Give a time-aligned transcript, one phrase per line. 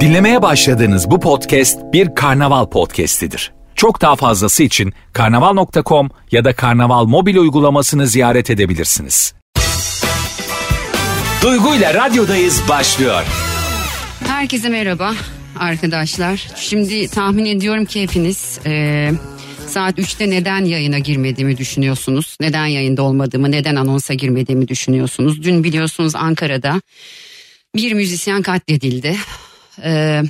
[0.00, 3.52] Dinlemeye başladığınız bu podcast bir karnaval podcastidir.
[3.74, 9.34] Çok daha fazlası için karnaval.com ya da karnaval mobil uygulamasını ziyaret edebilirsiniz.
[11.42, 13.22] Duygu ile radyodayız başlıyor.
[14.26, 15.12] Herkese merhaba
[15.58, 16.48] arkadaşlar.
[16.56, 19.10] Şimdi tahmin ediyorum ki hepiniz e,
[19.66, 22.36] saat 3'te neden yayına girmediğimi düşünüyorsunuz.
[22.40, 25.42] Neden yayında olmadığımı, neden anonsa girmediğimi düşünüyorsunuz.
[25.42, 26.80] Dün biliyorsunuz Ankara'da
[27.74, 29.16] bir müzisyen katledildi.
[29.82, 30.22] E,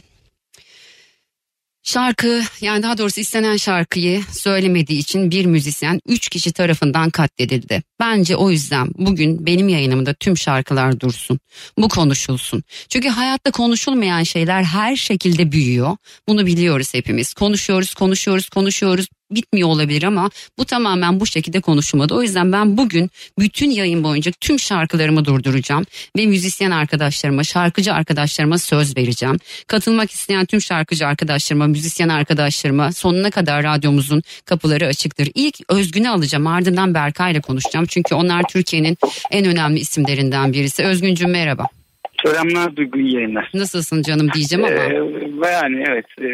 [1.83, 7.83] Şarkı yani daha doğrusu istenen şarkıyı söylemediği için bir müzisyen üç kişi tarafından katledildi.
[8.01, 11.41] Bence o yüzden bugün benim yayınımda tüm şarkılar dursun.
[11.79, 12.63] Bu konuşulsun.
[12.89, 15.97] Çünkü hayatta konuşulmayan şeyler her şekilde büyüyor.
[16.29, 17.35] Bunu biliyoruz hepimiz.
[17.35, 22.15] Konuşuyoruz, konuşuyoruz, konuşuyoruz bitmiyor olabilir ama bu tamamen bu şekilde konuşulmadı.
[22.15, 25.85] O yüzden ben bugün bütün yayın boyunca tüm şarkılarımı durduracağım
[26.19, 29.39] ve müzisyen arkadaşlarıma, şarkıcı arkadaşlarıma söz vereceğim.
[29.67, 35.29] Katılmak isteyen tüm şarkıcı arkadaşlarıma, müzisyen arkadaşlarıma sonuna kadar radyomuzun kapıları açıktır.
[35.35, 37.87] İlk Özgün'ü alacağım ardından Berkay ile konuşacağım.
[37.87, 38.99] Çünkü onlar Türkiye'nin
[39.31, 40.85] en önemli isimlerinden birisi.
[40.85, 41.80] Özgüncüm merhaba.
[42.27, 43.51] Selamlar Duygu iyi yayınlar.
[43.55, 44.75] Nasılsın canım diyeceğim ama.
[44.75, 46.27] Ee, yani evet e,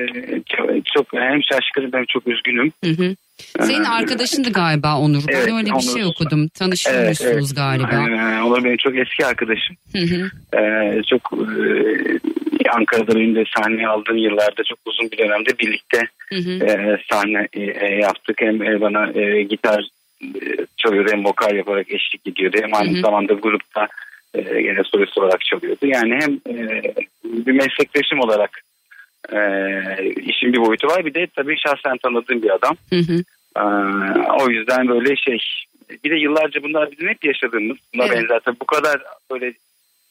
[0.56, 2.72] çok, çok hem şaşkınım hem çok üzgünüm.
[2.84, 3.14] Hı hı.
[3.60, 5.22] Senin Ee, arkadaşındı galiba Onur.
[5.28, 6.10] Ben evet, öyle bir şey Onur.
[6.10, 6.48] okudum.
[6.48, 7.90] Tanışıyormuşsunuz galiba.
[7.92, 9.76] Ee, Onur benim çok eski arkadaşım.
[9.92, 10.30] Hı hı.
[10.60, 16.36] Ee, çok e, Ankara'da benim de sahne aldığım yıllarda çok uzun bir dönemde birlikte Hı
[16.36, 16.50] hı.
[16.64, 18.40] e, sahne e, yaptık.
[18.40, 19.88] Hem e, bana e, gitar
[20.22, 20.40] e,
[20.76, 22.56] çalıyordu hem vokal yaparak eşlik ediyordu.
[22.62, 23.00] Hem aynı Hı hı.
[23.00, 23.86] zamanda grupta e,
[24.42, 25.86] gene solist olarak çalıyordu.
[25.86, 26.82] Yani hem e,
[27.24, 28.60] bir meslektaşım olarak
[29.32, 29.38] e,
[30.14, 31.04] işin bir boyutu var.
[31.04, 32.76] Bir de tabii şahsen tanıdığım bir adam.
[32.90, 33.22] Hı hı.
[33.56, 33.60] Ee,
[34.40, 35.38] o yüzden böyle şey
[36.04, 38.16] bir de yıllarca bunlar bizim hep yaşadığımız buna Evet.
[38.16, 39.52] benzer tabii bu kadar böyle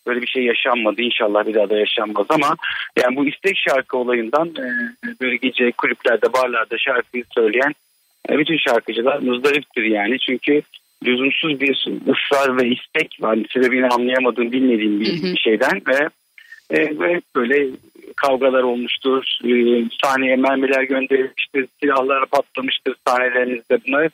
[0.07, 2.55] böyle bir şey yaşanmadı inşallah bir daha da yaşanmaz ama
[3.03, 4.65] yani bu istek şarkı olayından e,
[5.21, 7.73] böyle gece kulüplerde barlarda şarkıyı söyleyen
[8.29, 10.61] e, bütün şarkıcılar muzdariptir yani çünkü
[11.05, 16.09] lüzumsuz bir ısrar ve istek var sebebini anlayamadığım bilmediğim bir, bir şeyden ve
[16.69, 17.67] e, ve böyle
[18.15, 19.23] kavgalar olmuştur.
[19.43, 19.51] E,
[20.03, 21.67] sahneye mermiler gönderilmiştir.
[21.81, 23.79] Silahlar patlamıştır sahnelerinizde.
[23.87, 24.09] Bunlar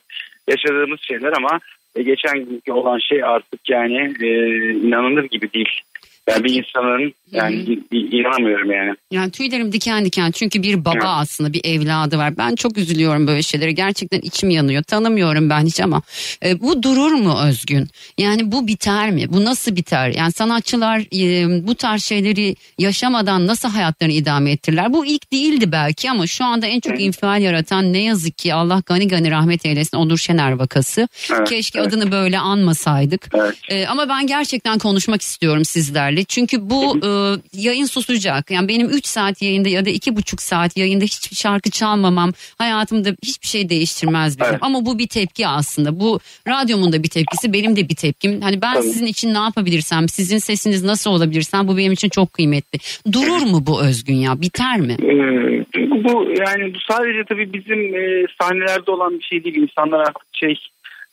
[0.47, 1.59] yaşadığımız şeyler ama
[1.95, 4.27] e, geçen günkü olan şey artık yani e,
[4.71, 5.81] inanılır gibi değil.
[6.29, 7.71] Yani bir insanın yani Hı hı.
[7.71, 8.95] i- i- inanamıyorum yani.
[9.11, 11.03] Yani tüylerim diken diken çünkü bir baba Evet.
[11.07, 12.37] aslında bir evladı var.
[12.37, 13.71] Ben çok üzülüyorum böyle şeylere.
[13.71, 14.83] Gerçekten içim yanıyor.
[14.83, 16.01] Tanımıyorum ben hiç ama
[16.45, 17.87] e, bu durur mu Özgün?
[18.17, 19.25] Yani bu biter mi?
[19.33, 20.09] Bu nasıl biter?
[20.09, 24.93] Yani sanatçılar e, bu tarz şeyleri yaşamadan nasıl hayatlarını idame ettirirler?
[24.93, 26.97] Bu ilk değildi belki ama şu anda en çok Hı.
[27.01, 31.07] infial yaratan ne yazık ki Allah gani gani rahmet eylesin Onur Şener vakası.
[31.33, 31.87] Evet, Keşke evet.
[31.93, 33.27] adını böyle anmasaydık.
[33.33, 33.55] Evet.
[33.69, 35.65] Ee, ama ben gerçekten konuşmak istiyorum
[36.11, 36.23] sizlerle.
[36.23, 37.09] Çünkü bu e,
[37.53, 38.51] yayın susacak.
[38.51, 43.47] Yani benim 3 saat yayında ya da 2,5 saat yayında hiçbir şarkı çalmamam hayatımda hiçbir
[43.47, 44.51] şey değiştirmez benim.
[44.51, 44.59] Evet.
[44.63, 45.99] Ama bu bir tepki aslında.
[45.99, 48.41] Bu radyomun da bir tepkisi, benim de bir tepkim.
[48.41, 48.83] Hani ben Tabii.
[48.83, 52.79] sizin için ne yapabilirsem, sizin sesiniz nasıl olabilirsem bu benim için çok kıymetli.
[53.11, 54.41] Durur mu bu Özgün ya?
[54.41, 54.93] Biter mi?
[54.93, 59.55] Ee, bu, bu yani bu sadece tabii bizim e, sahnelerde olan bir şey değil.
[59.55, 60.55] İnsanlar artık şey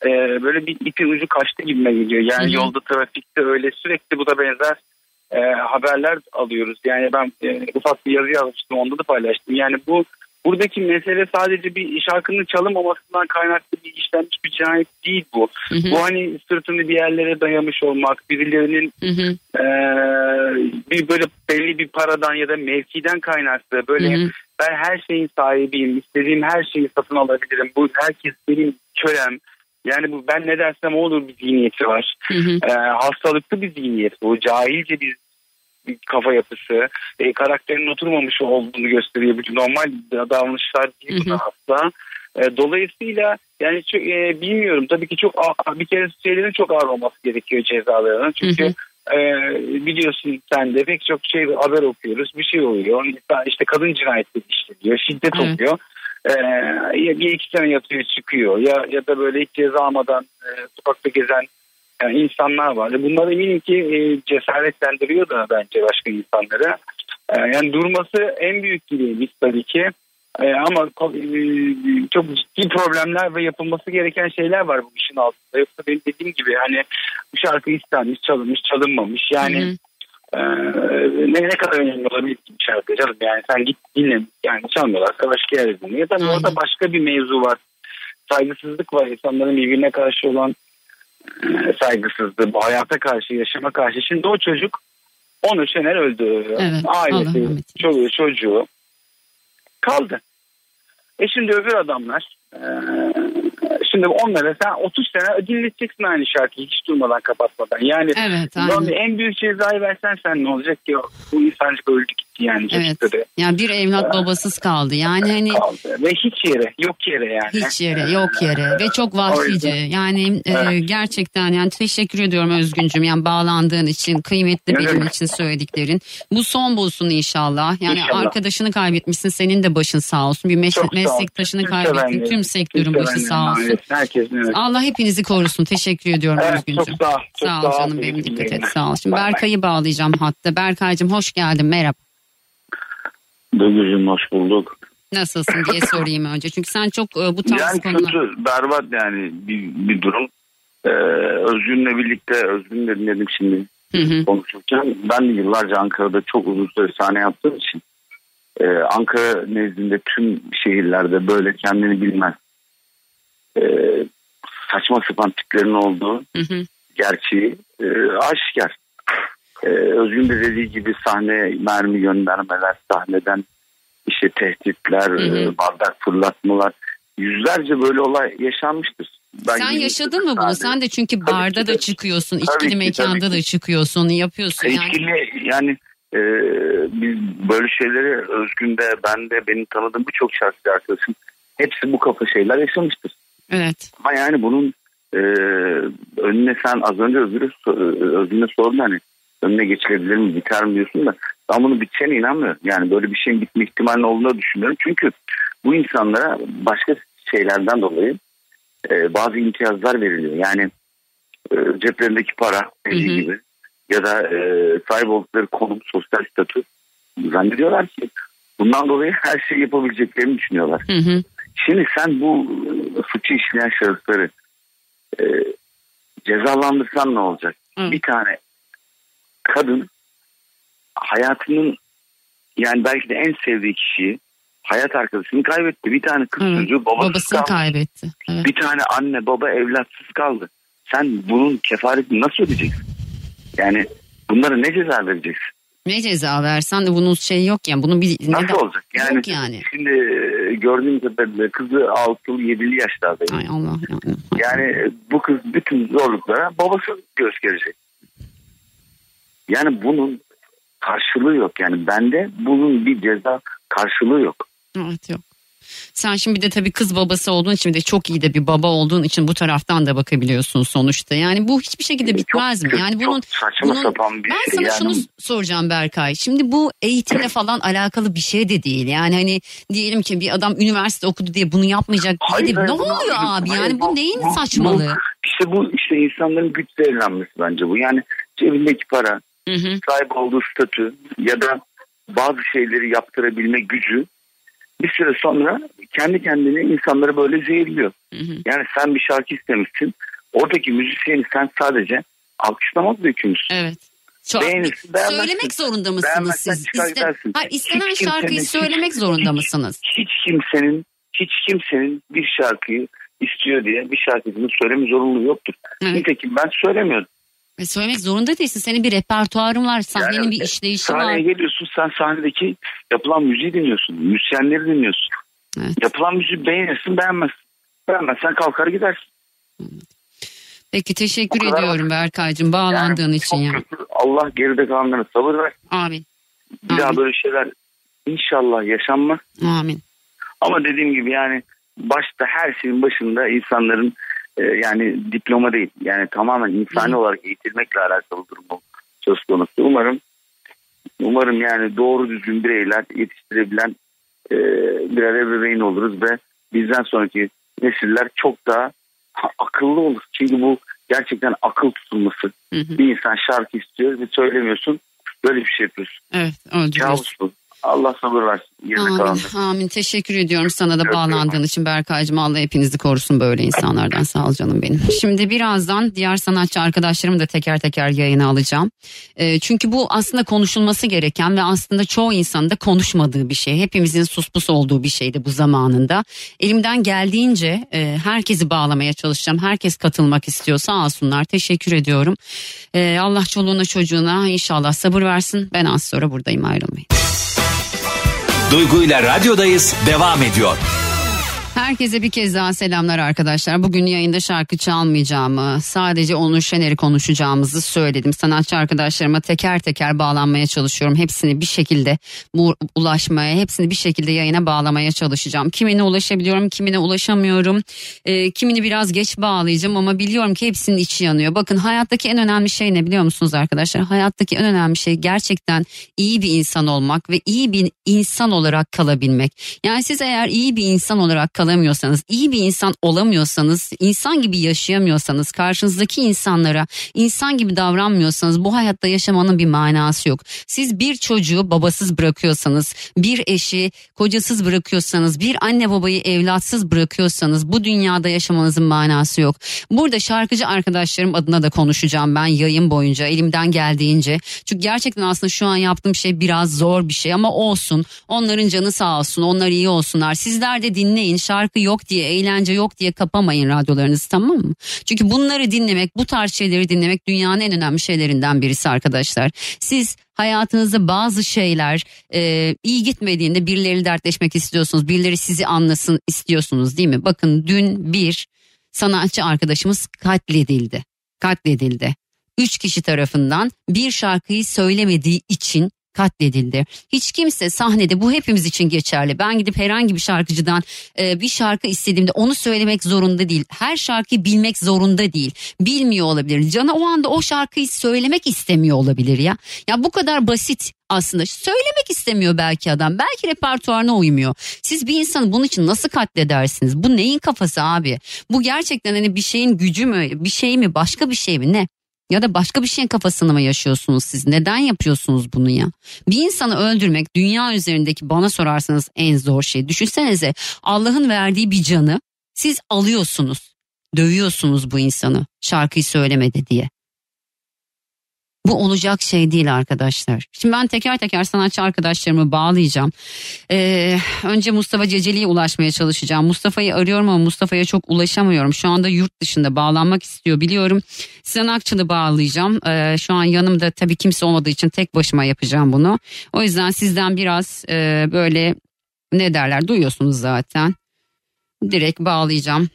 [0.04, 0.08] e,
[0.42, 2.22] böyle bir ipin ucu kaçtı gibime geliyor.
[2.22, 2.54] Yani Hı hı.
[2.54, 4.76] yolda trafikte öyle sürekli bu da benzer
[5.30, 6.78] e, haberler alıyoruz.
[6.84, 9.54] Yani ben e, ufak bir yazı yazmıştım onda da paylaştım.
[9.54, 10.04] Yani bu
[10.44, 15.48] buradaki mesele sadece bir şarkının çalınmamasından kaynaklı bir işlenmiş bir cinayet değil bu.
[15.68, 19.64] Hı hı, Bu hani sırtını bir yerlere dayamış olmak, birilerinin hı hı, e,
[20.90, 24.30] bir böyle belli bir paradan ya da mevkiden kaynaklı böyle hı hı.
[24.60, 27.72] ben her şeyin sahibiyim, istediğim her şeyi satın alabilirim.
[27.76, 29.38] Bu herkes benim kölem.
[29.84, 32.14] Yani bu ben ne dersem o olur bir zihniyeti var.
[32.28, 32.58] hı hı.
[32.68, 34.40] E, hastalıklı bir zihniyet bu.
[34.40, 35.16] Cahilce bir,
[35.86, 36.88] bir kafa yapısı.
[37.18, 39.38] E, karakterin oturmamış olduğunu gösteriyor.
[39.38, 41.90] Bütün normal davranışlar değil Hı hı.
[42.36, 45.34] E, dolayısıyla yani çok, e, bilmiyorum tabii ki çok
[45.78, 48.32] bir kere şeylerin çok ağır olması gerekiyor cezalarının.
[48.32, 48.74] Çünkü Hı
[49.12, 49.16] e,
[49.86, 52.32] biliyorsun sen de pek çok şey haber okuyoruz.
[52.36, 53.04] Bir şey oluyor.
[53.46, 54.98] İşte kadın cinayetleri işleniyor.
[54.98, 55.46] Şiddet Evet.
[55.46, 55.78] oluyor.
[56.24, 56.32] E,
[56.98, 58.58] ya bir iki sene yatıyor çıkıyor.
[58.58, 61.42] Ya ya da böyle hiç ceza almadan e, sokakta gezen
[62.02, 62.92] e, insanlar var.
[62.92, 66.76] E, Bunlar eminim ki cesaretlendiriyor da bence başka insanları.
[67.28, 69.90] E, yani durması en büyük dileğimiz tabii ki.
[70.38, 70.88] Ama
[72.10, 75.58] çok ciddi problemler ve yapılması gereken şeyler var bu işin altında.
[75.58, 76.84] Yoksa benim dediğim gibi hani
[77.34, 79.30] bu şarkı istenmiş, çalınmış, çalınmamış.
[79.32, 79.76] Yani
[80.34, 80.94] Hı hı.
[80.94, 83.16] e, ne, ne kadar önemli olabilir ki bir şarkı canım.
[83.20, 84.20] Yani sen git dinle.
[84.44, 85.98] Yani çalmıyorlarsa başka yerde dinle.
[85.98, 86.26] Ya da Aynen.
[86.26, 87.58] orada başka bir mevzu var.
[88.32, 89.06] Saygısızlık var.
[89.06, 90.54] İnsanların birbirine karşı olan
[91.42, 92.52] e, saygısızlığı.
[92.52, 94.02] Bu hayata karşı, yaşama karşı.
[94.02, 94.78] Şimdi o çocuk
[95.42, 96.44] 13 Şener öldü.
[96.48, 97.64] Evet, Allah Ailesi, eylesin.
[97.78, 98.66] çocuğu, çocuğu
[99.80, 100.20] kaldı.
[101.18, 102.62] E şimdi öbür adamlar e,
[103.98, 107.78] şimdi onlara sen 30 sene dinleteceksin aynı şarkıyı hiç durmadan kapatmadan.
[107.80, 108.56] Yani Evet
[108.92, 110.94] en büyük cezayı versen sen ne olacak ki?
[111.32, 112.66] Bu insancık öldü gitti yani.
[112.70, 112.86] Evet.
[113.00, 114.94] cesetleri Yani bir evlat babasız kaldı.
[114.94, 115.96] Yani hani kaldı.
[116.02, 117.66] Ve hiç yere yok yere yani.
[117.66, 119.68] hiç yere yok yere ve çok vahşice.
[119.68, 120.88] Yani e, Evet.
[120.88, 123.02] gerçekten yani teşekkür ediyorum Özgüncüm.
[123.02, 126.00] Yani bağlandığın için kıymetli Ne benim için söylediklerin.
[126.32, 127.82] Bu son bulsun inşallah.
[127.82, 128.20] Yani İnşallah.
[128.20, 130.50] arkadaşını kaybetmişsin senin de başın sağ olsun.
[130.50, 132.24] Bir mes- Çok meslektaşını kaybettin.
[132.24, 133.78] Tüm sektörün başı sağ olsun.
[133.88, 134.50] Herkesin evet.
[134.54, 135.64] Allah hepinizi korusun.
[135.64, 136.84] Teşekkür ediyorum Evet, Özgüncüm.
[136.84, 137.20] çok sağ ol.
[137.38, 138.96] Çok Sağ ol canım benim dikkat et sağ ol.
[139.02, 139.16] Şimdi.
[139.16, 140.56] Berkay'ı bağlayacağım hatta.
[140.56, 142.07] Berkay'cığım hoş geldin merhaba.
[143.58, 144.78] Duygucuğum hoş bulduk.
[145.12, 146.50] Nasılsın diye sorayım önce.
[146.50, 148.12] Çünkü sen çok e, bu tarz Yani konular...
[148.12, 150.28] kötü, berbat yani bir, bir durum.
[150.84, 150.90] Ee,
[151.52, 154.24] Özgün'le birlikte, Özgün'le dinledim şimdi Hı hı.
[154.24, 154.96] konuşurken.
[155.10, 157.82] Ben de yıllarca Ankara'da çok uzun süre sahne yaptığım için
[158.60, 162.34] e, Ankara nezdinde tüm şehirlerde böyle kendini bilmez.
[163.56, 163.62] E,
[164.72, 166.64] saçma sapan tiplerin olduğu Hı hı.
[166.94, 168.76] gerçeği e, aşikar.
[169.62, 173.44] E, Özgün de dediği gibi sahne mermi göndermeler, sahneden
[174.06, 175.38] işte tehditler, Hı hı.
[175.38, 176.72] e, bardak fırlatmalar.
[177.18, 179.18] Yüzlerce böyle olay yaşanmıştır.
[179.46, 180.54] Ben Sen yaşadın mı bunu?
[180.54, 184.68] Sen de çünkü Tabii barda da çıkıyorsun, içkili ki, mekanda da çıkıyorsun, yapıyorsun.
[184.68, 185.70] Yani Etkili yani
[186.14, 186.20] e,
[186.92, 187.18] biz
[187.48, 191.14] böyle şeyleri Özgün'de, ben de benim tanıdığım birçok şarkıcı arkadaşım
[191.56, 193.12] hepsi bu kafa şeyler yaşamıştır.
[193.50, 193.92] evet.
[193.98, 194.74] Ama yani bunun
[195.14, 195.18] e,
[196.20, 197.72] önüne sen az önce Özgür'e,
[198.16, 198.98] Özgür'e sordun hani
[199.42, 201.14] önüne geçilebilir mi biter mi diyorsun da
[201.52, 202.60] ben bunu biteceğine inanmıyorum.
[202.64, 204.76] Yani böyle bir şeyin bitme ihtimalinin olduğunu düşünüyorum.
[204.80, 205.10] Çünkü
[205.64, 206.94] bu insanlara başka
[207.30, 208.18] şeylerden dolayı
[208.90, 210.36] e, bazı imtiyazlar veriliyor.
[210.36, 210.70] Yani
[211.50, 213.20] e, ceplerindeki para dediği Hı hı.
[213.20, 213.38] gibi
[213.90, 214.38] ya da e,
[214.88, 216.62] sahip oldukları konum, sosyal statü
[217.32, 218.10] zannediyorlar ki
[218.60, 220.82] bundan dolayı her şeyi yapabileceklerini düşünüyorlar.
[220.86, 221.22] Hı hı.
[221.66, 222.46] Şimdi sen bu
[223.08, 224.30] suçu işleyen şahısları
[225.20, 225.24] e,
[226.24, 227.56] cezalandırsan ne olacak?
[227.78, 227.92] Evet.
[227.92, 228.36] Bir tane
[229.54, 229.88] kadın
[230.94, 231.76] hayatının
[232.56, 234.18] yani belki de en sevdiği kişiyi
[234.62, 235.92] hayat arkadaşını kaybetti.
[235.92, 237.48] Bir tane kız çocuğu babasız Babasını kaldı.
[237.48, 238.08] kaybetti.
[238.30, 238.44] Evet.
[238.44, 240.48] Bir tane anne baba evlatsız kaldı.
[240.92, 242.84] Sen bunun kefaretini nasıl ödeyeceksin?
[243.56, 243.86] Yani
[244.30, 245.48] bunlara ne ceza vereceksin?
[245.86, 247.82] Ne ceza versen de bunun şey yok yani.
[247.82, 248.84] Bunun bir Nasıl neden- olacak?
[248.94, 249.60] Yani, Yok yani.
[249.70, 253.36] Şimdi e, gördüğüm kadarıyla kızı 6'lı 7'li yaşlardaydı.
[253.36, 254.16] Ay Allah yani.
[254.44, 257.74] Yani bu kız bütün zorluklara babası göz gelecek.
[259.48, 260.20] Yani bunun
[260.80, 261.60] karşılığı yok.
[261.60, 264.36] Yani bende bunun bir ceza karşılığı yok.
[264.76, 265.20] Evet yok.
[265.94, 268.66] Sen şimdi bir de tabii kız babası olduğun için de çok iyi de bir baba
[268.66, 271.14] olduğun için bu taraftan da bakabiliyorsun sonuçta.
[271.14, 272.70] Yani bu hiçbir şekilde bitmez mi?
[272.70, 274.54] Çok- Yani çok bunun saçma bunun- sapan bir ben şey.
[274.54, 276.14] sana yani, şunu soracağım Berkay.
[276.14, 278.86] Şimdi bu eğitimle falan alakalı bir şey de değil.
[278.86, 279.40] Yani hani
[279.72, 283.48] diyelim ki bir adam üniversite okudu diye bunu yapmayacak Hayır, hayır, Ne bu- oluyor abi?
[283.48, 284.86] hayır, Yani bu neyin saçmalığı?
[284.86, 287.76] Bu, işte bu işte insanların güç zehirlenmesi bence bu.
[287.78, 288.02] Yani
[288.36, 289.78] cebindeki para, Hı hı.
[289.88, 291.60] sahip olduğu statü ya da
[292.08, 294.04] bazı şeyleri yaptırabilme gücü
[294.82, 295.58] bir süre sonra
[295.98, 297.92] kendi kendine insanları böyle zehirliyor.
[298.14, 298.32] Hı hı.
[298.46, 299.94] Yani sen bir şarkı istemişsin.
[300.32, 302.02] Oradaki müzisyeni sen sadece
[302.38, 303.54] alkışlamakla yükümlüsün.
[303.54, 303.78] Evet.
[304.28, 306.64] Çok, Beğenirsin, söylemek zorunda mısınız siz?
[306.88, 307.32] gidersin.
[307.34, 309.80] Hayır, istenen Hiç şarkıyı kimsenin- söylemek zorunda hiç- mısınız?
[309.98, 310.84] Hiç kimsenin
[311.20, 312.88] hiç kimsenin bir şarkıyı
[313.20, 315.54] istiyor diye bir şarkısını söyleme zorunluluğu yoktur.
[315.82, 315.94] Evet.
[315.94, 317.08] Nitekim ben söylemiyordum.
[317.58, 318.60] Ve söylemek zorunda değilsin.
[318.60, 319.80] Senin bir repertuarın var.
[319.80, 321.00] Sahnenin Yani bir işleyişi var.
[321.00, 322.56] Sahneye geliyorsun sen sahnedeki
[322.92, 323.96] yapılan müziği dinliyorsun.
[323.96, 325.08] Müzisyenleri dinliyorsun.
[325.58, 325.82] Evet.
[325.82, 327.40] Yapılan müziği beğenirsin beğenmezsin.
[327.88, 329.04] Beğenmezsen kalkar gidersin.
[330.72, 333.52] Peki teşekkür ediyorum Berkay'cığım bağlandığın Yani için ya.
[333.52, 333.76] kötü.
[333.90, 335.52] Allah geride kalanlara sabır ver.
[335.70, 336.04] Amin.
[336.62, 336.96] Bir daha Amin.
[336.96, 337.48] böyle şeyler
[338.06, 339.18] inşallah yaşanmaz.
[339.44, 339.78] Amin.
[340.40, 341.42] Ama dediğim gibi yani
[341.78, 343.92] başta her şeyin başında insanların
[344.38, 346.98] e, yani diploma değil yani tamamen insani Hı.
[346.98, 348.60] olarak eğitilmekle alakalı durum
[349.00, 349.52] söz konusu.
[349.58, 350.00] Umarım
[351.02, 353.76] umarım yani doğru düzgün bireyler yetiştirebilen
[354.30, 354.36] e,
[354.96, 356.18] birer ebeveyn oluruz ve
[356.52, 357.28] bizden sonraki
[357.62, 358.70] nesiller çok daha
[359.12, 360.02] ha- akıllı olur.
[360.12, 362.32] Çünkü bu gerçekten akıl tutulması.
[362.52, 362.78] Hı hı.
[362.78, 364.80] Bir insan şarkı istiyor ve söylemiyorsun
[365.24, 366.04] böyle bir şey yapıyorsun.
[366.12, 366.34] Evet.
[366.78, 367.32] Kabus bu.
[367.62, 368.46] Allah sabır versin.
[368.78, 369.68] Amin, amin.
[369.68, 372.18] Teşekkür ediyorum sana da bağlandığın için Berkay'cığım.
[372.18, 374.02] Allah hepinizi korusun böyle insanlardan.
[374.02, 374.80] Sağ ol canım benim.
[375.00, 378.70] Şimdi birazdan diğer sanatçı arkadaşlarımı da teker teker yayına alacağım.
[379.16, 383.58] E, çünkü bu aslında konuşulması gereken ve aslında çoğu insanın da konuşmadığı bir şey.
[383.58, 386.04] Hepimizin suspus olduğu bir şeydi bu zamanında.
[386.40, 389.38] Elimden geldiğince e, herkesi bağlamaya çalışacağım.
[389.38, 390.58] Herkes katılmak istiyor.
[390.58, 391.24] Sağ olsunlar.
[391.24, 392.14] Teşekkür ediyorum.
[392.74, 395.50] E, Allah çoluğuna çocuğuna inşallah sabır versin.
[395.52, 396.86] Ben az sonra buradayım ayrılmayın.
[398.50, 400.56] Duygu ile radyodayız devam ediyor.
[401.58, 403.62] Herkese bir kez daha selamlar arkadaşlar.
[403.62, 408.12] Bugün yayında şarkı çalmayacağımı, sadece Onur Şener'i konuşacağımızı söyledim.
[408.12, 410.96] Sanatçı arkadaşlarıma teker teker bağlanmaya çalışıyorum.
[410.96, 411.98] Hepsini bir şekilde
[412.74, 415.50] ulaşmaya, hepsini bir şekilde yayına bağlamaya çalışacağım.
[415.50, 417.62] Kimine ulaşabiliyorum, kimine ulaşamıyorum.
[418.04, 421.34] E, kimini biraz geç bağlayacağım ama biliyorum ki hepsinin içi yanıyor.
[421.34, 423.82] Bakın hayattaki en önemli şey ne biliyor musunuz arkadaşlar?
[423.82, 425.64] Hayattaki en önemli şey gerçekten
[425.96, 429.32] iyi bir insan olmak ve iyi bir insan olarak kalabilmek.
[429.64, 435.32] Yani siz eğer iyi bir insan olarak kalamıyorsanız, iyi bir insan olamıyorsanız, insan gibi yaşayamıyorsanız,
[435.32, 440.20] karşınızdaki insanlara insan gibi davranmıyorsanız bu hayatta yaşamanın bir manası yok.
[440.46, 447.64] Siz bir çocuğu babasız bırakıyorsanız, bir eşi kocasız bırakıyorsanız, bir anne babayı evlatsız bırakıyorsanız bu
[447.64, 449.36] dünyada yaşamanızın manası yok.
[449.70, 454.18] Burada şarkıcı arkadaşlarım adına da konuşacağım ben yayın boyunca elimden geldiğince.
[454.44, 457.84] Çünkü gerçekten aslında şu an yaptığım şey biraz zor bir şey ama olsun.
[458.08, 460.14] Onların canı sağ olsun, onlar iyi olsunlar.
[460.14, 461.16] Sizler de dinleyin.
[461.16, 464.54] Şarkı yok diye, eğlence yok diye kapamayın radyolarınızı tamam mı?
[464.84, 469.30] Çünkü bunları dinlemek, bu tarz şeyleri dinlemek dünyanın en önemli şeylerinden birisi arkadaşlar.
[469.60, 471.82] Siz hayatınızda bazı şeyler
[472.14, 474.88] e, iyi gitmediğinde birileri dertleşmek istiyorsunuz.
[474.88, 477.04] Birileri sizi anlasın istiyorsunuz değil mi?
[477.04, 478.26] Bakın dün bir
[478.72, 480.84] sanatçı arkadaşımız katledildi.
[481.20, 481.94] Katledildi.
[482.38, 486.66] Üç kişi tarafından bir şarkıyı söylemediği için katledildi.
[486.92, 489.18] Hiç kimse sahnede bu hepimiz için geçerli.
[489.18, 490.62] Ben gidip herhangi bir şarkıcıdan
[490.98, 493.44] e, bir şarkı istediğimde onu söylemek zorunda değil.
[493.48, 495.34] Her şarkıyı bilmek zorunda değil.
[495.60, 496.50] Bilmiyor olabilir.
[496.50, 499.36] Cana o anda o şarkıyı söylemek istemiyor olabilir ya.
[499.68, 501.26] Ya bu kadar basit aslında.
[501.26, 502.98] Söylemek istemiyor belki adam.
[502.98, 504.34] Belki repertuarına uymuyor.
[504.62, 506.76] Siz bir insanı bunun için nasıl katledersiniz?
[506.76, 507.98] Bu neyin kafası abi?
[508.30, 510.24] Bu gerçekten hani bir şeyin gücü mü?
[510.24, 510.74] Bir şey mi?
[510.74, 511.52] Başka bir şey mi?
[511.52, 511.68] Ne?
[512.10, 514.26] Ya da başka bir şeyin kafasını mı yaşıyorsunuz siz?
[514.26, 515.66] Neden yapıyorsunuz bunu ya?
[516.08, 519.68] Bir insanı öldürmek dünya üzerindeki bana sorarsanız en zor şey.
[519.68, 522.00] Düşünsenize Allah'ın verdiği bir canı
[522.34, 523.54] siz alıyorsunuz.
[523.96, 526.68] Dövüyorsunuz bu insanı şarkıyı söylemedi diye.
[528.46, 530.26] Bu olacak şey değil arkadaşlar.
[530.32, 532.92] Şimdi ben teker teker sanatçı arkadaşlarımı bağlayacağım.
[533.50, 536.26] Ee, önce Mustafa Ceceli'ye ulaşmaya çalışacağım.
[536.26, 538.54] Mustafa'yı arıyorum ama Mustafa'ya çok ulaşamıyorum.
[538.54, 540.80] Şu anda yurt dışında bağlanmak istiyor biliyorum.
[541.22, 542.66] Sinan Akçıl'ı bağlayacağım.
[542.66, 545.98] Ee, şu an yanımda tabii kimse olmadığı için tek başıma yapacağım bunu.
[546.32, 548.54] O yüzden sizden biraz e, böyle
[549.12, 550.74] ne derler duyuyorsunuz zaten.
[551.70, 552.68] Direkt bağlayacağım.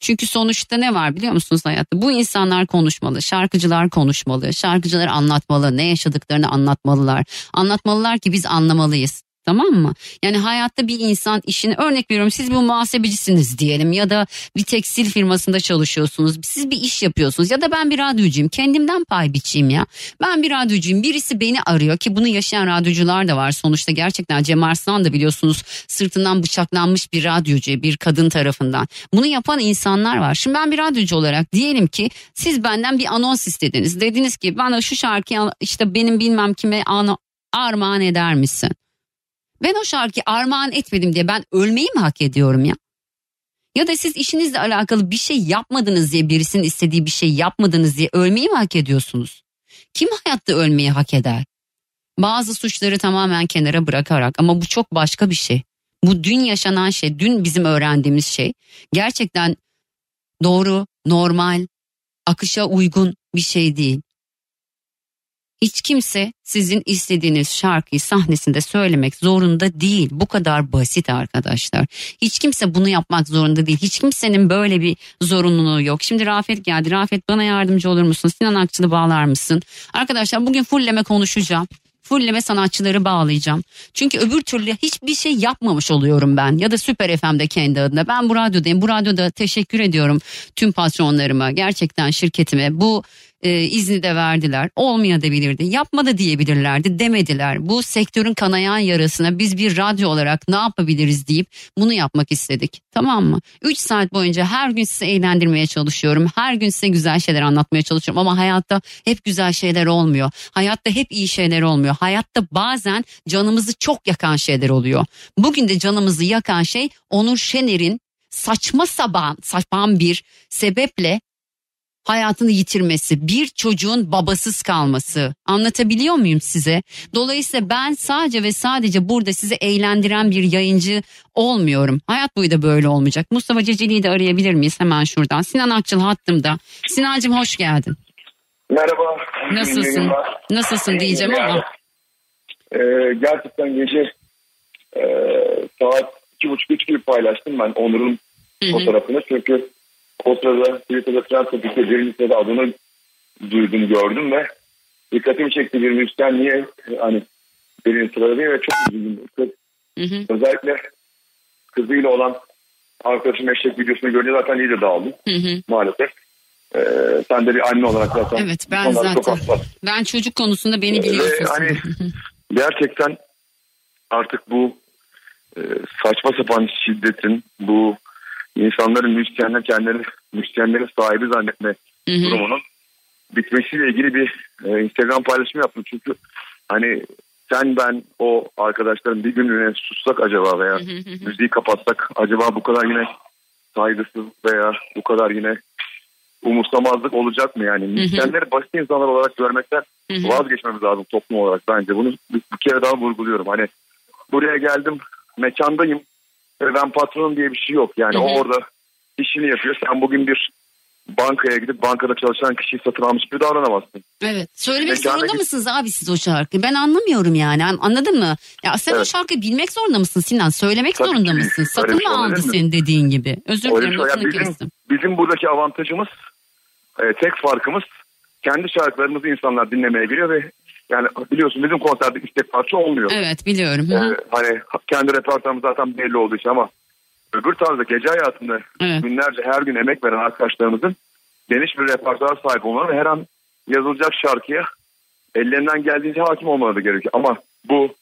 [0.00, 2.02] Çünkü sonuçta ne var biliyor musunuz hayatta?
[2.02, 7.24] Bu insanlar konuşmalı, şarkıcılar konuşmalı, şarkıcılar anlatmalı, ne yaşadıklarını anlatmalılar.
[7.52, 9.22] Anlatmalılar ki biz anlamalıyız.
[9.50, 9.94] Tamam mı?
[10.24, 14.26] Yani hayatta bir insan işini örnek veriyorum siz bir muhasebecisiniz diyelim ya da
[14.56, 16.36] bir tekstil firmasında çalışıyorsunuz.
[16.42, 18.48] Siz bir iş yapıyorsunuz ya da ben bir radyocuyum.
[18.48, 19.86] Kendimden pay biçeyim ya.
[20.20, 21.02] Ben bir radyocuyum.
[21.02, 23.52] Birisi beni arıyor ki bunu yaşayan radyocular da var.
[23.52, 28.88] Sonuçta gerçekten Cem Arslan da biliyorsunuz sırtından bıçaklanmış bir radyocu bir kadın tarafından.
[29.14, 30.34] Bunu yapan insanlar var.
[30.34, 34.00] Şimdi ben bir radyocu olarak diyelim ki siz benden bir anons istediniz.
[34.00, 36.82] Dediniz ki bana şu şarkıyı işte benim bilmem kime
[37.52, 38.70] armağan eder misin?
[39.62, 42.74] Ben o şarkıyı armağan etmedim diye ben ölmeyi mi hak ediyorum ya?
[43.76, 48.08] Ya da siz işinizle alakalı bir şey yapmadınız diye birisinin istediği bir şey yapmadınız diye
[48.12, 49.42] ölmeyi mi hak ediyorsunuz?
[49.94, 51.44] Kim hayatta ölmeyi hak eder?
[52.18, 55.62] Bazı suçları tamamen kenara bırakarak ama bu çok başka bir şey.
[56.04, 58.52] Bu dün yaşanan şey, dün bizim öğrendiğimiz şey
[58.92, 59.56] gerçekten
[60.42, 61.66] doğru, normal,
[62.26, 64.00] akışa uygun bir şey değil.
[65.62, 70.08] Hiç kimse sizin istediğiniz şarkıyı sahnesinde söylemek zorunda değil.
[70.12, 71.86] Bu kadar basit arkadaşlar.
[72.22, 73.78] Hiç kimse bunu yapmak zorunda değil.
[73.82, 76.02] Hiç kimsenin böyle bir zorunluluğu yok.
[76.02, 76.90] Şimdi Rafet geldi.
[76.90, 78.30] Rafet bana yardımcı olur musun?
[78.38, 79.62] Sinan Akçıl'ı bağlar mısın?
[79.92, 81.66] Arkadaşlar bugün fulleme konuşacağım
[82.10, 83.64] fulleme sanatçıları bağlayacağım.
[83.94, 86.58] Çünkü öbür türlü hiçbir şey yapmamış oluyorum ben.
[86.58, 88.06] Ya da Süper FM'de kendi adına.
[88.08, 88.82] Ben bu radyodayım.
[88.82, 90.18] Bu radyoda teşekkür ediyorum
[90.56, 91.50] tüm patronlarıma.
[91.50, 92.80] Gerçekten şirketime.
[92.80, 93.02] Bu
[93.42, 94.70] e, izni de verdiler.
[94.76, 95.64] Olmayabilirdi.
[95.64, 96.98] Yapma da diyebilirlerdi.
[96.98, 97.68] Demediler.
[97.68, 101.46] Bu sektörün kanayan yarasına biz bir radyo olarak ne yapabiliriz deyip
[101.78, 102.82] bunu yapmak istedik.
[102.92, 103.40] Tamam mı?
[103.62, 106.26] 3 saat boyunca her gün sizi eğlendirmeye çalışıyorum.
[106.34, 110.30] Her gün size güzel şeyler anlatmaya çalışıyorum ama hayatta hep güzel şeyler olmuyor.
[110.50, 111.96] Hayatta hep iyi şeyler olmuyor.
[112.00, 115.04] Hayatta bazen canımızı çok yakan şeyler oluyor.
[115.38, 121.20] Bugün de canımızı yakan şey Onur Şener'in saçma sapan, sapan bir sebeple
[122.04, 125.34] hayatını yitirmesi, bir çocuğun babasız kalması.
[125.46, 126.82] Anlatabiliyor muyum size?
[127.14, 131.02] Dolayısıyla ben sadece ve sadece burada sizi eğlendiren bir yayıncı
[131.34, 132.00] olmuyorum.
[132.06, 133.26] Hayat boyu da böyle olmayacak.
[133.30, 135.42] Mustafa Ceceli'yi de arayabilir miyiz hemen şuradan?
[135.42, 136.58] Sinan Akçıl hattımda.
[136.88, 137.96] Sinancım hoş geldin.
[138.70, 139.16] Merhaba.
[139.52, 140.10] Nasılsın?
[140.50, 141.64] Nasılsın diyeceğim ama.
[142.72, 142.78] Ee,
[143.20, 144.12] gerçekten gece
[144.96, 145.02] e,
[145.80, 148.18] saat iki buçuk üç gibi paylaştım ben Onur'un
[148.72, 149.20] fotoğrafını.
[149.28, 149.70] Çünkü
[150.24, 152.72] o sırada Twitter'da ki birinci sırada adını
[153.50, 154.46] duydum gördüm ve
[155.12, 156.64] dikkatimi çekti bir müzisyen niye
[157.00, 157.22] hani
[157.86, 159.26] birinci sırada değil ve çok üzüldüm.
[159.36, 159.48] Kız,
[159.98, 160.24] Hı hı.
[160.28, 160.76] özellikle
[161.72, 162.36] kızıyla olan
[163.04, 165.62] arkadaşım eşek videosunu görünce zaten iyice dağıldım Hı hı.
[165.68, 166.10] maalesef.
[166.74, 166.80] Ee,
[167.28, 168.44] sen de bir anne olarak zaten.
[168.44, 169.36] Evet ben zaten.
[169.86, 171.44] Ben çocuk konusunda beni biliyorsun.
[171.44, 171.78] Ve hani
[172.54, 173.16] gerçekten
[174.10, 174.76] artık bu
[175.56, 175.60] e,
[176.02, 177.96] saçma sapan şiddetin bu
[178.56, 180.02] insanların müzisyenler kendilerini
[180.32, 181.74] müzisyenlerin sahibi zannetme
[182.08, 182.22] Hı hı.
[182.22, 182.60] durumunun
[183.36, 185.82] bitmesiyle ilgili bir e, Instagram paylaşımı yaptım.
[185.86, 186.14] Çünkü
[186.68, 187.02] hani
[187.52, 192.54] sen ben o arkadaşların bir günlüğüne sussak acaba veya Hı hı hı müziği kapatsak acaba
[192.54, 193.04] bu kadar yine
[193.74, 195.56] saygısız veya bu kadar yine
[196.42, 197.86] umursamazlık olacak mı yani?
[197.86, 201.96] Müzisyenleri basit insanlar olarak görmekten vazgeçmemiz lazım toplum olarak bence.
[201.96, 203.46] Bunu bir, bir kere daha vurguluyorum.
[203.46, 203.68] Hani
[204.32, 204.98] buraya geldim
[205.38, 206.00] mekandayım
[206.60, 207.92] ben patronum diye bir şey yok.
[207.96, 208.22] Yani Hı hı.
[208.22, 208.58] o orada
[209.18, 209.76] işini yapıyor.
[209.86, 210.50] Sen bugün bir
[211.18, 214.04] bankaya gidip bankada çalışan kişiyi satın almış gibi davranamazsın.
[214.22, 214.48] Evet.
[214.54, 216.62] Söylemek Mekana zorunda git- mısınız abi siz o şarkıyı?
[216.62, 217.64] Ben anlamıyorum yani.
[217.64, 218.36] An- Anladın mı?
[218.64, 219.06] Ya sen o Evet.
[219.06, 220.48] şarkıyı bilmek zorunda mısın Sinan?
[220.48, 221.36] Söylemek Tabii zorunda ki.
[221.36, 221.64] mısın?
[221.64, 223.36] Satın şey mı aldı senin dediğin gibi?
[223.46, 224.40] Özür dilerim şey.
[224.40, 226.08] Bizim, bizim buradaki avantajımız
[227.02, 227.82] e, tek farkımız
[228.42, 230.50] kendi şarkılarımızı insanlar dinlemeye geliyor ve
[230.90, 233.10] yani biliyorsun bizim konserde istek parça olmuyor.
[233.14, 233.86] Evet biliyorum.
[233.92, 236.68] Ee, hani kendi repertuarımız zaten belli olduğu için ama
[237.32, 239.02] öbür tarzda gece hayatında Evet.
[239.02, 240.96] günlerce her gün emek veren arkadaşlarımızın
[241.48, 243.26] geniş bir repertuar sahip olmaları ve her an
[243.68, 244.62] yazılacak şarkıya
[245.34, 247.12] ellerinden geldiğince hakim olmaları gerekiyor.
[247.14, 247.36] Ama
[247.68, 247.94] bu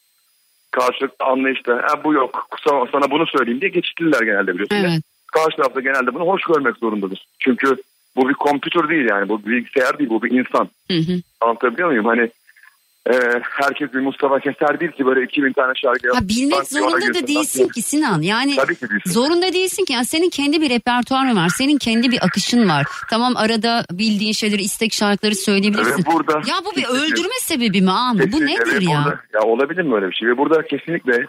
[0.70, 4.76] karşılıklı anlayışta "Ha, bu yok sana, sana bunu söyleyeyim diye geçiştiriler genelde biliyorsun.
[4.76, 5.02] Evet.
[5.32, 7.26] Karşı tarafta genelde bunu hoş görmek zorundadır.
[7.38, 7.76] Çünkü
[8.16, 10.68] bu bir kompütür değil yani bu bir bilgisayar değil bu bir insan.
[10.90, 11.12] Hı hı.
[11.40, 12.04] Anlatabiliyor muyum?
[12.04, 12.30] Hani
[13.08, 17.26] e, herkes bir Mustafa Keser değil ki böyle 2000 tane şarkı Ha bilmek zorunda da
[17.26, 18.22] değilsin ki Sinan.
[18.22, 19.10] Yani Tabii ki değilsin.
[19.10, 19.92] zorunda değilsin ki.
[19.92, 21.48] Yani senin kendi bir repertuarın var.
[21.48, 22.86] Senin kendi bir akışın var.
[23.10, 26.02] Tamam arada bildiğin şeyleri istek şarkıları söyleyebilirsin.
[26.02, 28.32] Ve burada Ya bu bir kesinlikle- öldürme sebebi mi abi?
[28.32, 29.02] Bu nedir ve ya?
[29.04, 30.28] Burada, ya olabilir mi öyle bir şey?
[30.28, 31.26] Ve burada kesinlikle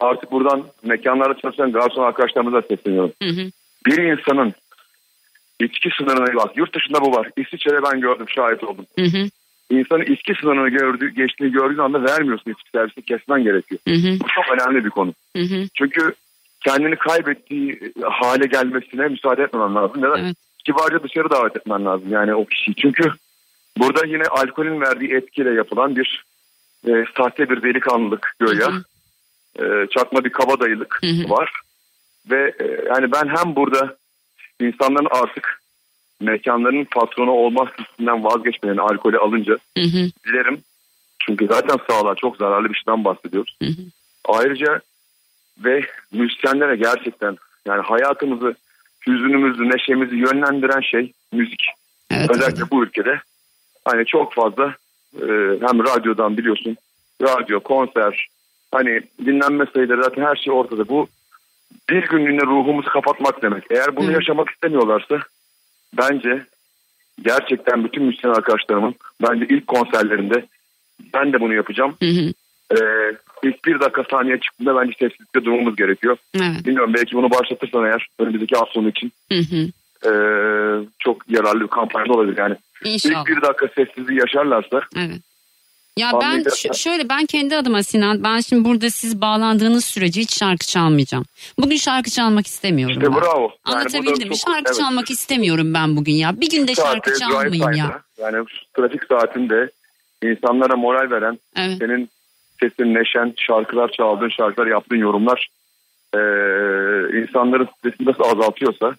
[0.00, 3.12] artık buradan mekanlarda çalışan garson arkadaşlarımıza sesleniyorum.
[3.22, 3.50] Hı hı.
[3.86, 4.54] Bir insanın
[5.60, 6.56] içki sınırına bak.
[6.56, 7.30] Yurt dışında bu var.
[7.36, 8.86] İsviçre'de ben gördüm, şahit oldum.
[8.98, 9.28] Hı hı.
[9.70, 13.80] İnsanın içki sınırını gördüğü, geçtiğini gördüğün anda vermiyorsun içki servisi kesmen gerekiyor.
[13.88, 14.20] Hı hı.
[14.20, 15.12] Bu çok önemli bir konu.
[15.36, 15.64] Hı hı.
[15.74, 16.14] Çünkü
[16.64, 20.02] kendini kaybettiği hale gelmesine müsaade etmemen lazım.
[20.02, 20.24] Neden?
[20.24, 20.36] Evet.
[20.64, 22.74] Kibarca dışarı davet etmen lazım yani o kişiyi.
[22.74, 23.10] Çünkü
[23.78, 26.24] burada yine alkolün verdiği etkiyle yapılan bir
[26.88, 28.72] e, sahte bir delikanlılık göya.
[28.72, 28.82] Hı
[29.60, 31.30] E, çakma bir kabadayılık Hı hı.
[31.30, 31.60] var.
[32.30, 33.96] Ve e, yani ben hem burada
[34.60, 35.62] insanların artık
[36.20, 40.10] mekanların patronu olma hissinden vazgeçmelerini alkolü alınca Hı hı.
[40.26, 40.62] dilerim.
[41.18, 43.56] Çünkü zaten sağlığa çok zararlı bir şeyden bahsediyoruz.
[43.62, 43.82] Hı hı.
[44.24, 44.80] Ayrıca
[45.64, 45.80] ve
[46.12, 48.54] müzisyenlere gerçekten yani hayatımızı,
[49.06, 51.62] hüzünümüzü, neşemizi yönlendiren şey müzik.
[52.10, 52.30] Evet.
[52.30, 53.20] Özellikle bu ülkede
[53.84, 54.74] hani çok fazla
[55.14, 55.26] e,
[55.60, 56.76] hem radyodan biliyorsun
[57.22, 58.28] radyo, konser
[58.72, 60.88] hani dinlenme sayıları zaten her şey ortada.
[60.88, 61.08] Bu
[61.90, 63.64] bir günlüğüne ruhumuzu kapatmak demek.
[63.70, 64.12] Eğer bunu Hı.
[64.12, 65.18] yaşamak istemiyorlarsa
[65.98, 66.42] bence
[67.22, 70.46] gerçekten bütün müzisyen arkadaşlarımın bence ilk konserlerinde
[71.14, 71.96] ben de bunu yapacağım.
[72.02, 72.32] Hı hı.
[72.76, 76.16] Ee, ilk bir dakika saniye çıktığında bence sessizlikte durmamız gerekiyor.
[76.34, 76.66] Evet.
[76.66, 79.68] Bilmiyorum belki bunu başlatırsan eğer önümüzdeki hafta sonu için Hı hı.
[80.08, 82.38] ee, çok yararlı bir kampanya olabilir.
[82.38, 83.20] Yani İnşallah.
[83.20, 85.20] ilk bir dakika sessizliği yaşarlarsa Evet.
[85.98, 90.66] Ya ben şöyle ben kendi adıma Sinan ben şimdi burada siz bağlandığınız sürece hiç şarkı
[90.66, 91.24] çalmayacağım.
[91.58, 92.96] Bugün şarkı çalmak istemiyorum.
[92.98, 93.20] işte ben.
[93.20, 93.52] bravo.
[93.68, 94.36] Yani Anlatabildim mi?
[94.36, 94.78] Şarkı evet.
[94.78, 96.40] çalmak istemiyorum ben bugün ya.
[96.40, 98.02] Bir günde şarkı çalmayayım ya.
[98.18, 99.70] Yani trafik saatinde
[100.22, 101.78] insanlara moral veren Evet.
[101.78, 102.10] senin
[102.60, 105.48] sesin neşen, şarkılar çaldığın şarkılar yaptığın yorumlar
[106.14, 106.18] ee,
[107.20, 108.94] insanların stresini nasıl azaltıyorsa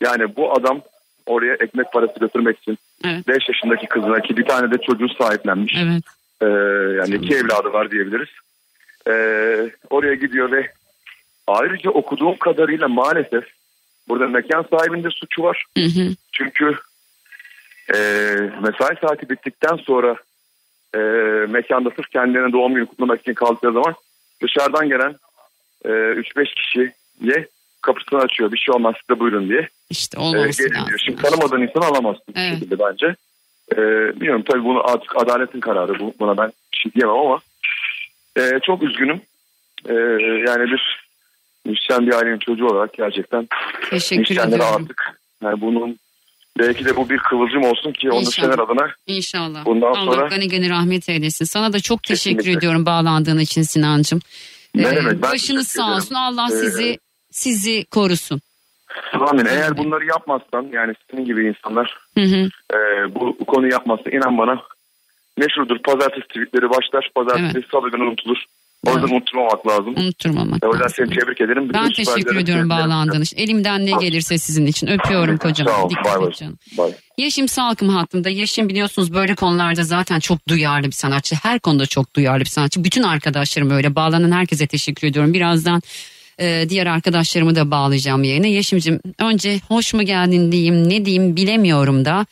[0.00, 0.80] yani bu adam
[1.26, 2.78] oraya ekmek parası götürmek için.
[3.04, 3.28] Evet.
[3.28, 5.74] 5 yaşındaki kızına ki bir tane de çocuğu sahiplenmiş.
[5.78, 6.04] Evet.
[6.42, 6.46] Ee,
[6.96, 8.28] yani iki evladı var diyebiliriz.
[9.08, 10.70] Ee, oraya gidiyor ve
[11.46, 13.44] ayrıca okuduğum kadarıyla maalesef
[14.08, 15.64] burada mekan sahibinde suçu var.
[15.78, 16.14] Hı hı.
[16.32, 16.74] Çünkü
[17.94, 17.98] e,
[18.62, 20.16] mesai saati bittikten sonra
[20.94, 20.98] e,
[21.48, 23.94] mekanda sırf kendilerine doğum günü kutlamak için kaldıkları zaman
[24.42, 25.16] dışarıdan gelen
[25.84, 27.48] e, 3-5 kişiye
[27.82, 28.52] kapısını açıyor.
[28.52, 29.68] Bir şey olmaz size buyurun diye.
[29.90, 30.86] İşte olmaması lazım.
[30.88, 31.00] diyor.
[31.06, 32.54] Şimdi tanımadığın insanı alamazsın Evet.
[32.54, 33.14] şekilde bence.
[33.72, 33.76] E,
[34.16, 36.14] bilmiyorum tabii bunu artık adaletin kararı bu.
[36.20, 37.40] Buna ben bir şey diyemem ama
[38.36, 39.20] e, çok üzgünüm.
[39.88, 39.92] E,
[40.48, 41.02] yani bir
[41.66, 43.48] müzisyen bir ailenin çocuğu olarak gerçekten
[43.90, 45.98] Teşekkür artık yani bunun
[46.58, 49.64] belki de bu bir kıvılcım olsun ki onu müzisyenler adına İnşallah.
[49.64, 51.44] Bundan Allah sonra- gani gani rahmet eylesin.
[51.44, 52.58] Sana da çok teşekkür Kesinlikle.
[52.58, 54.20] ediyorum bağlandığın için Sinancığım.
[54.74, 56.14] Ne Ee, demek, başınız sağ olsun.
[56.14, 56.98] Allah Ee, sizi
[57.30, 58.40] sizi korusun.
[59.30, 59.44] Amin.
[59.46, 62.48] Eğer bunları yapmazsan yani senin gibi insanlar Hı hı.
[62.74, 62.78] e,
[63.14, 64.62] bu, bu konuyu yapmazsa inan bana
[65.38, 65.78] meşhurdur.
[65.78, 67.10] Pazartesi tweetleri başlar.
[67.14, 67.64] Pazartesi Evet.
[67.72, 68.38] salı günü unutulur.
[68.86, 69.94] O yüzden unutturmamak lazım.
[69.96, 71.06] Unutturmamak E, O yüzden lazım.
[71.06, 71.68] seni tebrik ederim.
[71.68, 73.36] Bütün Ben teşekkür ediyorum bağlandığın için.
[73.38, 74.86] Elimden ne gelirse sizin için.
[74.86, 75.68] Öpüyorum kocam.
[75.68, 75.90] Sağ ol.
[75.90, 76.28] Dikkat bay.
[76.28, 76.58] et canım.
[76.78, 76.92] Bay.
[77.18, 78.28] Yeşim Salkım hattında.
[78.28, 81.34] Yeşim biliyorsunuz böyle konularda zaten çok duyarlı bir sanatçı.
[81.42, 82.84] Her konuda çok duyarlı bir sanatçı.
[82.84, 83.94] Bütün arkadaşlarım öyle.
[83.94, 85.34] Bağlanan herkese teşekkür ediyorum.
[85.34, 85.80] Birazdan
[86.38, 88.46] e, diğer arkadaşlarımı da bağlayacağım yayına.
[88.46, 92.26] Yeşim'cim önce hoş mu geldin diyeyim ne diyeyim bilemiyorum da.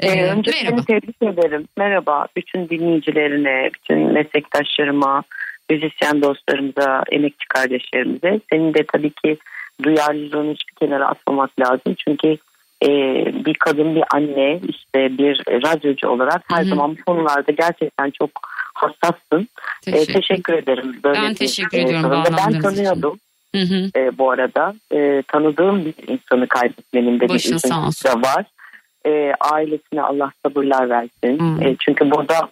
[0.00, 0.82] E, Ee, önce merhaba.
[0.88, 1.68] seni tebrik ederim.
[1.76, 5.22] Merhaba bütün dinleyicilerine, bütün meslektaşlarıma,
[5.70, 8.40] müzisyen dostlarımıza, emekçi kardeşlerimize.
[8.52, 9.36] Senin de tabii ki
[9.82, 11.94] duyarlılığını hiçbir kenara atmamak lazım.
[12.08, 12.28] Çünkü
[12.84, 12.88] e,
[13.44, 16.68] bir kadın, bir anne, işte bir radyocu olarak her Hı hı.
[16.68, 18.30] zaman bu konularda gerçekten çok
[18.74, 19.48] hassassın.
[19.86, 20.12] E, Teşekkür.
[20.14, 20.96] teşekkür ederim.
[21.04, 22.22] Böyle Ben teşekkür e, ediyorum.
[22.38, 23.18] Ben tanıyordum
[23.54, 23.90] Hı hı.
[23.96, 24.74] e, bu arada.
[24.92, 28.44] E, tanıdığım bir insanı kaybetmenin de Başın bir üzüntüsü de var.
[29.06, 31.38] E, ailesine Allah sabırlar versin.
[31.38, 31.64] Hı.
[31.64, 32.48] E, çünkü burada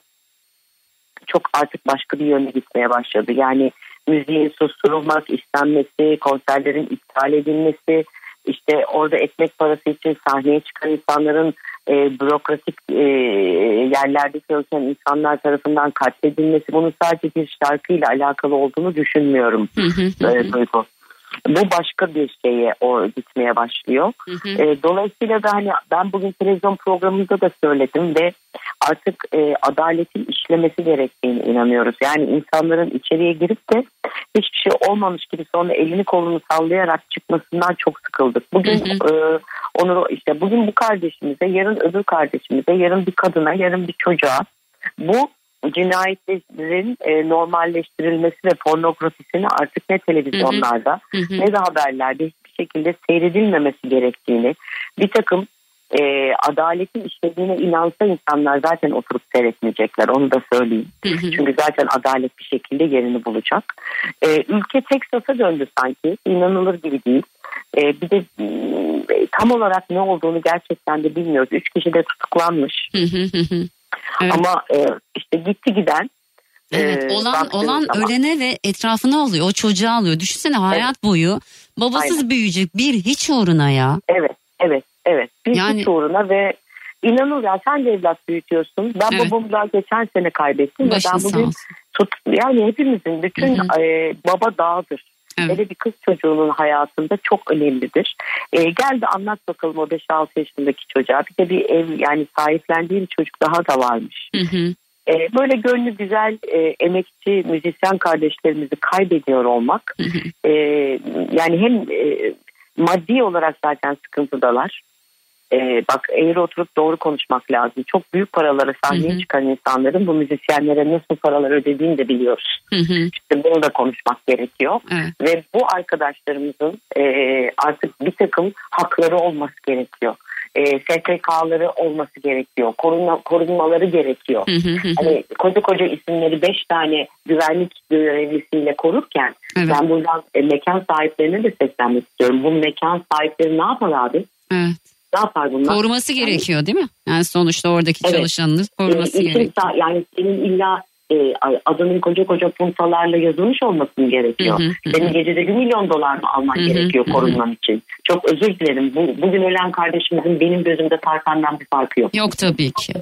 [1.27, 3.33] çok artık başka bir yöne gitmeye başladı.
[3.33, 3.73] Yani
[4.09, 8.05] müziğin susturulmak istenmesi, konserlerin iptal edilmesi,
[8.45, 11.55] işte orada ekmek parası için sahneye çıkan insanların
[11.89, 13.03] e, bürokratik e,
[13.97, 19.69] yerlerde çalışan insanlar tarafından katledilmesi bunun sadece bir şarkıyla alakalı olduğunu düşünmüyorum.
[20.21, 20.85] E, Duygu.
[21.49, 24.13] Bu başka bir şeye o gitmeye başlıyor.
[24.29, 24.63] Hı hı.
[24.63, 28.33] E, dolayısıyla da hani ben bugün televizyon programında da söyledim ve
[28.81, 31.97] artık e, adaletin işlemesi gerektiğine inanıyoruz.
[32.03, 33.85] Yani insanların içeriye girip de
[34.37, 38.53] hiçbir şey olmamış gibi sonra elini kolunu sallayarak çıkmasından çok sıkıldık.
[38.53, 39.39] Bugün Hı e,
[39.75, 44.39] onu işte bugün bu kardeşimize, yarın öbür kardeşimize, yarın bir kadına, yarın bir çocuğa
[44.99, 45.31] bu
[45.75, 51.41] cinayetlerin e, normalleştirilmesi ve pornografisini artık ne televizyonlarda Hı hı.
[51.41, 54.55] ne de haberlerde hiçbir şekilde seyredilmemesi gerektiğini
[54.99, 55.47] bir takım
[56.01, 60.89] e, adaletin işlediğine inansa insanlar zaten oturup seyretmeyecekler onu da söyleyeyim.
[61.05, 61.31] Hı hı.
[61.31, 63.75] Çünkü zaten adalet bir şekilde yerini bulacak.
[64.23, 67.23] E, ülke Teksas'a döndü sanki inanılır gibi değil.
[67.77, 69.03] E, bir de mm,
[69.39, 71.49] tam olarak ne olduğunu gerçekten de bilmiyoruz.
[71.53, 72.99] Üç kişi de tutuklanmış Hı.
[74.23, 74.35] Evet.
[74.35, 76.11] ama e, işte gitti giden
[76.73, 79.47] Evet, Ee, olan olan zaman- ölene ve etrafına alıyor.
[79.49, 80.21] O çocuğu alıyor.
[80.21, 81.41] Düşünsene hayat boyu
[81.81, 82.31] babasız Aynen.
[82.31, 84.01] büyüyecek bir hiç uğruna ya.
[84.09, 85.31] Evet, evet, evet.
[85.47, 86.53] Bir Yani- uğruna ve
[87.03, 88.95] inanıl ya sen de evlat büyütüyorsun.
[89.01, 89.31] Ben Evet.
[89.31, 91.51] babamı daha geçen sene kaybettim Başın ben bugün
[91.93, 95.05] tut yani hepimizin bütün e, baba dağıdır.
[95.41, 95.51] Evet.
[95.51, 98.17] Hele bir kız çocuğunun hayatında çok önemlidir.
[98.53, 101.23] E, gel de anlat bakalım o 5-6 yaşındaki çocuğa.
[101.31, 104.31] Bir de bir ev yani sahiplendiği bir çocuk daha da varmış.
[104.35, 104.75] Hı hı.
[105.09, 110.49] E, böyle gönlü güzel e, emekçi müzisyen kardeşlerimizi kaybediyor olmak Hı hı.
[110.49, 110.53] e,
[111.33, 112.33] yani hem e,
[112.77, 114.81] maddi olarak zaten sıkıntıdalar.
[115.53, 117.85] E, bak eğri oturup doğru konuşmak lazım.
[117.87, 119.19] Çok büyük paralara sahneye Hı hı.
[119.19, 122.61] çıkan insanların bu müzisyenlere nasıl paralar ödediğini de biliyoruz.
[122.71, 122.95] Hı hı.
[123.13, 124.81] İşte bunu da konuşmak gerekiyor.
[124.93, 125.13] Evet.
[125.23, 127.03] Ve bu arkadaşlarımızın e,
[127.67, 130.15] artık bir takım hakları olması gerekiyor.
[130.55, 132.73] E, STK'ları olması gerekiyor.
[132.79, 134.47] Korunma, korunmaları gerekiyor.
[134.49, 134.93] Hı hı hı hı.
[134.97, 139.69] Hani koca koca isimleri beş tane güvenlik görevlisiyle korurken Evet.
[139.71, 142.43] ben buradan e, mekan sahiplerine de seslenmek istiyorum.
[142.45, 144.25] Bu mekan sahipleri ne yapar abi?
[144.53, 144.98] Evet.
[145.15, 145.75] Ne yapar bunlar?
[145.77, 146.89] Koruması gerekiyor değil mi?
[147.09, 148.15] Yani sonuçta oradaki Evet.
[148.17, 149.75] çalışanını koruması E, gerekiyor.
[149.77, 151.35] yani senin illa e,
[151.67, 154.59] adının koca koca puntalarla yazılmış olması mı gerekiyor?
[154.59, 154.91] Hı hı, hı.
[154.97, 157.15] Senin gecede bir milyon dolar mı alman Hı gerekiyor hı hı.
[157.15, 157.83] korunman için?
[158.05, 158.93] Çok özür dilerim.
[158.95, 162.17] Bu, bugün ölen kardeşimizin benim gözümde Tarkan'dan bir farkı yok.
[162.17, 162.93] Yok tabii ki.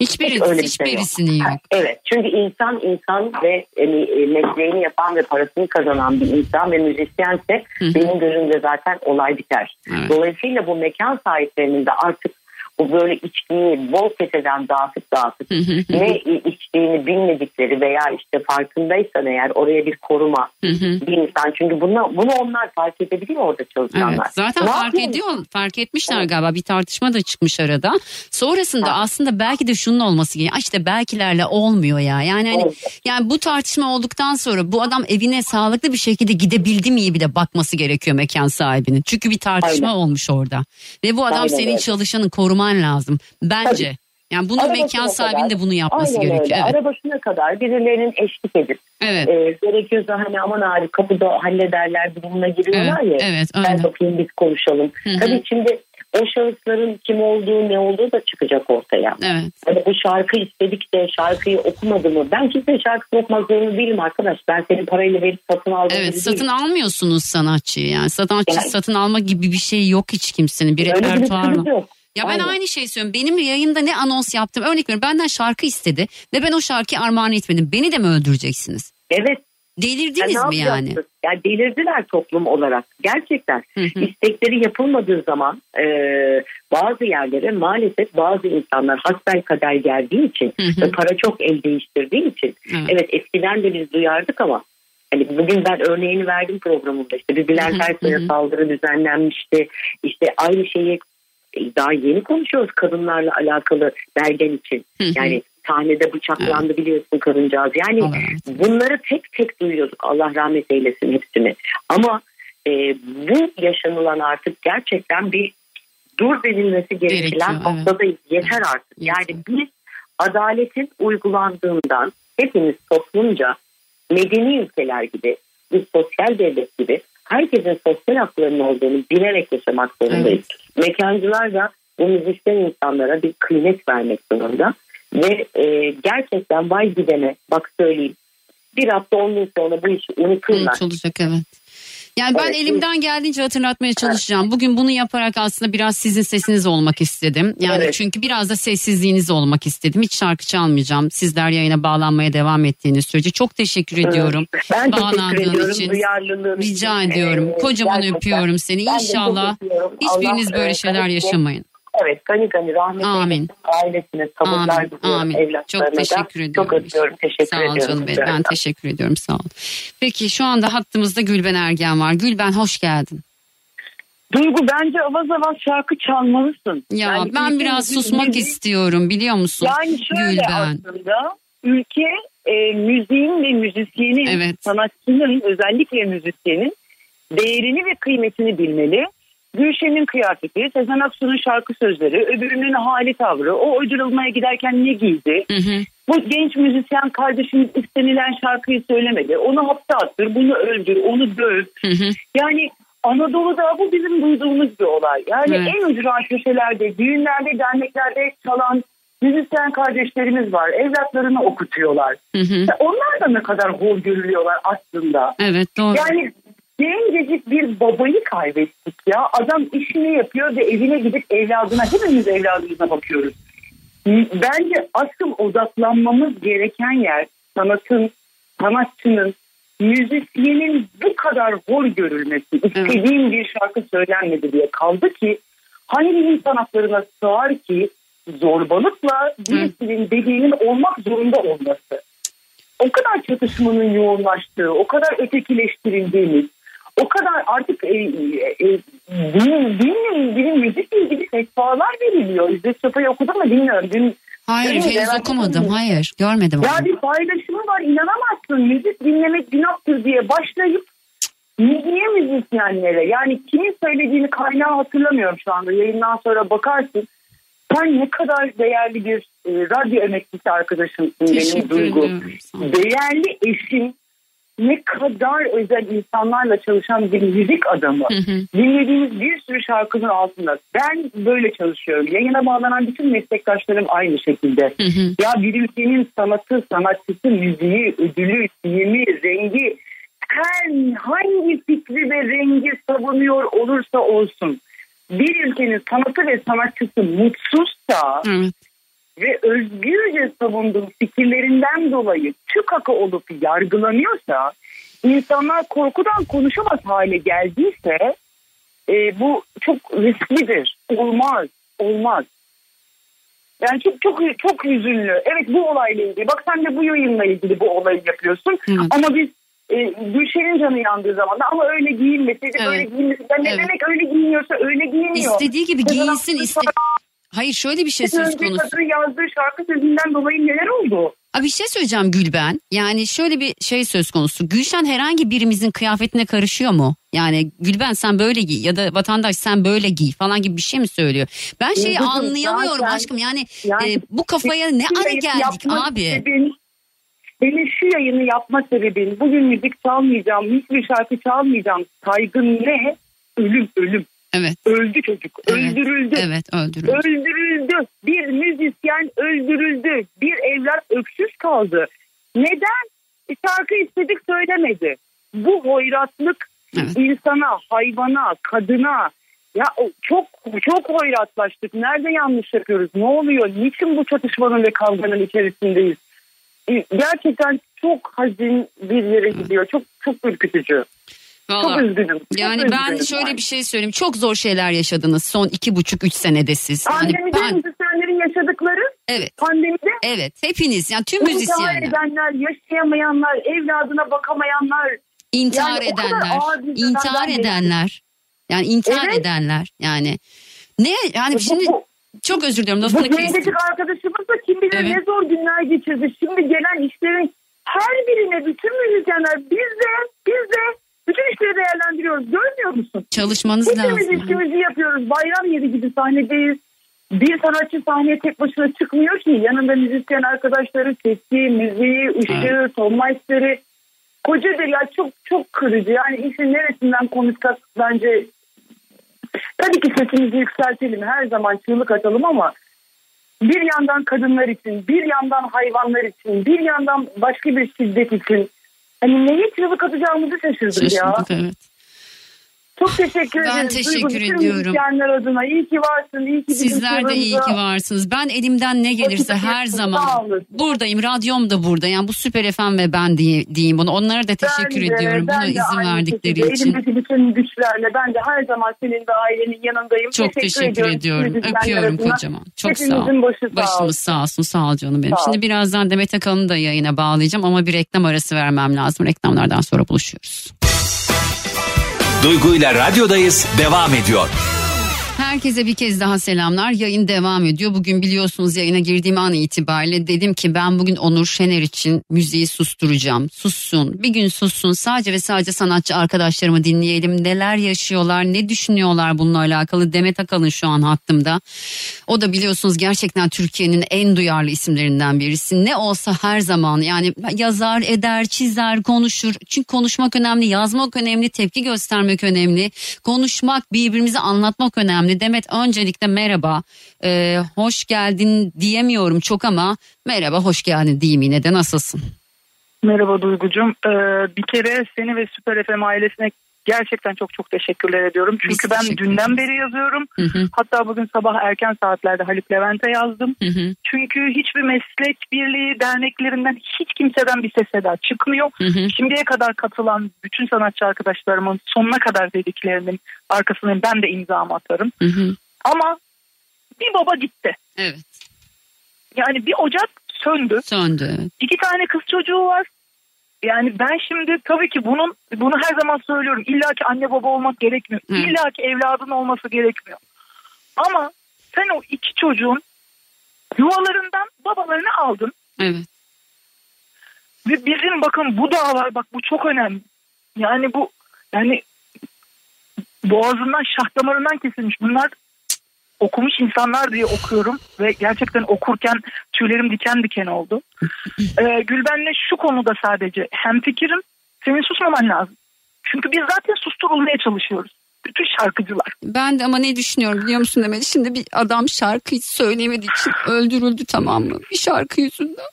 [0.00, 0.92] Hiçbirisi, öyle bir hiç şey yok.
[0.92, 1.60] hiçbirisinin yok.
[1.70, 6.78] Evet çünkü insan insan ve e, e, mesleğini yapan ve parasını kazanan bir insan ve
[6.78, 7.94] müzisyense Hı hı.
[7.94, 9.76] benim gözümde zaten olay biter.
[9.90, 10.08] Evet.
[10.08, 12.32] Dolayısıyla bu mekan sahiplerinin de artık
[12.80, 15.50] bu böyle içkiyi bol keseden dağıtıp dağıtıp
[15.90, 16.16] ne
[16.50, 22.70] içtiğini bilmedikleri veya işte farkındaysan eğer oraya bir koruma bir insan çünkü bunu, bunu onlar
[22.74, 24.12] fark edebiliyor orada çalışanlar.
[24.24, 25.08] Evet, zaten Ne fark yapıyor?
[25.10, 27.92] ediyor, fark etmişler galiba bir tartışma da çıkmış arada.
[28.30, 30.54] Sonrasında aslında belki de şunun olması gerekiyor.
[30.54, 32.22] "Ay İşte belkilerle olmuyor ya.
[32.22, 33.00] Yani hani Evet.
[33.04, 37.34] yani bu tartışma olduktan sonra bu adam evine sağlıklı bir şekilde gidebildi mi bir de
[37.34, 39.02] bakması gerekiyor mekan sahibinin.
[39.06, 39.98] Çünkü bir tartışma Aynen.
[39.98, 40.64] olmuş orada.
[41.04, 41.78] Ve bu adam Aynen senin öyle.
[41.78, 42.28] çalışanın
[42.68, 43.84] koruman lazım bence.
[43.84, 43.96] Tabii.
[44.32, 46.58] Yani bunu Arabasına mekan sahibinin kadar- de bunu yapması Aynen gerekiyor.
[46.58, 46.64] Öyle.
[46.66, 46.74] Evet.
[46.74, 49.28] Arabasına kadar birilerinin eşlik edip Evet.
[49.28, 53.28] e, gerekiyorsa hani aman abi kapıda hallederler durumuna giriyorlar Evet, ya.
[53.28, 53.82] evet, Ben aynen.
[53.84, 54.90] bakayım biz konuşalım.
[55.04, 55.18] Hı hı.
[55.20, 55.78] Tabii şimdi
[56.20, 59.16] o şahısların kim olduğu ne olduğu da çıkacak ortaya.
[59.22, 59.52] Evet.
[59.66, 62.26] Hani bu şarkı istedik de şarkıyı okumadı mı?
[62.32, 64.38] Ben kimsenin şarkısını okumak zorunda değilim arkadaş.
[64.48, 66.54] Ben senin parayla verip satın aldığım Evet gibi satın değilim.
[66.54, 70.94] almıyorsunuz sanatçıyı yani sanatçı Yani- satın alma gibi bir şey yok hiç kimsenin bir Öyle
[70.94, 71.66] bir repertuar var.
[71.66, 71.88] yok.
[72.18, 72.48] Ya ben Aynen.
[72.48, 73.14] aynı şeyi söylüyorum.
[73.14, 77.32] Benim yayında ne anons yaptım örnek veriyorum benden şarkı istedi ve ben o şarkıyı armağan
[77.32, 77.68] etmedim.
[77.72, 78.92] Beni de mi öldüreceksiniz?
[79.10, 79.38] Evet.
[79.82, 80.88] Delirdiniz Ya mi yani?
[80.88, 81.06] yapacaksınız?
[81.24, 82.84] Ya delirdiler toplum olarak.
[83.02, 84.00] Gerçekten Hı hı.
[84.04, 85.84] istekleri yapılmadığı zaman e,
[86.72, 90.82] bazı yerlere maalesef bazı insanlar hasbel kader geldiği için Hı hı.
[90.86, 92.84] ve para çok el değiştirdiği için Evet.
[92.88, 93.08] evet.
[93.12, 94.62] eskiden de biz duyardık ama
[95.12, 98.26] hani bugün ben örneğini verdim programımda işte bir Bülent Hı hı, Ersoy'a hı hı.
[98.26, 99.68] saldırı düzenlenmişti
[100.02, 100.98] işte aynı şeyi
[101.56, 104.84] daha yeni konuşuyoruz kadınlarla alakalı Bergen için.
[105.00, 107.72] Yani sahnede bıçaklandı biliyorsun kadıncağız.
[107.76, 108.00] Yani
[108.46, 111.54] bunları tek tek duyuyorduk Allah rahmet eylesin hepsini.
[111.88, 112.20] Ama
[112.66, 112.70] e,
[113.28, 115.52] bu yaşanılan artık gerçekten bir
[116.20, 117.62] dur denilmesi gereken evet.
[117.64, 118.98] noktadayız yeter artık.
[118.98, 119.36] yani Yeter.
[119.48, 119.68] biz
[120.18, 123.54] adaletin uygulandığından hepimiz toplumca
[124.10, 125.36] medeni ülkeler gibi
[125.72, 130.44] bir sosyal devlet gibi herkesin sosyal haklarının olduğunu bilerek yaşamak zorundayız.
[130.76, 134.74] Mekancılar da bu müzisyen insanlara bir kıymet vermek zorunda.
[135.14, 138.14] Ve e, gerçekten vay gidene bak söyleyeyim
[138.76, 140.78] bir hafta on gün sonra bu işi unuturlar.
[140.82, 141.42] Unutulacak evet.
[142.18, 144.50] Yani ben Evet, elimden geldiğince hatırlatmaya çalışacağım.
[144.50, 147.54] Bugün bunu yaparak aslında biraz sizin sesiniz olmak istedim.
[147.60, 147.94] Yani Evet.
[147.94, 150.02] çünkü biraz da sessizliğiniz olmak istedim.
[150.02, 151.10] Hiç şarkı çalmayacağım.
[151.10, 154.46] Sizler yayına bağlanmaya devam ettiğiniz sürece çok teşekkür ediyorum.
[154.72, 155.90] Ben teşekkür Bağlandığın ediyorum için.
[155.90, 157.10] duyarlılığın Rica için.
[157.10, 157.48] ediyorum.
[157.48, 158.16] Ee, Kocaman gerçekten.
[158.16, 158.86] öpüyorum seni.
[158.86, 159.56] Ben İnşallah
[160.00, 161.64] hiçbiriniz Allah, böyle e, şeyler yaşamayın.
[162.02, 163.48] Evet gani gani rahmet Amin.
[163.84, 165.90] ailesine sabırlar diliyorum evlatlarına Çok da.
[165.90, 166.70] teşekkür ediyorum.
[166.70, 167.86] Çok öpüyorum teşekkür Sağ ol ediyorum.
[167.94, 168.26] canım benim.
[168.26, 169.48] Ben teşekkür ediyorum sağ ol.
[170.00, 172.12] Peki şu anda hattımızda Gülben Ergen var.
[172.12, 173.20] Gülben hoş geldin.
[174.32, 176.84] Duygu bence avaz avaz şarkı çalmalısın.
[176.92, 179.68] Ya Yani ben biraz susmak istiyorum biliyor musun?
[179.80, 180.78] Yani şöyle Gülben.
[180.84, 182.06] aslında ülke
[182.46, 184.56] e, müziğin ve müzisyenin, Evet.
[184.64, 186.72] sanatçının özellikle müzisyenin
[187.32, 189.06] değerini ve kıymetini bilmeli.
[189.56, 195.44] Gülşen'in kıyafeti, Sezen Aksu'nun şarkı sözleri, öbürünün hali tavrı, o ödül almaya giderken ne giydi?
[195.50, 195.82] Hı hı.
[196.08, 199.38] Bu genç müzisyen kardeşimiz istenilen şarkıyı söylemedi.
[199.38, 201.64] Onu hapse attır, bunu öldür, onu döv.
[201.80, 202.10] Hı hı.
[202.36, 202.70] Yani
[203.02, 205.24] Anadolu'da bu bizim duyduğumuz bir olay.
[205.26, 205.68] Yani Evet.
[205.76, 208.82] en ücra köşelerde, düğünlerde, derneklerde çalan
[209.22, 210.68] müzisyen kardeşlerimiz var.
[210.68, 212.16] Evlatlarını okutuyorlar.
[212.36, 212.66] Hı hı.
[212.78, 215.34] Onlar da ne kadar hor görülüyorlar aslında.
[215.38, 215.96] Evet doğru.
[215.96, 216.32] Yani
[216.78, 219.28] gencecik bir babayı kaybettik ya.
[219.32, 223.34] Adam işini yapıyor ve evine gidip evladına, hepimiz evladımıza bakıyoruz.
[224.42, 228.10] Bence asıl odaklanmamız gereken yer sanatın,
[228.60, 229.34] sanatçının,
[229.80, 235.38] müzisyenin bu kadar hor görülmesi, istediğim bir şarkı söylenmedi diye kaldı ki
[235.86, 237.90] hangi insan haklarına sığar ki
[238.40, 242.02] zorbalıkla birisinin dediğinin olmak zorunda olması.
[242.78, 246.46] O kadar çatışmanın yoğunlaştığı, o kadar ötekileştirildiğimiz,
[247.00, 248.78] o kadar artık e, e,
[249.34, 252.48] din, dinle ilgili, müzikle ilgili fetvalar veriliyor.
[252.50, 253.90] İzzet Çapa'yı okudun mu bilmiyorum.
[253.92, 255.52] Dün, Hayır dün henüz okumadım.
[255.52, 256.84] Kırmızı- Hayır görmedim ya onu.
[256.86, 258.60] bir paylaşımı var inanamazsın.
[258.74, 260.84] Müzik dinlemek günahtır diye başlayıp
[261.58, 265.72] niye müzisyenlere yani kimin söylediğini kaynağı hatırlamıyorum şu anda.
[265.72, 267.08] Yayından sonra bakarsın.
[267.76, 272.08] Sen ne kadar değerli bir e, radyo emeklisi arkadaşımsın benim Teşekkür Duygu.
[272.40, 272.72] Sağ ol.
[272.72, 273.92] Değerli eşim
[274.58, 278.04] ne kadar özel insanlarla çalışan bir müzik adamı.
[278.04, 278.46] Hı hı.
[278.54, 280.58] Dinlediğimiz bir sürü şarkının altında.
[280.74, 282.06] Ben böyle çalışıyorum.
[282.10, 284.74] Yayına bağlanan bütün meslektaşlarım aynı şekilde.
[284.80, 285.14] Hı hı.
[285.22, 289.76] Ya bir ülkenin sanatı, sanatçısı, müziği, ödülü, filmi, rengi
[290.28, 294.60] her hangi fikri ve rengi savunuyor olursa olsun
[295.10, 298.67] bir ülkenin sanatı ve sanatçısı mutsuzsa Evet.
[299.20, 304.52] Ve özgürce savunduğu fikirlerinden dolayı tükaka olup yargılanıyorsa,
[305.04, 308.14] insanlar korkudan konuşamaz hale geldiyse
[308.88, 310.78] e, bu çok risklidir.
[310.96, 312.24] Olmaz, olmaz.
[313.60, 315.22] Yani çok çok çok hüzünlü.
[315.24, 316.28] Evet bu olayla ilgili.
[316.28, 318.58] Bak sen de bu yayınla ilgili bu olayı yapıyorsun.
[318.68, 318.86] Evet.
[318.90, 319.28] Ama biz
[319.70, 322.68] e, Gülşen'in canı yandığı zaman da ama öyle giyinmeseydi Evet.
[322.68, 323.32] öyle giyinmeseydi.
[323.38, 323.58] Ne Evet.
[323.58, 325.14] demek öyle giyiniyorsa öyle giyiniyor.
[325.14, 326.42] İstediği gibi giyinsin.
[326.42, 326.60] İste...
[327.34, 328.56] Hayır şöyle bir şey söz konusu.
[328.58, 331.14] kadını yazdığı şarkı sözünden dolayı neler oldu?
[331.34, 332.60] Abi bir şey söyleyeceğim Gülben.
[332.70, 334.48] Yani şöyle bir şey söz konusu.
[334.48, 336.94] Gülşen herhangi birimizin kıyafetine karışıyor mu?
[337.12, 340.80] Yani Gülben sen böyle giy ya da vatandaş sen böyle giy falan gibi bir şey
[340.80, 341.26] mi söylüyor?
[341.60, 343.18] Ben şeyi Yıldızım, anlayamıyorum zaten- aşkım.
[343.18, 346.00] Yani, Yani e, bu kafaya ne ara geldik abi?
[346.00, 346.52] sebebim-
[347.42, 351.84] Benim şu yayını yapma sebebim bugün müzik çalmayacağım, hiçbir şarkı çalmayacağım.
[352.04, 352.96] Saygın ne?
[353.36, 354.06] Ölüm, ölüm.
[354.32, 354.54] Evet.
[354.66, 355.72] Öldü çocuk, Evet.
[355.72, 356.14] öldürüldü.
[356.18, 356.90] Evet öldürüldü.
[356.92, 357.74] Öldürüldü.
[358.06, 360.06] Bir müzisyen öldürüldü.
[360.20, 361.86] Bir evlat öksüz kaldı.
[362.36, 362.84] Neden?
[363.30, 364.96] E, Şarkı istedik söylemedi.
[365.34, 366.96] Bu hoyratlık Evet.
[366.96, 369.10] insana, hayvana, kadına
[369.54, 369.64] ya
[370.02, 370.26] çok
[370.62, 371.74] çok hoyratlaştık.
[371.74, 372.90] Nerede yanlış yapıyoruz?
[372.94, 373.48] Ne oluyor?
[373.48, 375.96] Niçin bu çatışmanın ve kavganın içerisindeyiz?
[376.70, 379.66] E, Gerçekten çok hazin bir yere gidiyor.
[379.66, 380.84] Çok çok ürkütücü.
[381.50, 381.84] Çok Vallahi.
[381.84, 382.18] üzgünüm.
[382.18, 383.36] Çok Yani ben üzgünüm şöyle yani.
[383.36, 383.90] bir şey söyleyeyim.
[383.90, 386.86] Çok zor şeyler yaşadınız son iki buçuk üç senede siz.
[386.90, 389.36] Yani Pandemide pan- müzisyenlerin yaşadıkları evet.
[389.36, 394.96] pandemide Evet hepiniz yani tüm İntihar müzisyenler edenler, yaşayamayanlar, evladına bakamayanlar.
[395.32, 396.38] intihar Yani edenler
[396.76, 398.02] intihar edenler
[398.50, 399.18] yani intihar Evet.
[399.18, 400.18] edenler yani
[400.78, 401.84] ne yani Bu- şimdi bu,
[402.22, 404.96] çok özür diliyorum bu gencecik arkadaşımız da kim bilir Evet.
[404.96, 406.14] ne zor günler geçirdi.
[406.20, 407.34] Şimdi gelen işlerin
[407.64, 409.90] her birine bütün müzisyenler biz de
[410.26, 410.78] biz de
[411.08, 412.30] bütün işleri değerlendiriyoruz.
[412.30, 413.06] Görmüyor musun?
[413.10, 414.24] Çalışmanız Hepimiz lazım.
[414.24, 415.10] işimizi yapıyoruz.
[415.10, 416.58] Bayram yeri gibi sahnedeyiz.
[417.12, 419.30] Bir sanatçı sahneye tek başına çıkmıyor ki.
[419.30, 423.58] Yanında müzisyen arkadaşları, sesi, müziği, ışığı, ton maçları.
[424.24, 425.92] Kocadır ya çok çok kırıcı.
[425.92, 428.26] Yani işin neresinden konuşsak bence
[429.58, 431.02] tabii ki sesimizi yükseltelim.
[431.02, 432.52] Her zaman çığlık atalım ama
[433.42, 438.50] bir yandan kadınlar için, bir yandan hayvanlar için, bir yandan başka bir şiddet için
[439.00, 440.88] hani neye çığlık atacağımızı şaşırdık ya.
[440.88, 441.77] Şaşırdık evet.
[442.78, 443.68] Çok teşekkür Ben ederim.
[443.68, 444.74] teşekkür Duygu, ediyorum.
[445.20, 446.26] adına iyi ki varsın.
[446.26, 448.10] iyi ki Sizler de iyi ki varsınız.
[448.10, 450.02] Ben elimden ne gelirse her zaman
[450.50, 451.02] buradayım.
[451.02, 451.86] Radyom da burada.
[451.86, 453.90] Yani bu Süper FM ve ben diye, diyeyim bunu.
[453.90, 455.26] Onlara da teşekkür Ben de- ediyorum.
[455.28, 456.64] ben Buna de izin aynı verdikleri şekilde için.
[456.64, 460.10] Elimdeki bütün güçlerle ben de her zaman senin ve ailenin yanındayım.
[460.10, 461.32] Çok teşekkür, ediyorum.
[461.32, 462.42] müzisyenler Öpüyorum kocaman.
[462.56, 463.22] Çok sağ ol.
[463.22, 464.42] Başı sağ Başımız sağ olsun.
[464.42, 465.16] Sağ ol canım benim.
[465.16, 465.24] Sağ.
[465.24, 469.06] Şimdi birazdan Demet Akalın'ı da yayına bağlayacağım ama bir reklam arası vermem lazım.
[469.06, 470.52] Reklamlardan sonra buluşuyoruz.
[472.22, 474.28] Duygu ile radyodayız devam ediyor.
[475.28, 476.70] Herkese bir kez daha selamlar.
[476.70, 477.74] Yayın devam ediyor.
[477.74, 483.30] Bugün biliyorsunuz yayına girdiğim an itibariyle dedim ki ben bugün Onur Şener için müziği susturacağım.
[483.30, 484.02] Sussun.
[484.02, 484.72] Bir gün sussun.
[484.72, 487.24] Sadece ve sadece sanatçı arkadaşlarımı dinleyelim.
[487.24, 489.92] Neler yaşıyorlar, ne düşünüyorlar bununla alakalı.
[489.92, 491.40] Demet Akalın şu an hattımda.
[492.06, 495.64] O da biliyorsunuz gerçekten Türkiye'nin en duyarlı isimlerinden birisi.
[495.64, 499.34] Ne olsa her zaman yani yazar, eder, çizer, konuşur.
[499.46, 502.70] Çünkü konuşmak önemli, yazmak önemli, tepki göstermek önemli.
[503.02, 505.17] Konuşmak, birbirimizi anlatmak önemli.
[505.20, 506.62] Demet öncelikle merhaba,
[507.04, 509.76] Ee, hoş geldin diyemiyorum çok ama
[510.06, 512.00] merhaba, hoş geldin diyeyim yine de nasılsın?
[512.82, 513.74] Merhaba Duygucuğum.
[513.86, 513.90] Ee,
[514.36, 516.30] bir kere seni ve Süper FM ailesine
[516.72, 518.38] gerçekten çok çok teşekkürler ediyorum.
[518.44, 520.04] Biz Çünkü ben teşekkür dünden beri yazıyorum.
[520.16, 523.36] Hı hı, Hatta bugün sabah erken saatlerde Haluk Levent'e yazdım.
[523.42, 528.50] hı hı, Çünkü hiçbir meslek birliği derneklerinden hiç kimseden bir ses eda çıkmıyor.
[528.58, 528.90] hı hı.
[528.96, 533.00] Şimdiye kadar katılan bütün sanatçı arkadaşlarımın sonuna kadar dediklerinin
[533.30, 534.92] arkasına ben de imzamı atarım.
[534.98, 535.34] hı hı.
[535.64, 535.98] Ama
[536.80, 537.52] bir baba gitti.
[537.76, 537.96] Evet,
[539.16, 540.60] Yani bir ocak söndü.
[540.64, 541.16] söndü.
[541.40, 542.66] İki tane kız çocuğu var.
[543.42, 546.42] Yani ben şimdi tabii ki bunun bunu her zaman söylüyorum.
[546.46, 548.02] İlla ki anne baba olmak gerekmiyor.
[548.08, 548.14] Hı.
[548.14, 549.98] İlla ki evladın olması gerekmiyor.
[550.76, 551.10] Ama
[551.54, 552.62] sen o iki çocuğun
[553.58, 555.32] yuvalarından babalarını aldın.
[555.60, 555.76] Evet,
[557.48, 559.80] Ve bizim bakın bu dağ var bak bu çok önemli.
[560.36, 560.90] Yani bu
[561.34, 561.62] yani
[563.04, 564.80] boğazından şah damarından kesilmiş.
[564.80, 565.10] Bunlar
[566.00, 569.00] okumuş insanlar diye okuyorum ve gerçekten okurken
[569.32, 570.60] tüylerim diken diken oldu.
[571.18, 574.00] Ee, Gülben'le şu konuda sadece hemfikirim.
[574.44, 575.34] Senin susmaman lazım.
[575.82, 577.72] Çünkü biz zaten susturulmaya çalışıyoruz.
[578.06, 578.92] Bütün şarkıcılar.
[579.04, 580.84] Ben de ama ne düşünüyorum biliyor musun Demet?
[580.84, 584.38] Şimdi bir adam şarkı hiç söyleyemediği için öldürüldü tamam mı?
[584.50, 585.44] Bir şarkı yüzünden.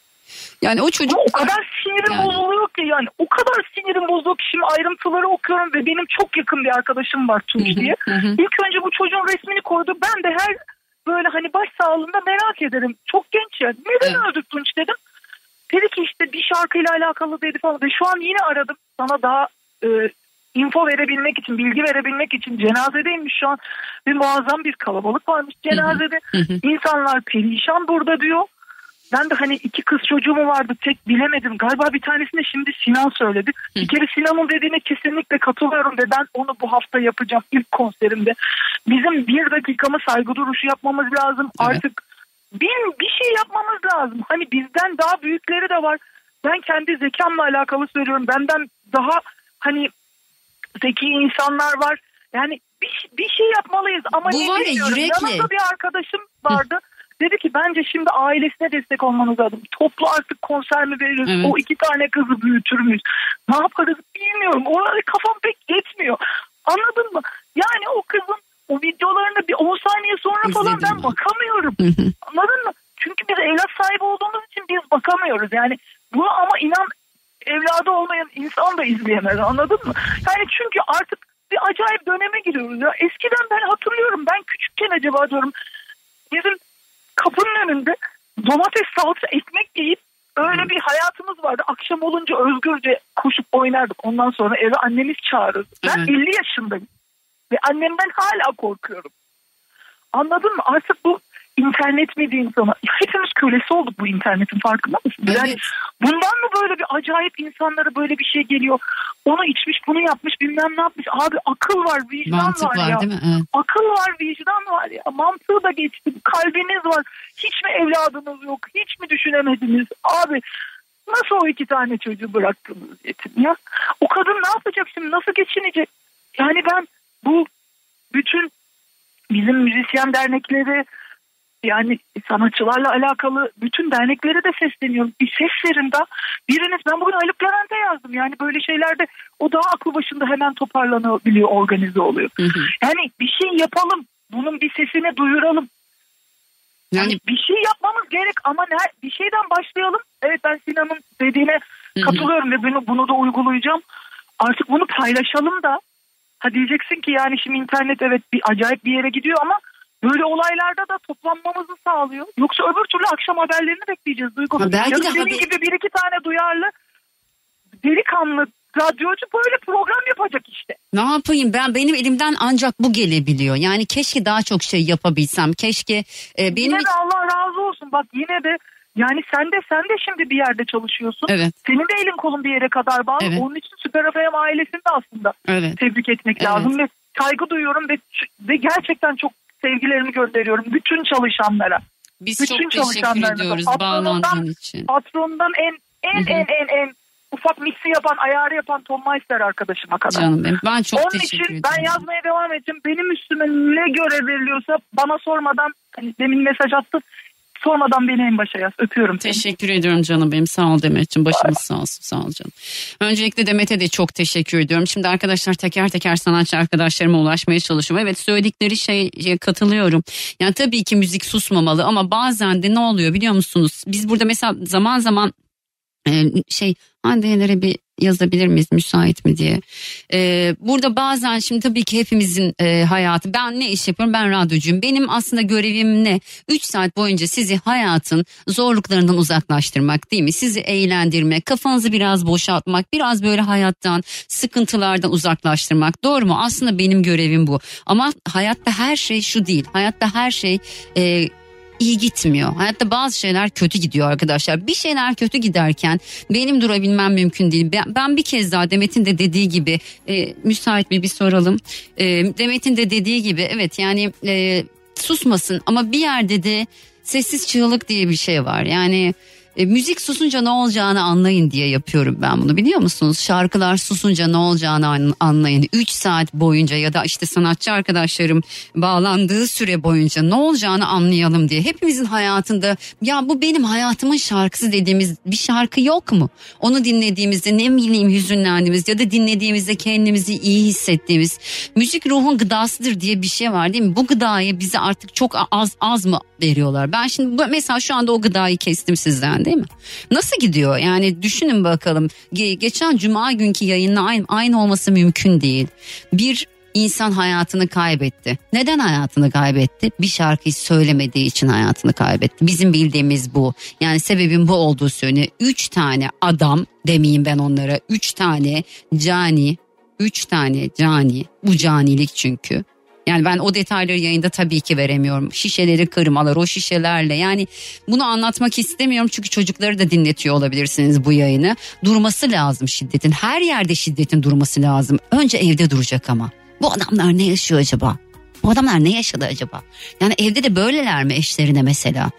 [0.62, 2.28] Yani o çocuk Ama o kadar sinirim Yani.
[2.28, 6.64] bozuluyor ki yani o kadar sinirim bozuluyor ki şimdi ayrıntıları okuyorum ve benim çok yakın
[6.64, 7.96] bir arkadaşım var Tunç diye.
[8.00, 8.28] hı hı.
[8.28, 9.94] İlk önce bu çocuğun resmini koydu.
[10.04, 10.56] Ben de her
[11.08, 12.96] böyle hani baş sağlığında merak ederim.
[13.06, 13.70] Çok genç ya.
[13.70, 14.28] Neden Evet.
[14.30, 14.96] öldü Tunç dedim.
[15.74, 17.82] Dedi ki işte bir şarkıyla alakalı dedi falan.
[17.84, 18.76] Ve şu an yine aradım.
[19.00, 19.48] Sana daha
[19.84, 19.88] e,
[20.56, 23.58] info verebilmek için, bilgi verebilmek için cenazedeymiş şu an.
[24.08, 26.20] Ve muazzam bir kalabalık varmış cenazede.
[26.26, 26.60] Hı hı.
[26.64, 28.44] İnsanlar perişan burada diyor.
[29.14, 31.58] Ben de hani iki kız çocuğum vardı tek bilemedim.
[31.58, 33.52] Galiba bir tanesini şimdi Sinan söyledi.
[33.76, 38.34] Bir kere Sinan'ın dediğine kesinlikle katılıyorum ve ben onu bu hafta yapacağım ilk konserimde.
[38.88, 41.52] Bizim bir dakikamı saygı duruşu yapmamız lazım.
[41.62, 41.70] Evet.
[41.70, 42.04] Artık
[42.54, 44.22] bir, bir şey yapmamız lazım.
[44.28, 45.98] Hani bizden daha büyükleri de var.
[46.46, 48.26] Ben kendi zekamla alakalı söylüyorum.
[48.28, 49.20] Benden daha
[49.60, 49.90] hani
[50.82, 52.00] zeki insanlar var.
[52.34, 55.02] Yani bir, bir şey yapmalıyız ama Bu var ya, yürekli.
[55.02, 56.80] Yanımda bir arkadaşım vardı.
[57.22, 59.62] Dedi ki bence şimdi ailesine destek olmanız lazım.
[59.72, 61.30] Toplu artık konser mi veririz?
[61.30, 61.46] Evet.
[61.46, 63.02] O iki tane kızı büyütür müyüz?
[63.50, 64.64] Ne yaparız bilmiyorum.
[64.66, 66.18] Orada kafam pek yetmiyor.
[66.66, 67.22] Anladın mı?
[67.56, 71.76] Yani o kızın o videolarını bir 10 saniye sonra falan İzledim ben bakamıyorum.
[72.28, 72.72] Anladın mı?
[72.98, 75.50] Çünkü biz evlat sahibi olduğumuz için biz bakamıyoruz.
[75.54, 75.78] Yani
[76.14, 76.88] bunu ama inan
[77.46, 79.94] evladı olmayan insan da izleyemez anladın mı?
[80.28, 81.20] Yani çünkü artık
[81.52, 82.92] bir acayip döneme giriyoruz ya.
[83.00, 85.52] Eskiden ben hatırlıyorum ben küçükken acaba diyorum
[86.34, 86.58] bizim
[87.16, 87.96] kapının önünde
[88.46, 90.00] domates salça ekmek yiyip
[90.38, 91.64] öyle bir hayatımız vardı.
[91.68, 94.06] Akşam olunca özgürce koşup oynardık.
[94.06, 95.76] Ondan sonra eve annemiz çağırırdı.
[95.84, 96.10] Ben Evet.
[96.10, 96.88] 50 yaşındayım.
[97.52, 99.12] Ve annemden hala korkuyorum.
[100.14, 100.62] Anladın mı?
[100.66, 101.20] Artık bu
[101.58, 102.74] internet mi diyeyim sana?
[102.86, 105.24] Hepimiz kölesi olduk bu internetin farkında mısın?
[105.28, 105.60] Yani Evet.
[106.02, 108.80] bundan mı böyle bir acayip insanlara böyle bir şey geliyor?
[109.26, 111.06] Onu içmiş, bunu yapmış, bilmem ne yapmış.
[111.12, 113.00] Abi akıl var, vicdan Mantık var, var ya.
[113.02, 113.20] değil mi?
[113.26, 113.44] Evet.
[113.54, 115.04] Akıl var, vicdan var ya.
[115.14, 116.12] Mantığı da geçti.
[116.24, 117.04] Kalbiniz var.
[117.38, 118.60] Hiç mi evladınız yok?
[118.76, 119.88] Hiç mi düşünemediniz?
[120.04, 120.42] Abi
[121.08, 123.56] nasıl o iki tane çocuğu bıraktınız yetim ya?
[124.02, 125.12] O kadın ne yapacak şimdi?
[125.12, 125.90] Nasıl geçinecek?
[126.40, 126.88] Yani ben
[127.26, 127.46] bu
[128.14, 128.52] bütün
[129.32, 130.86] bizim müzisyen dernekleri
[131.66, 135.14] yani sanatçılarla alakalı bütün derneklere de sesleniyorum.
[135.22, 136.06] Bir ses verin da
[136.50, 138.14] biriniz ben bugün Haluk Levent'e yazdım.
[138.14, 139.08] Yani böyle şeylerde
[139.40, 142.30] o daha aklı başında hemen toparlanabiliyor, organize oluyor.
[142.38, 142.60] Hı hı.
[142.84, 144.06] Yani bir şey yapalım.
[144.32, 145.70] Bunun bir sesini duyuralım.
[146.92, 150.02] Yani Yani bir şey yapmamız gerek ama ne, bir şeyden başlayalım.
[150.22, 151.60] Evet ben Sinan'ın dediğine
[152.06, 153.82] katılıyorum ve bunu, bunu da uygulayacağım.
[154.40, 155.80] Artık bunu paylaşalım da.
[156.40, 159.60] Ha diyeceksin ki yani şimdi internet evet bir acayip bir yere gidiyor ama
[160.10, 162.26] böyle olaylarda da toplanmamızı sağlıyor.
[162.38, 164.60] Yoksa öbür türlü akşam haberlerini bekleyeceğiz Duygu.
[164.60, 166.66] Ha, belki Ya de senin haber- gibi bir iki tane duyarlı
[167.84, 168.48] delikanlı
[168.82, 170.74] radyocu böyle program yapacak işte.
[170.94, 173.56] ne yapayım ben benim elimden ancak bu gelebiliyor.
[173.56, 175.54] Yani keşke daha çok şey yapabilsem.
[175.54, 176.04] Keşke
[176.40, 177.92] e, benim Yine de Allah razı olsun.
[177.92, 178.58] Bak yine de
[178.96, 181.28] yani sen de sen de şimdi bir yerde çalışıyorsun.
[181.30, 181.54] Evet.
[181.68, 183.20] Senin de elin kolun bir yere kadar bağlı.
[183.24, 183.40] Evet.
[183.42, 185.78] Onun için Süper FM ailesini de aslında evet.
[185.78, 186.48] tebrik etmek Evet.
[186.50, 186.88] lazım ve
[187.22, 187.98] saygı duyuyorum ve,
[188.42, 189.32] ve gerçekten çok
[189.66, 191.80] sevgilerimi gönderiyorum bütün çalışanlara.
[192.22, 194.86] Biz Bütün çok teşekkür ediyoruz bağlandığın için.
[194.86, 195.74] Patrondan en
[196.10, 196.30] en Hı hı.
[196.34, 196.94] en en en
[197.32, 200.22] ufak miksi yapan, ayarı yapan Tom Meister arkadaşıma kadar.
[200.22, 200.60] Canım benim.
[200.66, 201.62] Ben çok Onun teşekkür için ederim.
[201.78, 202.82] ben yazmaya devam edeceğim.
[202.86, 207.02] Benim üstüme ne görev veriliyorsa bana sormadan hani demin mesaj attın.
[207.66, 208.72] Sormadan beni en başa yaz.
[208.80, 209.34] Öpüyorum seni.
[209.34, 210.48] Teşekkür ediyorum canım benim.
[210.48, 211.26] Sağ ol Demet'ciğim.
[211.26, 212.02] Başımız sağ olsun.
[212.02, 212.52] Sağ ol canım.
[213.00, 214.88] Öncelikle Demet'e de çok teşekkür ediyorum.
[214.88, 218.08] Şimdi arkadaşlar teker teker sanatçı arkadaşlarıma ulaşmaya çalışıyorum.
[218.08, 220.04] Evet söyledikleri şeye katılıyorum.
[220.40, 223.84] Yani tabii ki müzik susmamalı ama bazen de ne oluyor biliyor musunuz?
[223.88, 225.34] Biz burada mesela zaman zaman
[226.08, 229.62] e, şey Hande'lere bir yazabilir miyiz müsait mi diye.
[230.14, 234.82] Ee, burada bazen şimdi tabii ki hepimizin e, hayatı ben ne iş yapıyorum ben radyocuyum.
[234.82, 236.20] Benim aslında görevim ne?
[236.50, 240.32] 3 saat boyunca sizi hayatın zorluklarından uzaklaştırmak değil mi?
[240.32, 246.04] Sizi eğlendirmek, kafanızı biraz boşaltmak, biraz böyle hayattan, sıkıntılardan uzaklaştırmak.
[246.04, 246.38] Doğru mu?
[246.40, 247.60] Aslında benim görevim bu.
[247.86, 249.66] Ama hayatta her şey şu değil.
[249.74, 250.60] Hayatta her şey
[250.98, 251.30] e,
[251.80, 252.56] iyi gitmiyor.
[252.56, 254.68] Hayatta bazı şeyler kötü gidiyor arkadaşlar.
[254.68, 256.00] Bir şeyler kötü giderken
[256.30, 257.72] benim durabilmem mümkün değil.
[257.72, 261.58] Ben, ben bir kez daha Demet'in de dediği gibi e, müsait bir bir soralım.
[261.98, 262.06] E,
[262.38, 264.64] Demet'in de dediği gibi evet yani e,
[264.96, 266.68] susmasın ama bir yerde de
[267.04, 268.64] sessiz çığlık diye bir şey var.
[268.64, 269.14] Yani
[269.58, 273.20] e, müzik susunca ne olacağını anlayın diye yapıyorum ben bunu biliyor musunuz?
[273.20, 275.70] Şarkılar susunca ne olacağını an- anlayın.
[275.74, 278.42] 3 saat boyunca ya da işte sanatçı arkadaşlarım
[278.76, 281.62] bağlandığı süre boyunca ne olacağını anlayalım diye.
[281.62, 286.30] Hepimizin hayatında ya bu benim hayatımın şarkısı dediğimiz bir şarkı yok mu?
[286.60, 291.40] Onu dinlediğimizde ne bileyim hüzünlendiğimiz ya da dinlediğimizde kendimizi iyi hissettiğimiz
[291.76, 293.96] müzik ruhun gıdasıdır diye bir şey var değil mi?
[293.96, 296.92] Bu gıdayı bize artık çok az az mı veriyorlar?
[296.92, 299.66] Ben şimdi mesela şu anda o gıdayı kestim sizden değil mi?
[300.12, 300.78] Nasıl gidiyor?
[300.78, 302.08] Yani düşünün bakalım.
[302.34, 305.68] Ge- geçen cuma günkü yayınla aynı, aynı olması mümkün değil.
[306.14, 308.38] Bir İnsan hayatını kaybetti.
[308.54, 309.92] Neden hayatını kaybetti?
[310.02, 312.48] Bir şarkıyı söylemediği için hayatını kaybetti.
[312.48, 313.54] Bizim bildiğimiz bu.
[313.82, 315.28] Yani sebebin bu olduğu söyleniyor.
[315.40, 317.80] Üç tane adam demeyeyim ben onlara.
[317.90, 318.64] Üç tane
[318.98, 319.58] cani.
[320.00, 321.26] Üç tane cani.
[321.44, 322.64] Bu canilik çünkü.
[323.08, 325.34] Yani ben o detayları yayında tabii ki veremiyorum.
[325.34, 327.48] Şişeleri kırmalar o şişelerle yani
[327.88, 331.56] bunu anlatmak istemiyorum çünkü çocukları da dinletiyor olabilirsiniz bu yayını.
[331.84, 333.12] Durması lazım şiddetin.
[333.12, 335.00] Her yerde şiddetin durması lazım.
[335.12, 336.32] Önce evde duracak ama.
[336.62, 337.98] Bu adamlar ne yaşıyor acaba?
[338.44, 339.62] Bu adamlar ne yaşadı acaba?
[340.02, 342.12] Yani evde de böyleler mi eşlerine mesela?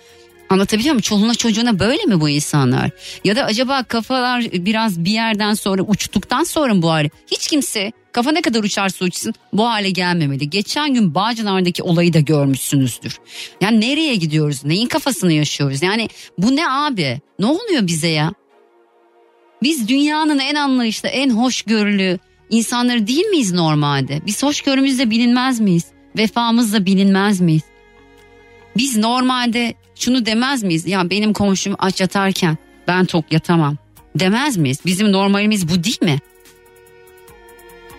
[0.48, 1.02] Anlatabiliyor muyum?
[1.02, 2.90] Çoluğuna çocuğuna böyle mi bu insanlar?
[3.24, 7.10] Ya da acaba kafalar biraz bir yerden sonra uçtuktan sonra mı bu hale?
[7.30, 10.50] Hiç kimse kafa ne kadar uçarsa uçsun bu hale gelmemeli.
[10.50, 13.18] Geçen gün Bağcılar'daki olayı da görmüşsünüzdür.
[13.60, 14.64] Yani nereye gidiyoruz?
[14.64, 15.82] Neyin kafasını yaşıyoruz?
[15.82, 16.08] Yani
[16.38, 17.20] bu ne abi?
[17.38, 18.32] Ne oluyor bize ya?
[19.62, 22.18] Biz dünyanın en anlayışlı, en hoşgörülü
[22.50, 24.20] insanları değil miyiz normalde?
[24.26, 25.84] Biz hoşgörümüzle bilinmez miyiz?
[26.18, 27.62] Vefamızla bilinmez miyiz?
[28.76, 30.86] Biz normalde şunu demez miyiz?
[30.86, 32.56] Ya benim komşum aç yatarken
[32.88, 33.76] ben tok yatamam.
[34.18, 34.78] Demez miyiz?
[34.86, 36.18] Bizim normalimiz bu değil mi?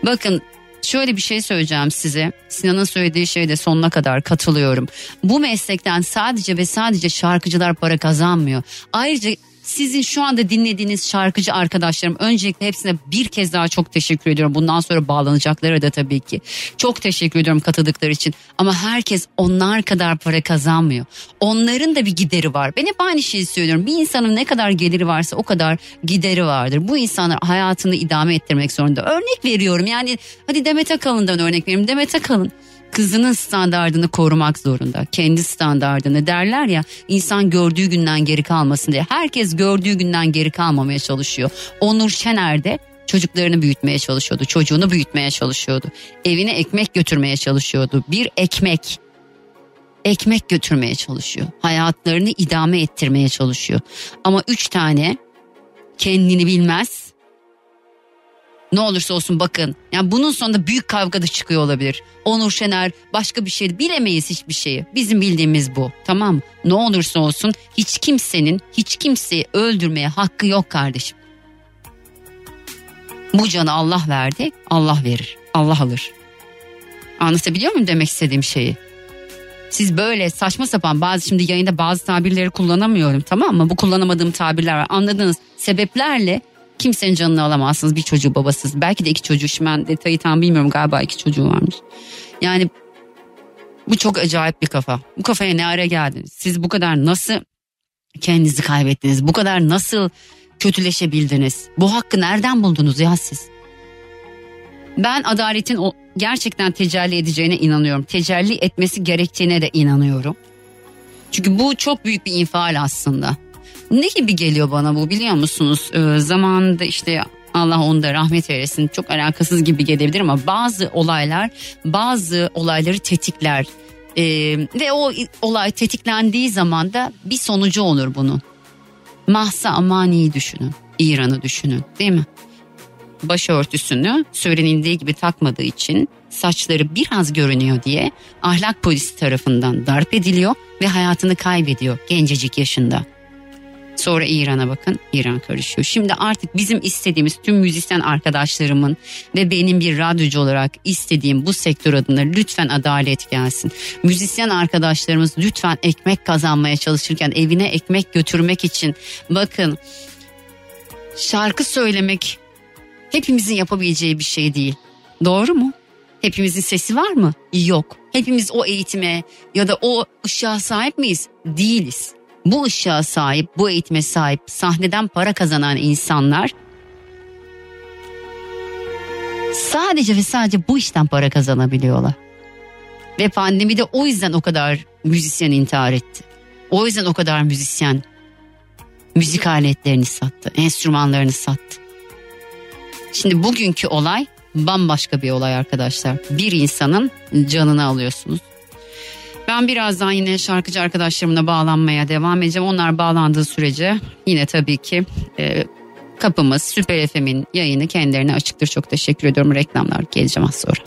[0.04, 0.41] Bakın
[0.82, 2.32] şöyle bir şey söyleyeceğim size.
[2.50, 4.88] Sinan'ın söylediği şeyde sonuna kadar katılıyorum.
[5.24, 8.64] Bu meslekten sadece ve sadece şarkıcılar para kazanmıyor.
[8.93, 9.32] Ayrıca
[9.68, 14.55] sizin şu anda dinlediğiniz şarkıcı arkadaşlarım öncelikle hepsine bir kez daha çok teşekkür ediyorum.
[14.55, 16.41] Bundan sonra bağlanacaklara da tabii ki.
[16.78, 18.34] Çok teşekkür ediyorum katıldıkları için.
[18.57, 21.05] Ama herkes onlar kadar para kazanmıyor.
[21.39, 22.72] Onların da bir gideri var.
[22.78, 23.86] Ben hep aynı şeyi söylüyorum.
[23.86, 26.88] Bir insanın ne kadar geliri varsa o kadar gideri vardır.
[26.88, 29.01] Bu insanlar hayatını idame ettirmek zorunda.
[29.01, 31.88] Örnek veriyorum yani hadi Demet Akalın'dan örnek vereyim.
[31.88, 32.51] Demet Akalın
[32.91, 35.05] kızının standardını korumak zorunda.
[35.11, 39.05] Kendi standardını derler ya insan gördüğü günden geri kalmasın diye.
[39.09, 41.49] Herkes gördüğü günden geri kalmamaya çalışıyor.
[41.81, 44.45] Onur Şener de çocuklarını büyütmeye çalışıyordu.
[44.45, 45.88] Çocuğunu büyütmeye çalışıyordu.
[46.25, 48.03] Evine ekmek götürmeye çalışıyordu.
[48.07, 48.99] Bir ekmek
[50.05, 51.47] ekmek götürmeye çalışıyor.
[51.61, 53.79] Hayatlarını idame ettirmeye çalışıyor.
[54.23, 55.17] Ama üç tane
[55.97, 57.07] kendini bilmez,
[58.72, 59.76] ne olursa olsun bakın.
[59.91, 62.03] Yani bunun sonunda büyük kavga da çıkıyor olabilir.
[62.26, 64.86] Onur Şener başka bir şey bilemeyiz hiçbir şeyi.
[64.95, 65.91] Bizim bildiğimiz bu.
[66.05, 66.41] Tamam mı?
[66.65, 71.18] Ne olursa olsun hiç kimsenin hiç kimseyi öldürmeye hakkı yok kardeşim.
[73.34, 75.38] Bu canı Allah verdi, Allah verir.
[75.53, 76.11] Allah alır.
[77.20, 78.76] Anlatabiliyor muyum demek istediğim şeyi?
[79.70, 83.70] Siz böyle saçma sapan bazı şimdi yayında bazı tabirleri kullanamıyorum tamam mı?
[83.70, 84.88] Bu kullanamadığım tabirler var.
[84.89, 86.41] Anladığınız sebeplerle
[86.80, 88.82] kimsenin canını alamazsınız bir çocuğu babasız.
[88.82, 91.75] Belki de iki çocuğu şimdi ben detayı tam bilmiyorum galiba iki çocuğu varmış.
[92.41, 92.69] Yani
[93.88, 94.99] bu çok acayip bir kafa.
[95.17, 96.34] Bu kafaya ne ara geldiniz?
[96.34, 97.34] Siz bu kadar nasıl
[98.21, 99.28] kendinizi kaybettiniz?
[99.28, 100.09] Bu kadar nasıl
[100.59, 101.69] kötüleşebildiniz?
[101.78, 103.47] Bu hakkı nereden buldunuz ya siz?
[104.97, 108.03] Ben adaletin o gerçekten tecelli edeceğine inanıyorum.
[108.03, 110.36] Tecelli etmesi gerektiğine de inanıyorum.
[111.32, 113.38] Çünkü bu çok büyük bir infial aslında.
[113.91, 115.91] Ne gibi geliyor bana bu biliyor musunuz?
[115.93, 117.23] Ee, zamanında işte
[117.53, 121.49] Allah onda rahmet eylesin çok alakasız gibi gelebilir ama bazı olaylar
[121.85, 123.65] bazı olayları tetikler.
[124.17, 124.23] Ee,
[124.79, 125.11] ve o
[125.41, 128.41] olay tetiklendiği zaman da bir sonucu olur bunun.
[129.27, 130.71] Mahsa Amani'yi düşünün.
[130.99, 132.25] İran'ı düşünün değil mi?
[133.23, 138.11] Başörtüsünü söylenildiği gibi takmadığı için saçları biraz görünüyor diye
[138.41, 143.05] ahlak polisi tarafından darp ediliyor ve hayatını kaybediyor gencecik yaşında.
[143.98, 145.86] Sonra İran'a bakın İran karışıyor.
[145.86, 148.98] Şimdi artık bizim istediğimiz tüm müzisyen arkadaşlarımın
[149.36, 153.72] ve benim bir radyocu olarak istediğim bu sektör adına lütfen adalet gelsin.
[154.04, 158.95] Müzisyen arkadaşlarımız lütfen ekmek kazanmaya çalışırken evine ekmek götürmek için
[159.30, 159.78] bakın
[161.18, 162.38] şarkı söylemek
[163.12, 164.76] hepimizin yapabileceği bir şey değil.
[165.26, 165.72] Doğru mu?
[166.22, 167.34] Hepimizin sesi var mı?
[167.54, 167.98] Yok.
[168.14, 169.24] Hepimiz o eğitime
[169.56, 171.28] ya da o ışığa sahip miyiz?
[171.45, 172.18] Değiliz
[172.52, 176.52] bu ışığa sahip, bu eğitime sahip, sahneden para kazanan insanlar
[179.54, 182.14] sadece ve sadece bu işten para kazanabiliyorlar.
[183.20, 186.24] Ve pandemide o yüzden o kadar müzisyen intihar etti.
[186.70, 188.04] O yüzden o kadar müzisyen
[189.16, 191.78] müzik aletlerini sattı, enstrümanlarını sattı.
[193.14, 194.26] Şimdi bugünkü olay
[194.56, 196.18] bambaşka bir olay arkadaşlar.
[196.30, 197.12] Bir insanın
[197.48, 198.39] canını alıyorsunuz.
[199.48, 202.68] Ben birazdan yine şarkıcı arkadaşlarımla bağlanmaya devam edeceğim.
[202.68, 205.06] Onlar bağlandığı sürece yine tabii ki
[205.39, 205.64] e,
[206.20, 208.68] kapımız Süper FM'in yayını kendilerine açıktır.
[208.68, 209.56] Çok teşekkür ediyorum.
[209.56, 210.80] Reklamlar geleceğim az sonra.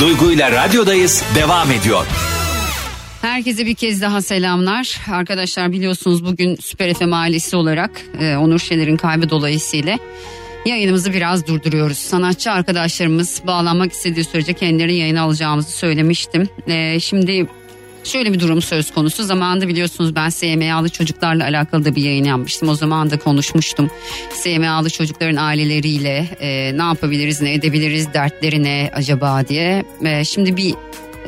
[0.00, 2.06] Duygu ile radyodayız devam ediyor.
[3.22, 4.98] Herkese bir kez daha selamlar.
[5.12, 7.90] Arkadaşlar biliyorsunuz bugün Süper FM ailesi olarak
[8.20, 9.98] e, Onur Şener'in kaybı dolayısıyla
[10.66, 11.98] yayınımızı biraz durduruyoruz.
[11.98, 16.48] Sanatçı arkadaşlarımız bağlanmak istediği sürece kendilerini yayına alacağımızı söylemiştim.
[16.68, 17.46] Ee, şimdi
[18.04, 19.24] Şöyle bir durum söz konusu.
[19.24, 22.68] Zamanında biliyorsunuz ben SMA'lı çocuklarla alakalı da bir yayın yapmıştım.
[22.68, 23.90] O zaman da konuşmuştum.
[24.34, 29.84] SMA'lı çocukların aileleriyle e, ne yapabiliriz, ne edebiliriz, dertleri ne acaba diye.
[30.04, 30.74] E, şimdi bir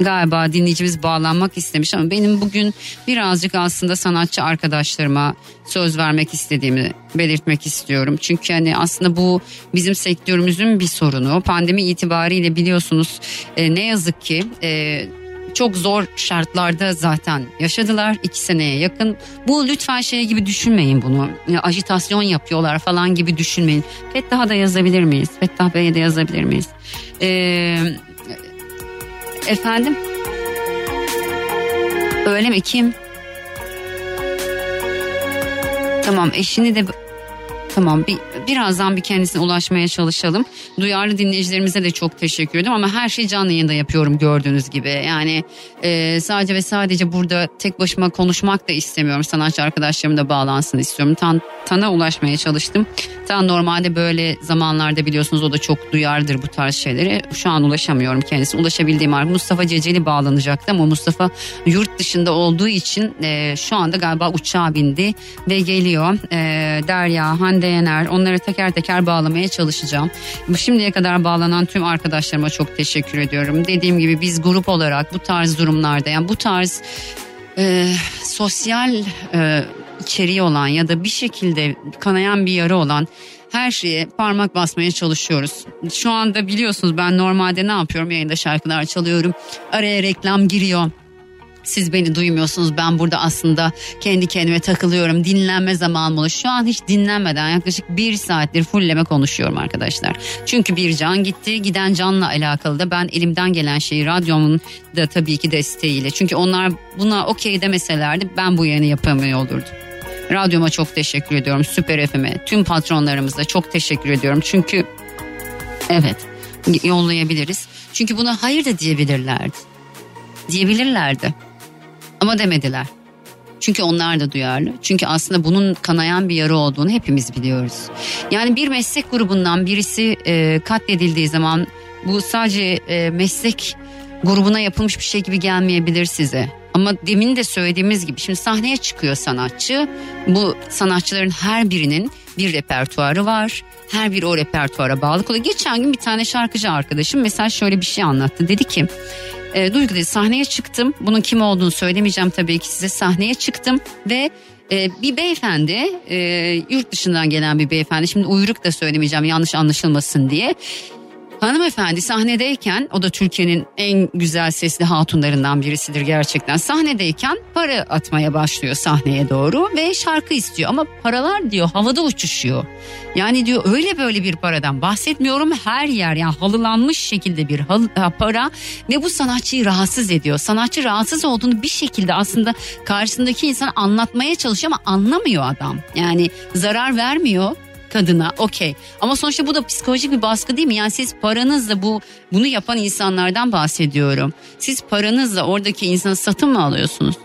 [0.00, 2.74] galiba dinleyicimiz bağlanmak istemiş ama benim bugün
[3.06, 5.34] birazcık aslında sanatçı arkadaşlarıma
[5.64, 8.16] söz vermek istediğimi belirtmek istiyorum.
[8.20, 9.40] Çünkü hani aslında bu
[9.74, 11.40] bizim sektörümüzün bir sorunu.
[11.40, 13.20] Pandemi itibariyle biliyorsunuz
[13.56, 15.02] e, ne yazık ki e,
[15.54, 19.16] çok zor şartlarda zaten yaşadılar iki seneye yakın.
[19.48, 21.28] Bu lütfen şey gibi düşünmeyin bunu.
[21.48, 23.84] Ya, ajitasyon yapıyorlar falan gibi düşünmeyin.
[24.12, 25.28] Fettah'a da yazabilir miyiz?
[25.40, 26.68] Fettah Bey'e de yazabilir miyiz?
[27.22, 27.78] Ee,
[29.46, 29.96] efendim?
[32.26, 32.60] Öyle mi?
[32.60, 32.94] Kim?
[36.04, 36.84] Tamam eşini de
[37.74, 38.18] Tamam bir,
[38.48, 40.44] birazdan bir kendisine ulaşmaya çalışalım.
[40.80, 45.02] Duyarlı dinleyicilerimize de çok teşekkür ederim ama her şeyi canlı yayında yapıyorum gördüğünüz gibi.
[45.06, 45.44] Yani
[45.82, 49.24] e, sadece ve sadece burada tek başıma konuşmak da istemiyorum.
[49.24, 51.14] Sanatçı arkadaşlarım da bağlansın istiyorum.
[51.14, 52.86] Tan, Tan'a ulaşmaya çalıştım.
[53.28, 57.22] Tan normalde böyle zamanlarda biliyorsunuz o da çok duyardır bu tarz şeyleri.
[57.34, 58.60] Şu an ulaşamıyorum kendisine.
[58.60, 59.22] Ulaşabildiğim var.
[59.22, 61.30] Mustafa Ceceli bağlanacaktı ama Mustafa
[61.66, 65.14] yurt dışında olduğu için e, şu anda galiba uçağa bindi
[65.48, 66.18] ve geliyor.
[66.32, 66.38] E,
[66.88, 70.10] Derya, Hande Yener onları teker teker bağlamaya çalışacağım.
[70.56, 73.66] Şimdiye kadar bağlanan tüm arkadaşlarıma çok teşekkür ediyorum.
[73.66, 76.82] Dediğim gibi biz grup olarak bu tarz durumlarda yani bu tarz
[77.58, 77.94] e,
[78.24, 78.94] sosyal
[79.34, 79.64] e,
[80.00, 83.08] içeriği olan ya da bir şekilde kanayan bir yara olan
[83.52, 85.64] her şeye parmak basmaya çalışıyoruz.
[85.92, 89.32] Şu anda biliyorsunuz ben normalde ne yapıyorum yayında şarkılar çalıyorum.
[89.72, 90.90] Araya reklam giriyor.
[91.64, 96.28] Siz beni duymuyorsunuz ben burada aslında kendi kendime takılıyorum dinlenme zamanım olur.
[96.28, 100.16] Şu an hiç dinlenmeden yaklaşık bir saattir fulleme konuşuyorum arkadaşlar.
[100.46, 104.60] Çünkü bir can gitti giden canla alakalı da ben elimden gelen şeyi radyomun
[104.96, 106.10] da tabii ki desteğiyle.
[106.10, 109.62] Çünkü onlar buna okey demeselerdi ben bu yayını yapamıyor olurdum.
[110.30, 114.40] Radyoma çok teşekkür ediyorum Süper FM'e tüm patronlarımıza çok teşekkür ediyorum.
[114.44, 114.86] Çünkü
[115.90, 116.16] evet
[116.84, 117.66] yollayabiliriz.
[117.92, 119.56] Çünkü buna hayır da diyebilirlerdi.
[120.50, 121.34] Diyebilirlerdi.
[122.22, 122.86] Ama demediler.
[123.60, 124.72] Çünkü onlar da duyarlı.
[124.82, 127.72] Çünkü aslında bunun kanayan bir yara olduğunu hepimiz biliyoruz.
[128.30, 131.66] Yani bir meslek grubundan birisi e, katledildiği zaman
[132.06, 133.76] bu sadece e, meslek
[134.24, 136.48] grubuna yapılmış bir şey gibi gelmeyebilir size.
[136.74, 139.88] Ama demin de söylediğimiz gibi şimdi sahneye çıkıyor sanatçı.
[140.26, 143.62] Bu sanatçıların her birinin bir repertuarı var.
[143.90, 145.44] Her biri o repertuara bağlı oluyor.
[145.44, 148.48] Geçen gün bir tane şarkıcı arkadaşım mesela şöyle bir şey anlattı.
[148.48, 148.86] Dedi ki
[149.54, 150.94] e, Duygu dedi sahneye çıktım.
[151.00, 152.88] Bunun kim olduğunu söylemeyeceğim tabii ki size.
[152.88, 154.30] Sahneye çıktım ve
[154.72, 156.16] e, bir beyefendi e,
[156.70, 158.08] yurt dışından gelen bir beyefendi.
[158.08, 160.54] Şimdi uyruk da söylemeyeceğim yanlış anlaşılmasın diye.
[161.42, 166.56] Hanımefendi sahnedeyken o da Türkiye'nin en güzel sesli hatunlarından birisidir gerçekten.
[166.56, 172.64] Sahnedeyken para atmaya başlıyor sahneye doğru ve şarkı istiyor ama paralar diyor havada uçuşuyor.
[173.16, 177.88] Yani diyor öyle böyle bir paradan bahsetmiyorum her yer yani halılanmış şekilde bir halı,
[178.18, 178.50] para
[178.90, 180.38] ve bu sanatçıyı rahatsız ediyor.
[180.38, 185.78] Sanatçı rahatsız olduğunu bir şekilde aslında karşısındaki insan anlatmaya çalışıyor ama anlamıyor adam.
[185.94, 187.56] Yani zarar vermiyor
[187.92, 188.74] kadına okey.
[189.00, 190.74] Ama sonuçta bu da psikolojik bir baskı değil mi?
[190.74, 192.00] Yani siz paranızla bu
[192.32, 194.32] bunu yapan insanlardan bahsediyorum.
[194.58, 197.16] Siz paranızla oradaki insanı satın mı alıyorsunuz?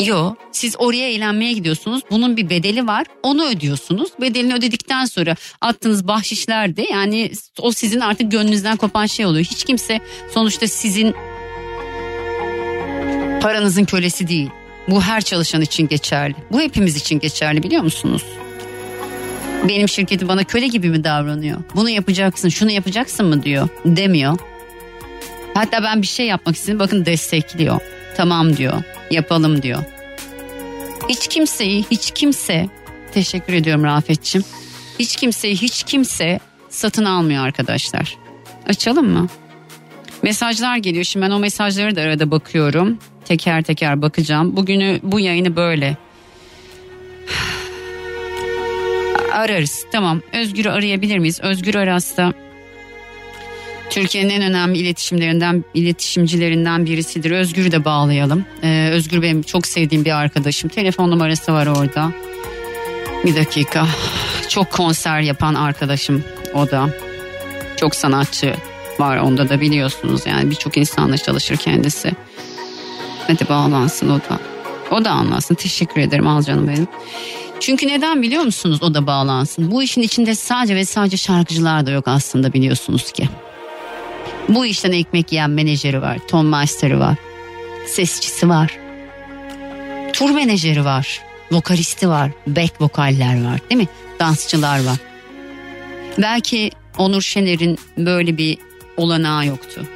[0.00, 6.08] Yok siz oraya eğlenmeye gidiyorsunuz bunun bir bedeli var onu ödüyorsunuz bedelini ödedikten sonra attığınız
[6.08, 10.00] bahşişler de yani o sizin artık gönlünüzden kopan şey oluyor hiç kimse
[10.34, 11.14] sonuçta sizin
[13.40, 14.50] paranızın kölesi değil
[14.88, 18.22] bu her çalışan için geçerli bu hepimiz için geçerli biliyor musunuz?
[19.68, 21.58] Benim şirketim bana köle gibi mi davranıyor?
[21.74, 23.68] Bunu yapacaksın, şunu yapacaksın mı diyor.
[23.84, 24.38] Demiyor.
[25.54, 27.80] Hatta ben bir şey yapmak istedim bakın destekliyor.
[28.16, 28.82] Tamam diyor.
[29.10, 29.82] Yapalım diyor.
[31.08, 32.68] Hiç kimseyi, hiç kimse
[33.12, 34.44] teşekkür ediyorum Rafetçim.
[34.98, 38.16] Hiç kimseyi, hiç kimse satın almıyor arkadaşlar.
[38.66, 39.28] Açalım mı?
[40.22, 41.04] Mesajlar geliyor.
[41.04, 42.98] Şimdi ben o mesajları da arada bakıyorum.
[43.24, 44.56] Teker teker bakacağım.
[44.56, 45.96] Bugünü bu yayını böyle
[49.38, 49.86] ararız.
[49.92, 51.40] Tamam Özgür'ü arayabilir miyiz?
[51.42, 52.32] Özgür Aras'ta
[53.90, 57.30] Türkiye'nin en önemli iletişimlerinden iletişimcilerinden birisidir.
[57.30, 58.44] Özgür'ü de bağlayalım.
[58.62, 60.68] Ee, Özgür benim çok sevdiğim bir arkadaşım.
[60.68, 62.12] Telefon numarası var orada.
[63.24, 63.86] Bir dakika.
[64.48, 66.24] Çok konser yapan arkadaşım
[66.54, 66.90] o da.
[67.76, 68.54] Çok sanatçı
[68.98, 72.12] var onda da biliyorsunuz yani birçok insanla çalışır kendisi.
[73.26, 74.38] Hadi bağlansın o da.
[74.90, 75.54] O da anlasın.
[75.54, 76.86] Teşekkür ederim al canım benim.
[77.60, 79.70] Çünkü neden biliyor musunuz o da bağlansın.
[79.70, 83.28] Bu işin içinde sadece ve sadece şarkıcılar da yok aslında biliyorsunuz ki.
[84.48, 87.16] Bu işten ekmek yiyen menajeri var, ton master'ı var,
[87.86, 88.78] sesçisi var,
[90.12, 93.88] tur menajeri var, vokalisti var, back vokaller var değil mi?
[94.20, 94.96] Dansçılar var.
[96.18, 98.58] Belki Onur Şener'in böyle bir
[98.96, 99.86] olanağı yoktu.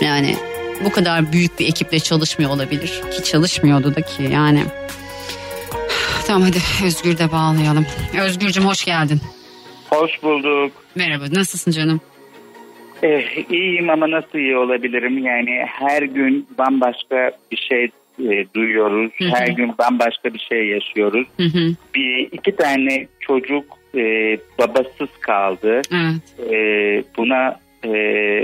[0.00, 0.36] Yani
[0.84, 4.64] bu kadar büyük bir ekiple çalışmıyor olabilir ki çalışmıyordu da ki yani.
[6.32, 7.86] Tamam hadi Özgür de bağlayalım.
[8.24, 9.20] Özgürcüm hoş geldin.
[9.90, 10.72] Hoş bulduk.
[10.94, 12.00] Merhaba nasılsın canım?
[13.02, 15.18] Eh, iyiyim ama nasıl iyi olabilirim?
[15.18, 17.84] Yani her gün bambaşka bir şey
[18.18, 19.12] e, duyuyoruz.
[19.18, 19.28] Hı hı.
[19.28, 21.26] Her gün bambaşka bir şey yaşıyoruz.
[21.36, 21.74] Hı hı.
[21.94, 23.64] Bir iki tane çocuk
[23.94, 24.00] e,
[24.58, 25.82] babasız kaldı.
[25.92, 26.52] Evet.
[26.52, 26.56] E,
[27.16, 27.90] buna e,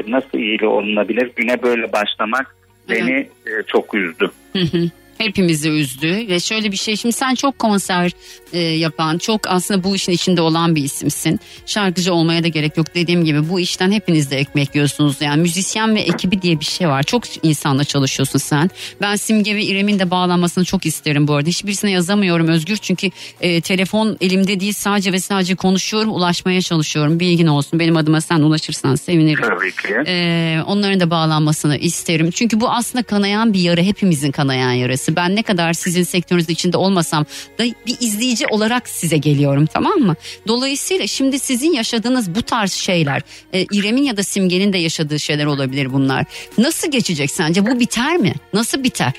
[0.09, 1.31] nasıl iyi olunabilir?
[1.37, 2.57] Güne böyle başlamak
[2.91, 4.31] beni e, çok üzdü.
[4.53, 4.91] Hı hı.
[5.19, 6.29] Hepimizi üzdü.
[6.29, 8.13] Ve şöyle bir şey şimdi sen çok konser
[8.53, 11.41] e, yapan çok aslında bu işin içinde olan bir isimsin.
[11.67, 15.17] Şarkıcı olmaya da gerek yok dediğim gibi bu işten hepiniz de ekmek yiyorsunuz.
[15.21, 17.03] Yani müzisyen ve ekibi diye bir şey var.
[17.03, 18.71] Çok insanla çalışıyorsun sen.
[19.01, 21.49] Ben Simge ve İrem'in de bağlanmasını çok isterim bu arada.
[21.49, 27.21] Hiçbirisine yazamıyorum Özgür çünkü e, telefon elimde değil sadece ve sadece konuşuyorum ulaşmaya çalışıyorum.
[27.21, 29.45] Bilgin olsun benim adıma sen ulaşırsan sevinirim.
[29.45, 30.11] Tabii ki.
[30.11, 32.31] Ee, onların da bağlanmasını isterim.
[32.31, 35.17] Çünkü bu aslında kanayan bir yara hepimizin kanayan yarası.
[35.17, 37.27] Ben ne kadar sizin sektörünüzün içinde olmasam
[37.59, 40.15] da bir izleyici olarak size geliyorum tamam mı?
[40.49, 43.23] Dolayısıyla şimdi sizin yaşadığınız bu tarz şeyler
[43.53, 46.25] e, İrem'in ya da Simge'nin de yaşadığı şeyler olabilir bunlar.
[46.59, 47.67] Nasıl geçecek sence?
[47.67, 48.33] Bu biter mi?
[48.53, 49.13] Nasıl biter?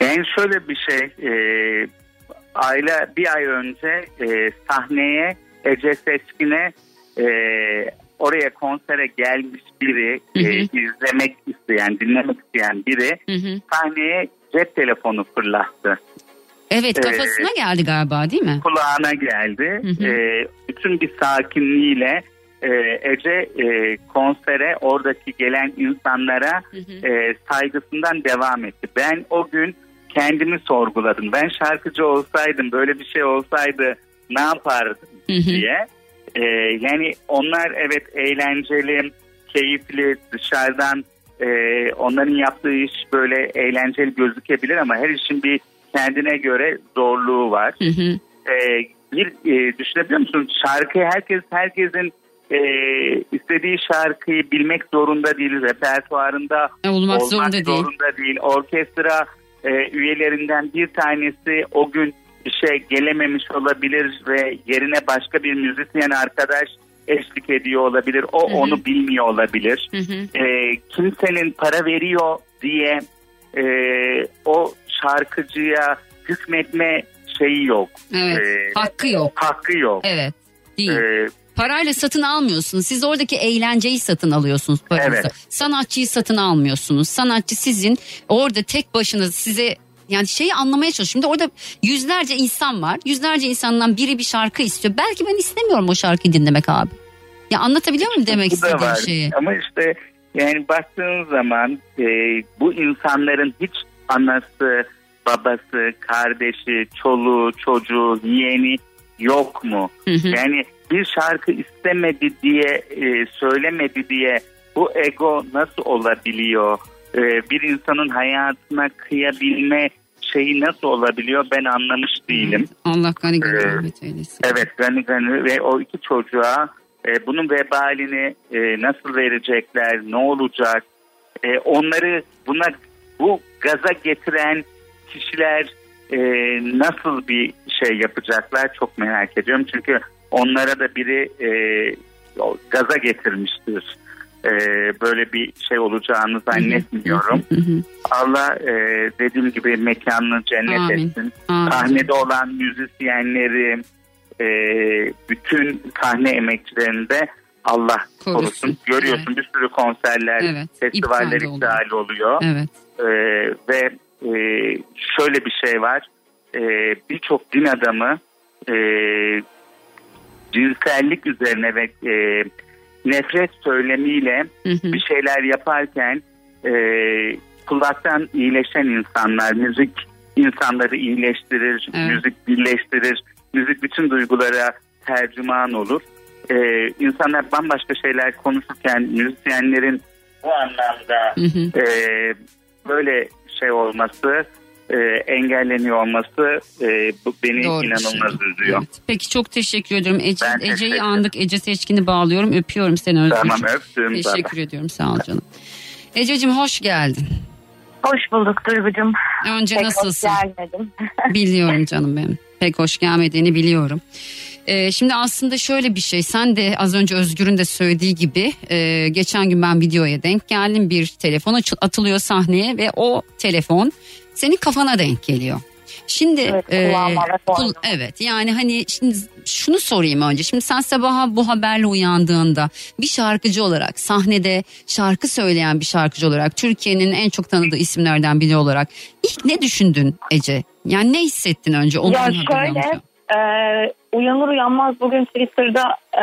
[0.00, 1.32] Yani şöyle bir şey, e,
[2.54, 6.72] aile bir ay önce e, sahneye Ece Seçkin'e
[7.18, 7.26] e,
[8.18, 10.52] oraya konsere gelmiş biri, Hı hı.
[10.52, 13.60] e, izlemek isteyen, dinlemek isteyen biri Hı hı.
[13.72, 15.98] sahneye cep telefonu fırlattı.
[16.70, 18.60] Evet Ee, kafasına geldi galiba değil mi?
[18.64, 19.80] Kulağına geldi.
[19.82, 20.08] Hı hı.
[20.08, 22.22] E, bütün bir sakinliğiyle
[22.62, 22.70] e,
[23.02, 27.06] Ece e, konsere oradaki gelen insanlara Hı hı.
[27.08, 28.88] e, saygısından devam etti.
[28.96, 29.76] Ben o gün
[30.08, 31.32] kendimi sorguladım.
[31.32, 33.96] Ben şarkıcı olsaydım böyle bir şey olsaydı
[34.30, 35.44] ne yapardım Hı hı.
[35.46, 35.86] diye.
[36.34, 36.42] E,
[36.80, 39.10] yani onlar evet eğlenceli,
[39.48, 41.04] keyifli dışarıdan
[41.40, 41.46] e,
[41.92, 45.60] onların yaptığı iş böyle eğlenceli gözükebilir ama her işin bir
[45.96, 47.74] kendine göre zorluğu var.
[47.78, 48.18] Hı hı.
[48.52, 50.48] E, bir e, düşünebiliyor musun?
[50.66, 52.12] Şarkı herkes herkesin
[52.50, 52.58] e,
[53.32, 55.62] istediği şarkıyı bilmek zorunda değil.
[55.62, 57.64] Repertuarında E, Olmak olmak zorunda değil.
[57.64, 58.36] zorunda değil.
[58.40, 59.26] Orkestra
[59.64, 66.68] e, üyelerinden bir tanesi o gün işe gelememiş olabilir ve yerine başka bir müzisyen arkadaş
[67.08, 68.24] eşlik ediyor olabilir.
[68.32, 68.56] O Hı hı.
[68.58, 69.88] onu bilmiyor olabilir.
[69.90, 70.44] Hı hı.
[70.44, 72.98] E, kimsenin para veriyor diye
[73.56, 73.62] e,
[74.44, 75.96] o şarkıcıya
[76.28, 77.02] hükmetme
[77.38, 77.88] şeyi yok.
[78.14, 78.38] Evet.
[78.38, 79.32] E, Hakkı yok.
[79.34, 80.00] hakkı yok.
[80.04, 80.34] Evet.
[80.78, 80.90] Değil.
[80.90, 82.86] E, Parayla satın almıyorsunuz.
[82.86, 85.20] Siz oradaki eğlenceyi satın alıyorsunuz paranızı.
[85.20, 85.32] Evet.
[85.48, 87.08] Sanatçıyı satın almıyorsunuz.
[87.08, 87.98] Sanatçı sizin
[88.28, 89.76] orada tek başına size
[90.08, 91.22] yani şeyi anlamaya çalışıyorum.
[91.22, 91.50] Şimdi orada
[91.82, 92.98] yüzlerce insan var.
[93.04, 94.94] Yüzlerce insandan biri bir şarkı istiyor.
[94.98, 96.90] Belki ben istemiyorum o şarkıyı dinlemek abi.
[97.50, 99.30] Ya anlatabiliyor muyum demek istediğim şeyi?
[99.36, 99.94] Ama işte
[100.36, 102.04] yani baktığın zaman e,
[102.60, 103.72] bu insanların hiç
[104.08, 104.86] anası,
[105.26, 108.76] babası, kardeşi, çoluğu, çocuğu, yeğeni
[109.18, 109.90] yok mu?
[110.04, 110.28] Hı hı.
[110.28, 114.38] Yani bir şarkı istemedi diye, e, söylemedi diye
[114.76, 116.78] bu ego nasıl olabiliyor?
[117.14, 117.20] E,
[117.50, 122.68] bir insanın hayatına kıyabilme şeyi nasıl olabiliyor ben anlamış değilim.
[122.84, 124.38] Allah gani gani Ee, rahmet eylesin.
[124.44, 126.68] Evet gani gani ve o iki çocuğa
[127.06, 130.84] e, bunun vebalini e, nasıl verecekler, ne olacak?
[131.44, 132.64] E, onları buna
[133.20, 134.64] bu gaza getiren
[135.08, 135.66] kişiler
[136.12, 136.18] e,
[136.78, 139.66] nasıl bir şey yapacaklar çok merak ediyorum.
[139.74, 140.00] Çünkü
[140.30, 141.50] onlara da biri e,
[142.70, 143.96] gaza getirmiştir.
[144.44, 144.50] E,
[145.00, 147.42] böyle bir şey olacağını zannetmiyorum.
[148.10, 148.72] Allah e,
[149.18, 151.08] dediğim gibi mekanını cennet Amin.
[151.08, 151.32] etsin.
[151.48, 151.70] Amin.
[151.70, 153.82] Sahnede olan müzisyenleri,
[154.40, 154.46] e,
[155.30, 157.26] bütün sahne emekçilerini de
[157.64, 158.34] Allah Korusun.
[158.34, 158.76] korusun.
[158.86, 162.42] Görüyorsun bir sürü konserler, Evet, festivaller iptal oluyor.
[162.44, 162.68] Evet.
[162.98, 163.04] E,
[163.68, 163.90] ve
[164.22, 164.38] e,
[165.18, 166.06] şöyle bir şey var.
[166.54, 166.60] E,
[167.10, 168.18] Birçok din adamı
[168.68, 168.74] e,
[170.52, 172.44] cinsellik üzerine ve e,
[173.04, 174.92] nefret söylemiyle Hı hı.
[174.92, 176.22] bir şeyler yaparken
[176.64, 176.72] e,
[177.66, 179.90] kulaktan iyileşen insanlar, müzik
[180.36, 182.10] insanları iyileştirir, Evet.
[182.10, 183.22] müzik birleştirir,
[183.56, 184.72] müzik bütün duygulara
[185.06, 186.00] tercüman olur.
[186.50, 186.54] E,
[187.00, 190.02] insanlar bambaşka şeyler konuşurken müzisyenlerin
[190.42, 191.80] bu anlamda Hı hı.
[191.80, 191.86] e,
[192.88, 193.28] böyle
[193.60, 194.44] şey olması
[194.90, 194.96] e,
[195.26, 198.50] engelleniyor olması e, bu beni Doğru inanılmaz şey.
[198.50, 198.78] üzüyor.
[198.78, 199.00] Evet.
[199.06, 200.20] Peki çok teşekkür ediyorum.
[200.24, 201.04] Ece, Ben teşekkür Ece'yi ederim.
[201.04, 201.36] andık.
[201.36, 202.52] Ece Seçkin'i bağlıyorum.
[202.52, 203.36] Öpüyorum seni Özgür.
[203.36, 204.14] Tamam öptüm.
[204.22, 205.42] Teşekkür ediyorum sağ ol canım.
[206.14, 207.26] Ececiğim hoş geldin.
[208.02, 209.12] Hoş bulduk Duygucuğum.
[209.50, 210.28] Önce Pek nasılsın?
[210.28, 210.92] hoş gelmedim.
[211.34, 212.38] Biliyorum canım benim.
[212.60, 214.00] Pek hoş gelmediğini biliyorum.
[214.66, 219.08] Ee, şimdi aslında şöyle bir şey sen de az önce Özgür'ün de söylediği gibi e,
[219.08, 223.92] geçen gün ben videoya denk geldim bir telefon atılıyor sahneye ve o telefon
[224.34, 225.60] senin kafana denk geliyor.
[226.06, 226.94] Şimdi Evet, e,
[227.46, 230.42] kul- evet yani hani şimdi şunu sorayım önce.
[230.42, 232.68] Şimdi sen sabaha bu haberle uyandığında
[233.00, 238.56] bir şarkıcı olarak sahnede şarkı söyleyen bir şarkıcı olarak Türkiye'nin en çok tanıdığı isimlerden biri
[238.56, 238.88] olarak
[239.22, 240.62] ilk ne düşündün Ece?
[240.84, 241.98] Yani ne hissettin önce?
[241.98, 243.00] Onun Ya şöyle
[243.34, 243.38] e,
[244.12, 246.22] uyanır uyanmaz bugün Twitter'da e,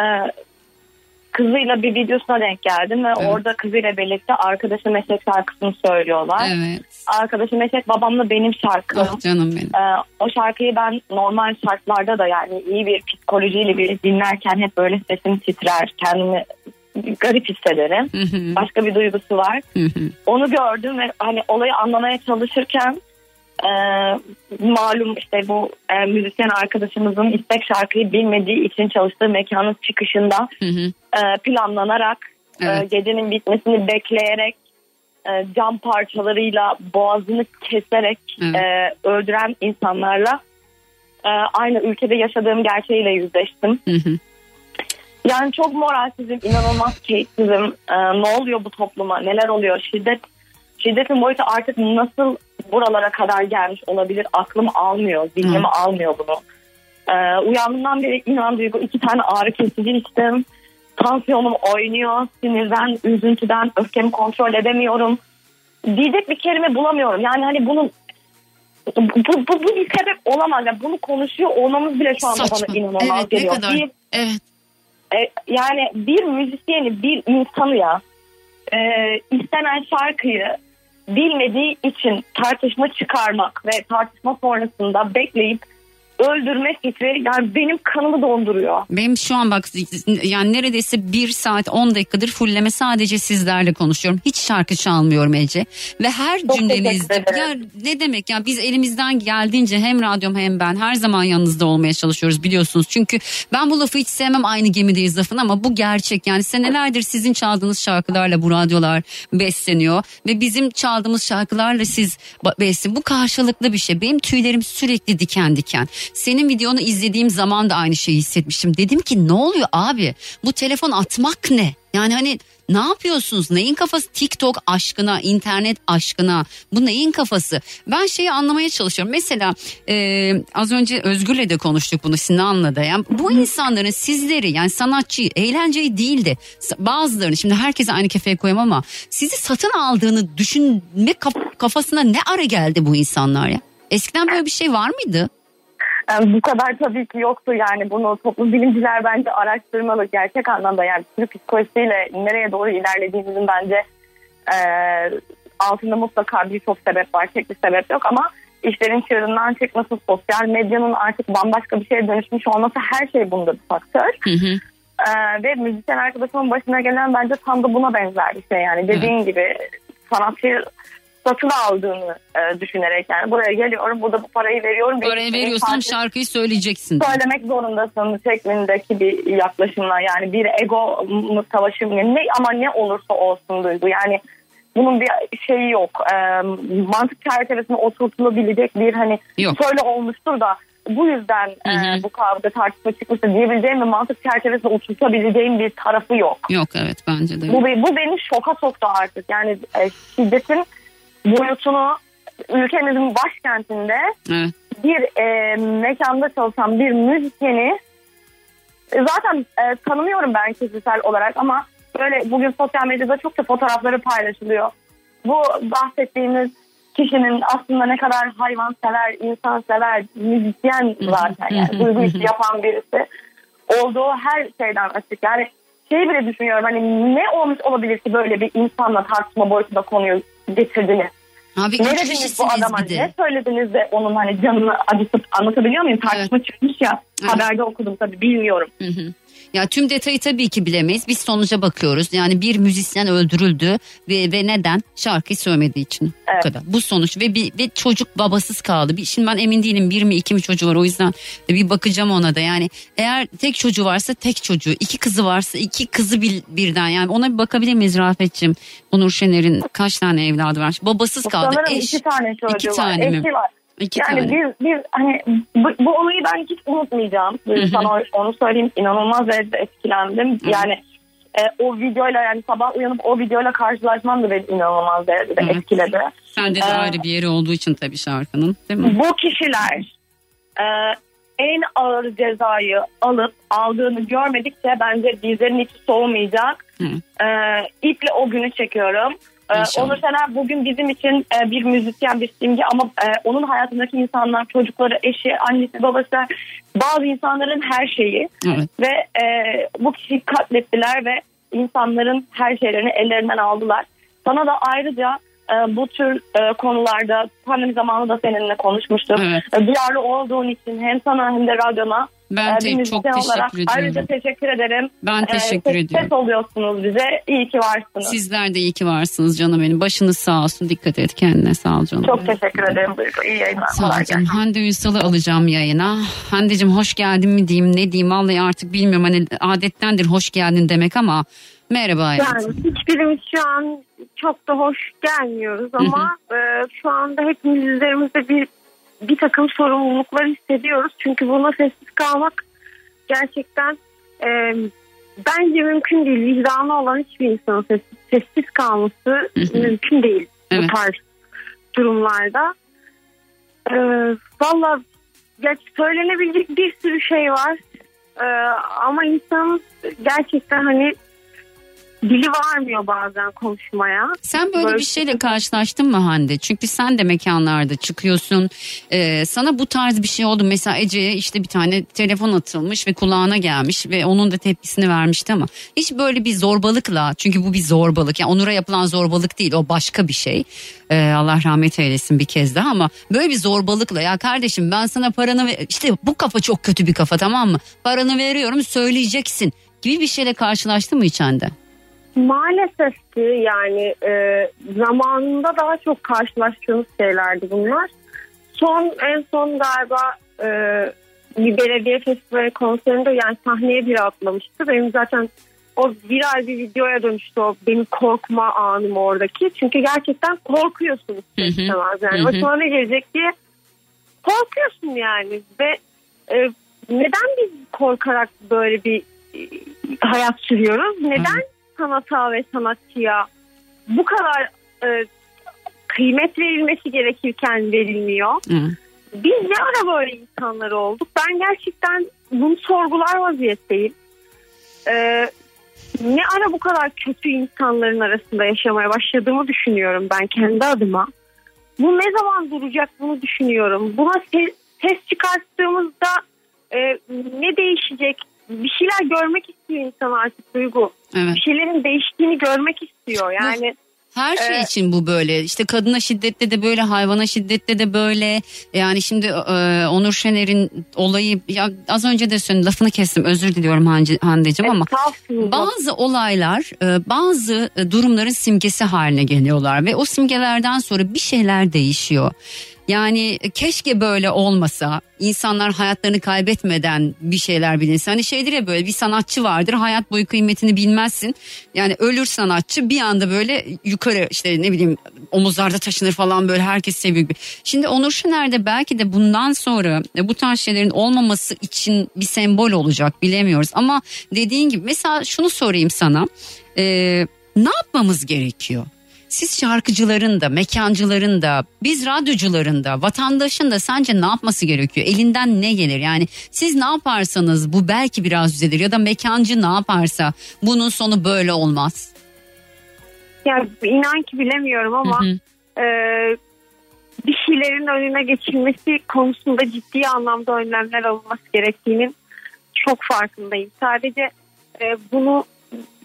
[1.34, 3.29] kızıyla bir videosuna denk geldim ve Evet.
[3.34, 6.47] orada kızıyla birlikte arkadaşı Meslek şarkısını söylüyorlar.
[6.47, 6.81] Evet.
[7.21, 8.99] Arkadaşı Meslek babamla benim şarkım.
[9.01, 9.69] Ah canım benim.
[9.75, 15.01] Ee, o şarkıyı ben normal şartlarda da yani iyi bir psikolojiyle bir dinlerken hep böyle
[15.09, 15.93] sesim titrer.
[15.97, 16.43] Kendimi
[17.19, 18.09] garip hissederim.
[18.11, 19.61] Hı hı, Başka bir duygusu var.
[19.73, 20.09] hı hı.
[20.25, 23.01] Onu gördüm ve hani olayı anlamaya çalışırken
[23.64, 23.74] e,
[24.59, 30.91] malum işte bu e, müzisyen arkadaşımızın istek şarkıyı bilmediği için çalıştığı mekanın çıkışında Hı hı.
[31.18, 32.18] e, planlanarak
[32.61, 32.91] e, Evet.
[32.91, 34.55] gecenin bitmesini bekleyerek
[35.30, 38.55] e, cam parçalarıyla boğazını keserek Evet.
[38.55, 40.39] e, öldüren insanlarla
[41.26, 43.80] e, aynı ülkede yaşadığım gerçeğiyle yüzleştim.
[43.88, 44.18] Hı hı.
[45.30, 47.74] Yani çok moralsizim, inanılmaz keyifsizim.
[47.91, 49.80] E, ne oluyor bu topluma, neler oluyor?
[49.80, 50.20] Şiddet,
[50.84, 52.36] şiddetin boyutu artık nasıl
[52.71, 54.27] buralara kadar gelmiş olabilir?
[54.34, 55.67] Aklım almıyor, zihnim Hı.
[55.67, 56.36] almıyor bunu.
[57.07, 60.45] E, uyandığımdan beri inan duygu iki tane ağrı kesici içtim.
[60.95, 65.17] Tansiyonum oynuyor, sinirden, üzüntüden, öfkemi kontrol edemiyorum.
[65.86, 67.21] Diyecek bir kelime bulamıyorum.
[67.21, 67.91] Yani hani bunun
[68.97, 69.01] bu,
[69.47, 70.63] bu, bu bir sebep olamaz.
[70.65, 72.67] Yani bunu konuşuyor olmamız bile şu anda Saçma.
[72.67, 73.55] bana inanılmaz Evet geliyor.
[73.55, 73.73] kadar.
[73.73, 74.41] Bir, Evet.
[75.15, 75.17] e,
[75.47, 78.01] yani bir müzisyeni, bir insanı ya
[78.73, 78.77] e,
[79.31, 80.57] istenen şarkıyı
[81.08, 85.72] bilmediği için tartışma çıkarmak ve tartışma sonrasında bekleyip
[86.24, 88.82] öldürme fikri yani benim kanımı donduruyor.
[88.89, 89.65] Benim şu an bak
[90.24, 94.21] yani neredeyse bir saat 10 dakikadır fulleme sadece sizlerle konuşuyorum.
[94.26, 95.65] Hiç şarkı çalmıyorum Ece.
[96.01, 100.76] Ve her Çok cümlenizde ya ne demek ya biz elimizden geldiğince hem radyom hem ben
[100.76, 102.86] her zaman yanınızda olmaya çalışıyoruz biliyorsunuz.
[102.89, 103.19] Çünkü
[103.53, 106.28] ben bu lafı hiç sevmem aynı gemideyiz lafını ama bu gerçek.
[106.28, 109.03] Yani senelerdir sizin çaldığınız şarkılarla bu radyolar
[109.34, 112.17] besleniyor ve bizim çaldığımız şarkılarla siz
[112.59, 112.95] beslen.
[112.95, 114.01] Bu karşılıklı bir şey.
[114.01, 115.88] Benim tüylerim sürekli diken diken.
[116.14, 118.78] Senin videonu izlediğim zaman da aynı şeyi hissetmiştim.
[118.78, 120.16] Dedim ki ne oluyor abi?
[120.45, 121.74] Bu telefon atmak ne?
[121.93, 122.39] Yani hani
[122.70, 123.51] ne yapıyorsunuz?
[123.51, 124.07] Neyin kafası?
[124.07, 126.45] TikTok aşkına, internet aşkına.
[126.74, 127.61] Bu neyin kafası?
[127.88, 129.11] Ben şeyi anlamaya çalışıyorum.
[129.11, 129.55] Mesela
[129.89, 132.84] e, az önce Özgür'le de konuştuk bunu Sinan'la da.
[132.84, 136.38] Yani bu insanların sizleri yani sanatçıyı, eğlenceyi değil de
[136.80, 142.43] bazılarını şimdi herkese aynı kefeye koyamam ama sizi satın aldığını düşünme kaf- kafasına ne ara
[142.43, 143.59] geldi bu insanlar ya?
[143.91, 145.30] Eskiden böyle bir şey var mıydı?
[146.10, 147.89] Yani bu kadar tabii ki yoktu yani.
[147.89, 150.06] Bunu toplum bilimciler bence araştırmalı.
[150.06, 153.84] Gerçek anlamda yani Türk psikolojisiyle nereye doğru ilerlediğimizin bence
[154.54, 154.58] e,
[155.60, 157.28] altında mutlaka birçok sebep var.
[157.34, 158.30] Tek bir sebep yok ama
[158.64, 163.68] işlerin çığırından çıkması sosyal medyanın artık bambaşka bir şeye dönüşmüş olması her şey bunda bir
[163.70, 164.10] faktör.
[164.24, 164.60] Hı hı.
[165.08, 168.88] Ee, ve müzisyen arkadaşımın başına gelen bence tam da buna benzer bir şey yani.
[168.88, 169.56] Dediğin gibi
[170.14, 170.64] sanatçıyı
[171.28, 175.01] satın aldığını e, düşünerek yani buraya geliyorum burada bu parayı veriyorum.
[175.01, 176.99] ve Parayı parça şarkıyı söyleyeceksin.
[177.11, 181.05] söylemek zorundasın şeklindeki bir yaklaşımla yani bir ego
[181.51, 184.19] savaşı ne ama ne olursa olsun duygu yani
[184.76, 185.07] bunun bir
[185.47, 186.41] şeyi yok Ee,
[186.88, 189.55] mantık çerçevesine oturtulabilecek bir hani Yok.
[189.63, 190.55] şöyle olmuştur da
[190.89, 191.97] bu yüzden Hı hı.
[191.99, 196.38] e, bu kavga tartışma çıkmıştır diyebileceğim ve mantık çerçevesine oturtabileceğim bir tarafı yok.
[196.49, 197.53] Yok evet bence de.
[197.53, 199.26] Bu, bu beni şoka soktu artık.
[199.30, 200.65] Yani e, şiddetin
[201.26, 201.97] boyutunu
[202.49, 203.97] ülkemizin başkentinde
[204.30, 204.53] Evet.
[204.84, 207.80] bir e, mekanda çalışan bir müzisyeni
[208.91, 211.65] zaten e, tanımıyorum ben kişisel olarak ama
[211.99, 214.69] böyle bugün sosyal medyada çokça fotoğrafları paylaşılıyor.
[215.26, 216.51] Bu bahsettiğimiz
[216.93, 223.07] kişinin aslında ne kadar hayvansever, insansever, müzisyen zaten yani duygu işi yapan birisi
[223.82, 225.24] olduğu her şeyden açık.
[225.24, 225.47] Yani
[225.89, 231.08] şeyi bile düşünüyorum hani ne olmuş olabilir ki böyle bir insanla tartışma boyutunda konuyu getirdiniz.
[231.58, 232.89] Abi Ne dediniz bu adama?
[232.89, 232.98] de.
[232.98, 236.00] Ne söylediniz de onun hani canını acıtıp anlatabiliyor muyum?
[236.00, 237.02] Tartışma çıkmış ya.
[237.22, 237.32] Evet.
[237.32, 238.70] Haberde okudum tabii bilmiyorum.
[238.80, 239.14] Hı hı.
[239.54, 241.08] Ya tüm detayı tabii ki bilemeyiz.
[241.08, 242.14] Biz sonuca bakıyoruz.
[242.14, 243.78] Yani bir müzisyen öldürüldü
[244.10, 244.82] ve, ve neden?
[244.95, 246.14] Şarkıyı söylemediği için.
[246.28, 246.38] Evet.
[246.38, 246.62] Bu kadar.
[246.66, 248.97] Bu sonuç ve bir ve çocuk babasız kaldı.
[248.97, 251.14] Bir, şimdi ben emin değilim bir mi iki mi çocuğu var o yüzden
[251.49, 252.39] bir bakacağım ona da.
[252.39, 257.12] Yani eğer tek çocuğu varsa tek çocuğu, iki kızı varsa iki kızı bir, birden yani
[257.12, 258.56] ona bir bakabilir miyiz Rafet'ciğim?
[258.91, 260.80] Onur Şener'in kaç tane evladı var?
[260.82, 261.56] Babasız kaldı.
[261.56, 261.93] Sanırım Eş.
[261.93, 262.76] iki tane çocuğu İki var.
[262.76, 263.18] tane mi?
[263.18, 263.49] Eşi var.
[263.80, 264.32] İki yani tane.
[264.32, 265.21] biz, biz hani
[265.55, 267.39] bu, bu olayı ben hiç unutmayacağım.
[267.71, 270.32] Sana onu söyleyeyim inanılmaz derecede etkilendim.
[270.32, 270.49] hı.
[270.49, 270.74] Yani
[271.39, 275.55] e, o videoyla yani sabah uyanıp o videoyla karşılaşmam da beni inanılmaz derecede Evet.
[275.55, 275.99] etkiledi.
[276.26, 278.99] Sende de Ee, ayrı bir yeri olduğu için tabii şarkının değil mi?
[278.99, 279.95] Bu kişiler
[280.59, 280.65] e,
[281.39, 286.65] en ağır cezayı alıp aldığını görmedikçe bence dizlerin içi soğumayacak.
[286.78, 286.88] Hı.
[287.26, 287.28] E,
[287.82, 289.13] iple o günü çekiyorum.
[289.56, 289.88] E, İnşallah.
[289.88, 294.45] Onur Şener bugün bizim için e, bir müzisyen, bir simge ama e, onun hayatındaki insanlar,
[294.45, 296.28] çocukları, eşi, annesi, babası,
[296.76, 298.70] bazı insanların her şeyi Evet.
[298.80, 299.26] ve e,
[299.80, 303.86] bu kişiyi katlettiler ve insanların her şeylerini ellerinden aldılar.
[304.26, 305.18] Sana da ayrıca
[305.68, 306.22] bu tür
[306.58, 309.20] konularda pandemi zamanı da seninle konuşmuştuk.
[309.22, 309.68] Evet.
[309.68, 313.51] Duyarlı olduğun için hem sana hem de radyona Ben e, te- bir çok müzisyen olarak
[313.51, 313.74] teşekkür ediyorum.
[313.97, 314.89] ayrıca teşekkür ederim.
[315.03, 316.07] Ben E, teşekkür ses- ediyorum.
[316.09, 317.05] Ses oluyorsunuz bize.
[317.28, 318.07] İyi ki varsınız.
[318.11, 319.82] Sizler de iyi ki varsınız canım benim.
[319.82, 320.69] Başınız sağ olsun.
[320.69, 322.03] Dikkat et kendine sağ ol canım.
[322.03, 323.24] Çok teşekkür ederim Duygu.
[323.28, 323.67] İyi yayınlar.
[323.67, 324.26] Sağ ol canım.
[324.26, 325.97] Hande Ünsal'ı alacağım yayına.
[326.32, 330.97] Hande'cim hoş geldin mi diyeyim ne diyeyim vallahi artık bilmiyorum hani adettendir hoş geldin demek
[330.97, 331.26] ama
[331.69, 332.53] merhaba hayatım.
[332.63, 333.84] Yani hiçbirimiz şu an
[334.15, 336.38] çok da hoş gelmiyoruz ama e,
[336.82, 338.47] şu anda hepimiz üzerimizde bir
[339.08, 340.93] bir takım sorumluluklar hissediyoruz.
[340.99, 342.45] Çünkü buna sessiz kalmak
[343.08, 343.78] gerçekten
[344.26, 344.56] e,
[345.18, 346.38] bence mümkün değil.
[346.38, 350.64] Vicdanı olan hiçbir insanın sessiz, sessiz kalması mümkün değil Evet.
[350.64, 350.95] bu tarz
[351.76, 352.54] durumlarda.
[353.72, 353.76] E,
[354.41, 354.80] Valla
[355.41, 357.58] ya söylenebilecek bir sürü şey var.
[358.22, 358.26] E,
[358.82, 359.62] ama insanın
[360.04, 360.93] gerçekten hani
[362.10, 364.08] dili varmıyor bazen konuşmaya.
[364.22, 366.38] Sen böyle Böyle- bir şeyle karşılaştın mı Hande?
[366.38, 368.49] Çünkü sen de mekanlarda çıkıyorsun.
[368.91, 370.43] Ee, sana bu tarz bir şey oldu.
[370.43, 375.34] Mesela Ece'ye işte bir tane telefon atılmış ve kulağına gelmiş ve onun da tepkisini vermişti
[375.34, 375.45] ama
[375.78, 378.20] hiç böyle bir zorbalıkla çünkü bu bir zorbalık.
[378.20, 380.43] Yani Onur'a yapılan zorbalık değil o başka bir şey.
[380.89, 385.12] Ee, Allah rahmet eylesin bir kez daha ama böyle bir zorbalıkla ya kardeşim ben sana
[385.12, 387.58] paranı ve işte bu kafa çok kötü bir kafa tamam mı?
[387.84, 391.62] Paranı veriyorum söyleyeceksin gibi bir şeyle karşılaştın mı hiç Hande?
[392.16, 394.47] Maalesef ki yani e,
[394.78, 397.89] zamanında daha çok karşılaştığımız şeylerdi bunlar.
[398.53, 400.47] Son en son galiba e,
[401.38, 404.68] bir belediye festivali konserinde yani sahneye biri atlamıştı.
[404.68, 405.30] Benim zaten
[405.76, 409.51] o viral bir videoya dönüştü o benim korkma anım oradaki.
[409.55, 412.26] Çünkü gerçekten korkuyorsunuz istemez yani.
[412.26, 413.32] Başıma ne gelecek diye
[414.24, 415.78] korkuyorsun yani ve
[416.32, 416.49] e,
[416.89, 419.01] neden biz korkarak böyle bir
[419.36, 419.39] e,
[420.01, 421.01] hayat sürüyoruz?
[421.01, 421.43] Neden
[421.78, 423.26] sanata ve sanatçıya
[423.88, 424.49] bu kadar
[424.84, 425.05] e,
[425.88, 428.34] kıymet verilmesi gerekirken verilmiyor?
[428.34, 428.69] Hı.
[429.13, 431.07] Biz ne ara böyle insanlar olduk?
[431.17, 433.93] Ben gerçekten bunu sorgular vaziyetteyim.
[434.88, 435.30] Ee,
[436.01, 441.07] ne ara bu kadar kötü insanların arasında yaşamaya başladığımı düşünüyorum ben kendi adıma.
[441.80, 443.93] Bu ne zaman duracak bunu düşünüyorum.
[443.97, 444.49] Buna ses,
[444.82, 446.07] ses çıkarttığımızda
[446.71, 446.80] e,
[447.39, 448.17] ne değişecek?
[448.50, 450.91] Bir şeyler görmek istiyor insan artık Duygu.
[451.16, 451.36] Evet.
[451.36, 453.32] Bir şeylerin değiştiğini görmek istiyor.
[453.32, 453.76] Yani
[454.16, 455.44] Her şey Ee, için bu böyle.
[455.44, 458.41] İşte kadına şiddette de böyle, hayvana şiddette de böyle.
[458.74, 463.26] Yani şimdi e, Onur Şener'in olayı ya az önce de söyledim lafını kestim.
[463.26, 465.52] Özür diliyorum Hande, Hande'cim ama estağfurullah.
[465.52, 471.74] bazı olaylar e, bazı e, durumların simgesi haline geliyorlar ve o simgelerden sonra bir şeyler
[471.74, 472.32] değişiyor.
[472.88, 478.11] Yani keşke böyle olmasa insanlar hayatlarını kaybetmeden bir şeyler bilinse.
[478.11, 481.36] Hani şeydir ya böyle bir sanatçı vardır hayat boyu kıymetini bilmezsin.
[481.73, 484.97] Yani ölür sanatçı bir anda böyle yukarı işte ne bileyim
[485.31, 487.34] omuzlarda taşınır falan böyle herkes seviyor gibi.
[487.63, 492.25] Şimdi Onur Şener de belki de bundan sonra e, bu tarz şeylerin olmaması için bir
[492.25, 493.69] sembol olacak bilemiyoruz.
[493.73, 494.01] Ama
[494.36, 496.27] dediğin gibi mesela şunu sorayım sana
[496.77, 496.84] E,
[497.55, 498.86] ne yapmamız gerekiyor?
[499.34, 505.07] Siz şarkıcıların da, mekancıların da, biz radyocuların da, vatandaşın da sence ne yapması gerekiyor?
[505.07, 505.99] Elinden ne gelir?
[505.99, 511.25] Yani siz ne yaparsanız bu belki biraz düzelir ya da mekancı ne yaparsa bunun sonu
[511.25, 512.13] böyle olmaz.
[513.45, 515.39] Ya inan ki bilemiyorum ama Hı hı.
[515.81, 515.88] e,
[517.25, 522.15] bir şeylerin önüne geçilmesi konusunda ciddi anlamda önlemler alınması gerektiğinin
[522.73, 523.71] çok farkındayım.
[523.79, 524.29] Sadece
[524.81, 525.45] e, bunu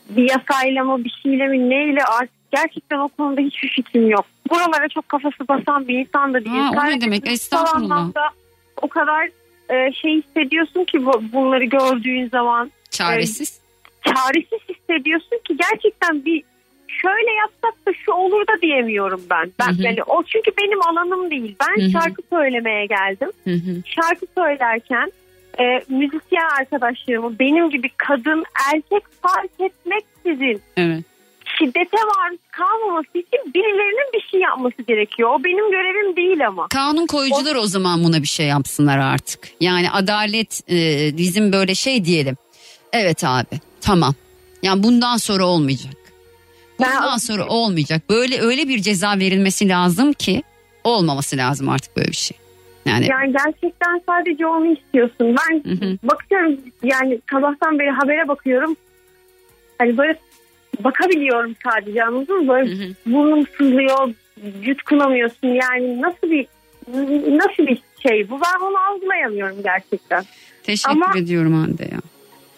[0.08, 4.26] bir yasayla mı bir şeyle mi neyle artık gerçekten o konuda hiçbir fikrim yok.
[4.50, 6.54] Buralara çok kafası basan bir insan da değilim.
[6.76, 7.26] Ha, o ne demek?
[7.28, 8.08] Estağfurullah.
[8.82, 9.28] O kadar
[9.70, 13.60] e, şey hissediyorsun ki bu, bunları gördüğün zaman Çaresiz.
[14.06, 16.42] e, çaresiz hissediyorsun ki gerçekten bir
[16.88, 19.52] şöyle yapsak da şu olur da diyemiyorum ben.
[19.60, 19.82] Ben Hı hı.
[19.82, 21.56] yani o çünkü benim alanım değil.
[21.60, 21.90] Ben Hı hı.
[21.90, 23.30] şarkı söylemeye geldim.
[23.44, 23.82] Hı hı.
[23.86, 25.12] Şarkı söylerken
[25.60, 28.44] e, müzisyen arkadaşlarımı benim gibi kadın
[28.74, 31.04] erkek fark etmeksizin Evet.
[31.58, 35.30] Şiddete maruz kalmaması için birilerinin bir şey yapması gerekiyor.
[35.30, 36.68] O benim görevim değil ama.
[36.68, 39.48] Kanun koyucular o zaman buna bir şey yapsınlar artık.
[39.60, 40.76] Yani adalet e,
[41.16, 42.36] bizim böyle şey diyelim.
[42.92, 44.14] Evet abi tamam.
[44.62, 45.94] Yani bundan sonra olmayacak.
[46.78, 48.02] Bundan Ben- sonra olmayacak.
[48.10, 50.42] Böyle öyle bir ceza verilmesi lazım ki
[50.84, 52.36] olmaması lazım artık böyle bir şey.
[52.86, 55.36] Yani, Yani gerçekten sadece onu istiyorsun.
[55.50, 55.98] Ben Hı hı.
[56.02, 58.76] bakıyorum yani sabahtan beri habere bakıyorum.
[59.78, 60.18] Hani böyle
[60.84, 62.48] bakabiliyorum sadece anladın mı?
[62.48, 62.88] Böyle Hı hı.
[63.06, 64.08] burnum sızlıyor,
[64.62, 65.48] yutkunamıyorsun.
[65.48, 66.46] Yani nasıl bir
[67.36, 68.40] nasıl bir şey bu?
[68.40, 70.24] Ben onu algılayamıyorum gerçekten.
[70.62, 71.98] teşekkür ama- ediyorum Hande ya.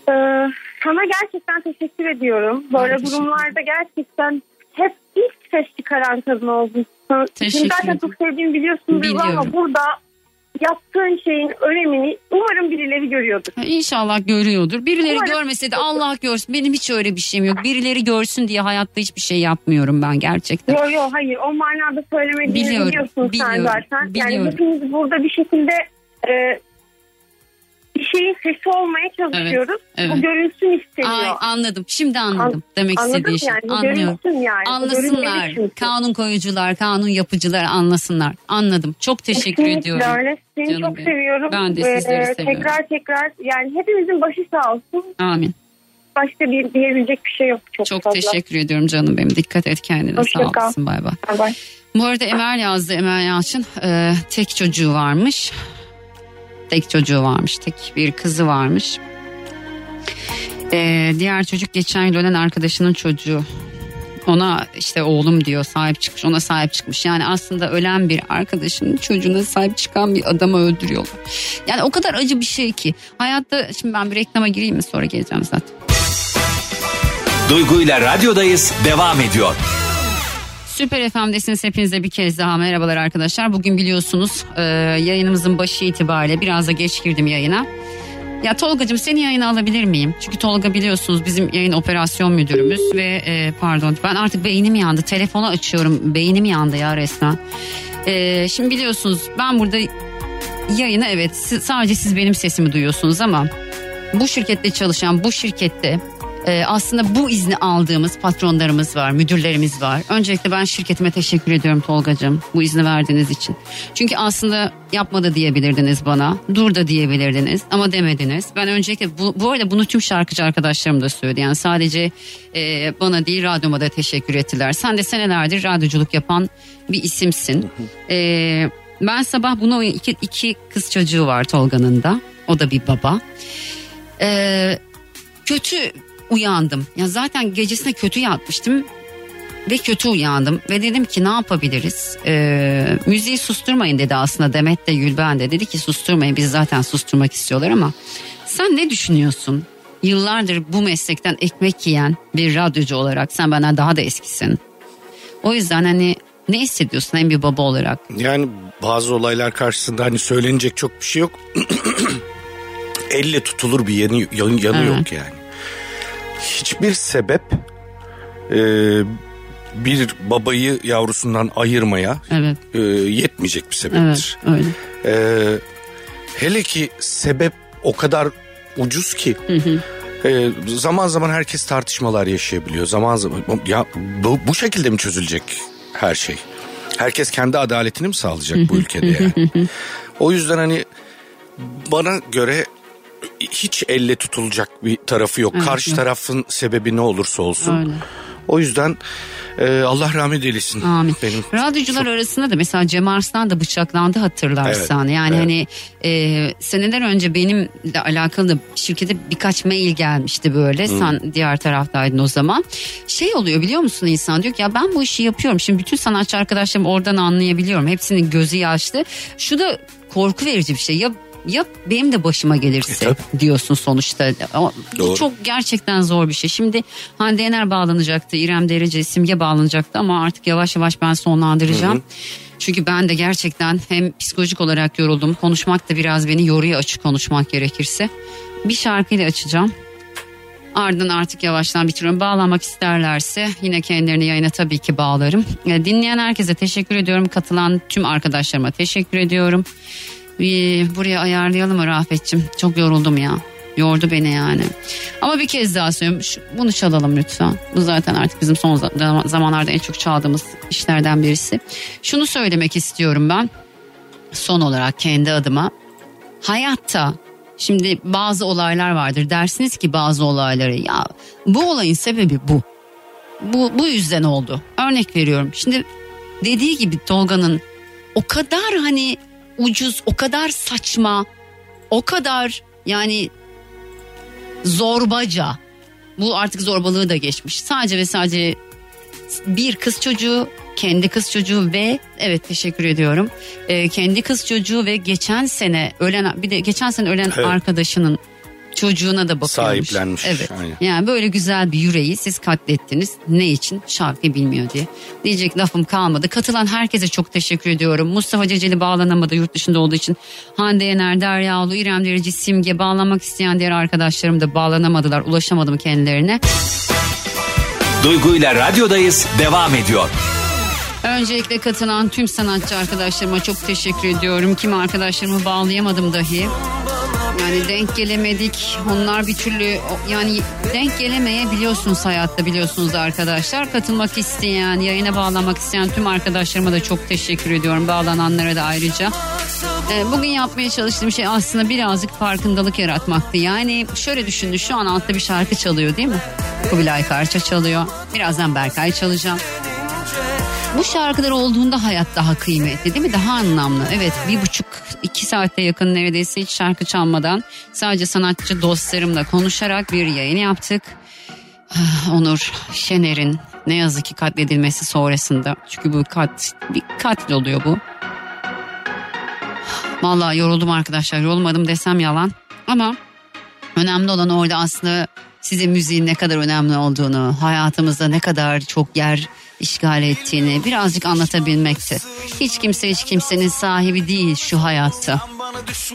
[0.08, 0.50] Ee,
[0.84, 2.64] sana gerçekten teşekkür ediyorum.
[2.72, 4.42] Böyle teşekkür durumlarda gerçekten
[4.72, 6.86] hep ilk ses çıkaran kadın oldun.
[7.34, 9.38] Teşekkür Seni zaten çok sevdiğimi biliyorsunuz Biliyorum.
[9.38, 9.80] ama burada
[10.60, 13.52] yaptığın şeyin önemini umarım birileri görüyordur.
[13.56, 14.86] Ha, İnşallah görüyordur.
[14.86, 15.32] Birileri Umarım.
[15.32, 16.54] görmese de Allah görsün.
[16.54, 17.56] Benim hiç öyle bir şeyim yok.
[17.64, 20.74] Birileri görsün diye hayatta hiçbir şey yapmıyorum ben gerçekten.
[20.74, 24.14] Yok yok hayır o manada söylemediğini Biliyorum, biliyorsun sen biliyorum, zaten.
[24.14, 24.34] biliyorum.
[24.34, 25.72] Yani hepimiz burada bir şekilde
[26.28, 26.60] e,
[27.96, 29.80] bir şeyin sesi olmaya çalışıyoruz.
[29.96, 30.10] evet.
[30.16, 31.12] Bu görülsün isteniyor.
[31.22, 31.84] Ay, anladım.
[31.88, 33.48] Şimdi anladım demek Anladın istediği şey.
[33.48, 33.72] yani?
[33.72, 34.18] Anlıyorum.
[34.42, 34.64] yani.
[34.68, 35.52] Anlasınlar.
[35.80, 38.34] Kanun koyucular, kanun yapıcılar anlasınlar.
[38.48, 38.94] Anladım.
[39.00, 40.06] Çok teşekkür Kesinlikle ediyorum.
[40.18, 40.36] öyle.
[40.56, 41.06] Seni Canım çok benim.
[41.08, 41.48] seviyorum.
[41.52, 42.62] Ben de Ee, sizleri seviyorum.
[42.62, 45.04] Tekrar tekrar yani hepimizin başı sağ olsun.
[45.18, 45.54] Amin.
[46.16, 48.20] Başka bir diyebilecek bir şey yok çok, Çok fazla.
[48.20, 49.36] teşekkür ediyorum canım benim.
[49.36, 50.16] Dikkat et kendine.
[50.18, 50.62] Hoşça Sağ kal.
[50.64, 50.86] olasın.
[50.86, 51.12] Bay bay.
[51.28, 51.52] Bay bay.
[51.96, 52.92] Bu arada Emel yazdı.
[52.94, 55.52] Emel Yalçın e, tek çocuğu varmış.
[56.70, 57.58] Tek çocuğu varmış.
[57.58, 58.98] Tek bir kızı varmış.
[60.72, 63.42] E, diğer çocuk geçen yıl ölen arkadaşının çocuğu.
[64.26, 67.06] Ona işte oğlum diyor sahip çıkmış ona sahip çıkmış.
[67.06, 71.14] Yani aslında ölen bir arkadaşının çocuğuna sahip çıkan bir adamı öldürüyorlar.
[71.66, 72.94] Yani o kadar acı bir şey ki.
[73.18, 75.76] Hayatta şimdi ben bir reklama gireyim mi sonra geleceğim zaten.
[77.48, 79.56] Duygu ile radyodayız devam ediyor.
[80.80, 83.52] Süper FM'desiniz hepinize bir kez daha merhabalar arkadaşlar.
[83.52, 87.66] Bugün biliyorsunuz e, yayınımızın başı itibariyle biraz da geç girdim yayına.
[88.44, 90.14] Ya Tolgacığım seni yayına alabilir miyim?
[90.20, 95.02] Çünkü Tolga biliyorsunuz bizim yayın operasyon müdürümüz ve e, pardon ben artık beynim yandı.
[95.02, 97.38] Telefonu açıyorum beynim yandı ya resmen.
[98.06, 99.78] E, şimdi biliyorsunuz ben burada
[100.76, 103.46] yayını evet sadece siz benim sesimi duyuyorsunuz ama
[104.14, 106.00] bu şirkette çalışan bu şirkette
[106.46, 110.02] e, aslında bu izni aldığımız patronlarımız var, müdürlerimiz var.
[110.08, 113.56] Öncelikle ben şirketime teşekkür ediyorum Tolgacığım bu izni verdiğiniz için.
[113.94, 118.46] Çünkü aslında yapma da diyebilirdiniz bana, dur da diyebilirdiniz ama demediniz.
[118.56, 121.40] Ben öncelikle bu, bu arada bunu tüm şarkıcı arkadaşlarım da söyledi.
[121.40, 122.10] Yani sadece
[122.54, 124.72] e, bana değil radyoma da teşekkür ettiler.
[124.72, 126.48] Sen de senelerdir radyoculuk yapan
[126.88, 127.70] bir isimsin.
[128.10, 128.70] E,
[129.00, 132.20] ben sabah bunu iki, iki kız çocuğu var Tolga'nın da.
[132.48, 133.20] O da bir baba.
[134.20, 134.78] Ee,
[135.46, 135.76] kötü
[136.30, 136.86] uyandım.
[136.96, 138.84] Ya zaten gecesine kötü yatmıştım
[139.70, 142.16] ve kötü uyandım ve dedim ki ne yapabiliriz?
[142.26, 147.32] Ee, müziği susturmayın dedi aslında Demet de Gülben de dedi ki susturmayın biz zaten susturmak
[147.32, 147.92] istiyorlar ama
[148.46, 149.64] sen ne düşünüyorsun?
[150.02, 154.58] Yıllardır bu meslekten ekmek yiyen bir radyocu olarak sen benden daha da eskisin.
[155.42, 156.16] O yüzden hani
[156.48, 157.98] ne hissediyorsun hem bir baba olarak?
[158.16, 158.48] Yani
[158.82, 161.32] bazı olaylar karşısında hani söylenecek çok bir şey yok.
[163.10, 165.39] Elle tutulur bir yanı, yanı, yanı yok yani.
[166.40, 167.42] Hiçbir sebep
[168.50, 168.56] e,
[169.74, 172.78] bir babayı yavrusundan ayırmaya Evet, e,
[173.10, 174.38] yetmeyecek bir evet sebeptir.
[174.46, 174.64] öyle.
[175.04, 175.58] E,
[176.36, 178.28] hele ki sebep o kadar
[178.76, 179.80] ucuz ki Hı hı.
[180.28, 182.86] e, zaman zaman herkes tartışmalar yaşayabiliyor.
[182.86, 183.84] Zaman zaman ya
[184.24, 185.42] bu, bu şekilde mi çözülecek
[185.92, 186.36] her şey?
[186.98, 189.66] Herkes kendi adaletini mi sağlayacak bu ülkede yani?
[190.20, 190.84] O yüzden hani
[191.92, 192.64] bana göre
[193.40, 195.52] hiç elle tutulacak bir tarafı yok.
[195.56, 197.76] Evet, Karşı tarafın sebebi ne olursa olsun.
[197.76, 197.92] Öyle.
[198.48, 198.96] O yüzden
[199.58, 200.80] e, Allah rahmet eylesin.
[200.80, 201.16] Amin.
[201.22, 205.08] Benim Radyocular arasında da mesela Cem Arslan da bıçaklandı hatırlarsan.
[205.08, 205.44] Evet, yani evet.
[205.44, 205.66] hani
[206.04, 210.88] e, seneler önce benimle alakalı da şirkete birkaç mail gelmişti böyle.
[210.88, 212.64] Sen diğer taraftaydın o zaman.
[213.06, 215.60] Şey oluyor biliyor musun insan diyor ki ya ben bu işi yapıyorum.
[215.60, 217.86] Şimdi bütün sanatçı arkadaşlarım oradan anlayabiliyorum.
[217.86, 219.04] Hepsinin gözü yaşlı.
[219.38, 219.78] Şu da
[220.14, 220.96] korku verici bir şey.
[220.96, 221.12] Ya
[221.46, 224.32] ya benim de başıma gelirse E, diyorsun sonuçta.
[224.54, 225.16] Ama bu Doğru.
[225.16, 226.50] çok gerçekten zor bir şey.
[226.50, 226.82] Şimdi
[227.18, 232.02] Hande Yener bağlanacaktı, İrem Derece, Simge bağlanacaktı ama artık yavaş yavaş ben sonlandıracağım.
[232.58, 235.34] Çünkü ben de gerçekten hem psikolojik olarak yoruldum.
[235.34, 238.08] Konuşmak da biraz beni yoruyor açık konuşmak gerekirse.
[238.64, 239.72] Bir şarkıyla açacağım.
[240.74, 242.20] Ardından artık yavaştan bitiriyorum.
[242.20, 245.44] Bağlanmak isterlerse yine kendilerini yayına tabii ki bağlarım.
[245.66, 247.28] E, dinleyen herkese teşekkür ediyorum.
[247.28, 249.64] Katılan tüm arkadaşlarıma teşekkür ediyorum.
[250.96, 252.44] Buraya ayarlayalım mı Rafet'cim?
[252.56, 253.32] Çok yoruldum ya.
[253.76, 254.62] Yordu beni yani.
[255.22, 256.26] Ama bir kez daha söylüyorum.
[256.58, 257.54] Bunu çalalım lütfen.
[257.76, 261.60] Bu zaten artık bizim son za- zamanlarda en çok çaldığımız işlerden birisi.
[262.02, 263.50] Şunu söylemek istiyorum ben.
[264.32, 265.70] Son olarak kendi adıma.
[266.42, 267.14] Hayatta
[267.58, 269.30] şimdi bazı olaylar vardır.
[269.30, 271.06] Dersiniz ki bazı olayları ya
[271.46, 272.62] bu olayın sebebi bu.
[273.52, 274.62] Bu, bu yüzden oldu.
[274.78, 275.50] Örnek veriyorum.
[275.54, 275.84] Şimdi
[276.44, 277.60] dediği gibi Tolga'nın
[278.14, 279.16] o kadar hani
[279.60, 281.24] ucuz, o kadar saçma,
[281.90, 283.30] o kadar yani
[284.64, 285.58] zorbaca.
[286.18, 287.60] Bu artık zorbalığı da geçmiş.
[287.60, 288.54] Sadece ve sadece
[289.46, 293.30] bir kız çocuğu, kendi kız çocuğu ve evet teşekkür ediyorum.
[293.68, 297.46] Ee, kendi kız çocuğu ve geçen sene ölen bir de geçen sene ölen Evet.
[297.46, 298.18] arkadaşının
[298.74, 299.88] çocuğuna da bakıyormuş.
[299.88, 300.50] Sahiplenmiş, Evet.
[300.60, 300.76] aynen.
[300.80, 303.10] Yani böyle güzel bir yüreği siz katlettiniz.
[303.28, 303.82] Ne için?
[303.86, 304.86] Şarkı bilmiyor diye.
[305.24, 306.28] Diyecek lafım kalmadı.
[306.28, 308.08] Katılan herkese çok teşekkür ediyorum.
[308.08, 310.16] Mustafa Ceceli bağlanamadı yurt dışında olduğu için.
[310.56, 315.20] Hande Yener, Derya Ulu, İrem Derici, Simge bağlanmak isteyen diğer arkadaşlarım da bağlanamadılar.
[315.20, 316.40] Ulaşamadım kendilerine.
[318.04, 320.08] Duygu ile radyodayız devam ediyor.
[321.04, 324.54] Öncelikle katılan tüm sanatçı arkadaşlarıma çok teşekkür ediyorum.
[324.54, 326.46] Kim arkadaşlarımı bağlayamadım dahi.
[327.40, 328.78] Yani denk gelemedik.
[328.92, 330.40] Onlar bir türlü yani
[330.74, 333.72] denk gelemeyebiliyorsunuz hayatta biliyorsunuz arkadaşlar.
[333.72, 337.88] Katılmak isteyen, yayına bağlanmak isteyen tüm arkadaşlarıma da çok teşekkür ediyorum.
[337.88, 339.10] Bağlananlara da ayrıca.
[339.92, 343.36] Ee, Bugün yapmaya çalıştığım şey aslında birazcık farkındalık yaratmaktı.
[343.36, 346.20] Yani şöyle düşünün şu an altta bir şarkı çalıyor değil mi?
[346.70, 347.86] Kubilay Karça çalıyor.
[348.14, 349.38] Birazdan Berkay çalacağım.
[350.78, 353.12] Bu şarkılar olduğunda hayat daha kıymetli değil mi?
[353.12, 353.84] Daha anlamlı.
[353.92, 354.66] Evet bir buçuk
[355.02, 360.82] iki saate yakın neredeyse hiç şarkı çalmadan sadece sanatçı dostlarımla konuşarak bir yayın yaptık.
[361.70, 365.56] Ah, Onur Şener'in ne yazık ki katledilmesi sonrasında.
[365.68, 367.78] Çünkü bu kat, bir katil oluyor bu.
[370.02, 372.32] Vallahi yoruldum arkadaşlar yorulmadım desem yalan.
[372.66, 372.96] Ama
[373.76, 375.06] önemli olan orada aslında
[375.40, 379.28] size müziğin ne kadar önemli olduğunu, hayatımızda ne kadar çok yer
[379.60, 381.98] işgal ettiğini birazcık anlatabilmekti.
[382.40, 385.20] Hiç kimse hiç kimsenin sahibi değil şu hayatta.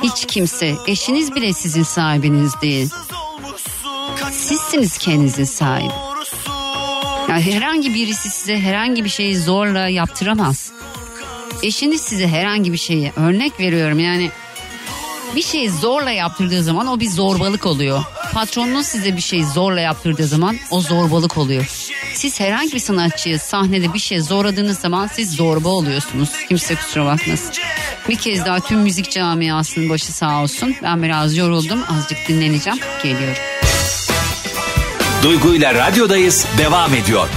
[0.03, 2.89] Hiç kimse, eşiniz bile sizin sahibiniz değil.
[4.31, 5.93] Sizsiniz kendinizin sahibi.
[7.29, 10.71] Yani herhangi birisi size herhangi bir şeyi zorla yaptıramaz.
[11.63, 14.31] Eşiniz size herhangi bir şeyi örnek veriyorum yani
[15.35, 18.03] bir şeyi zorla yaptırdığı zaman o bir zorbalık oluyor.
[18.33, 21.65] Patronunuz size bir şeyi zorla yaptırdığı zaman o zorbalık oluyor.
[22.13, 26.29] Siz herhangi bir sanatçıyı sahnede bir şey zorladığınız zaman siz zorba oluyorsunuz.
[26.49, 27.51] Kimse kusura bakmasın.
[28.09, 30.75] Bir kez daha tüm müzik camiasının başı sağ olsun.
[30.83, 31.83] Ben biraz yoruldum.
[31.89, 32.79] Azıcık dinleneceğim.
[33.03, 33.43] Geliyorum.
[35.23, 37.29] Duygu ile radyodayız devam ediyor.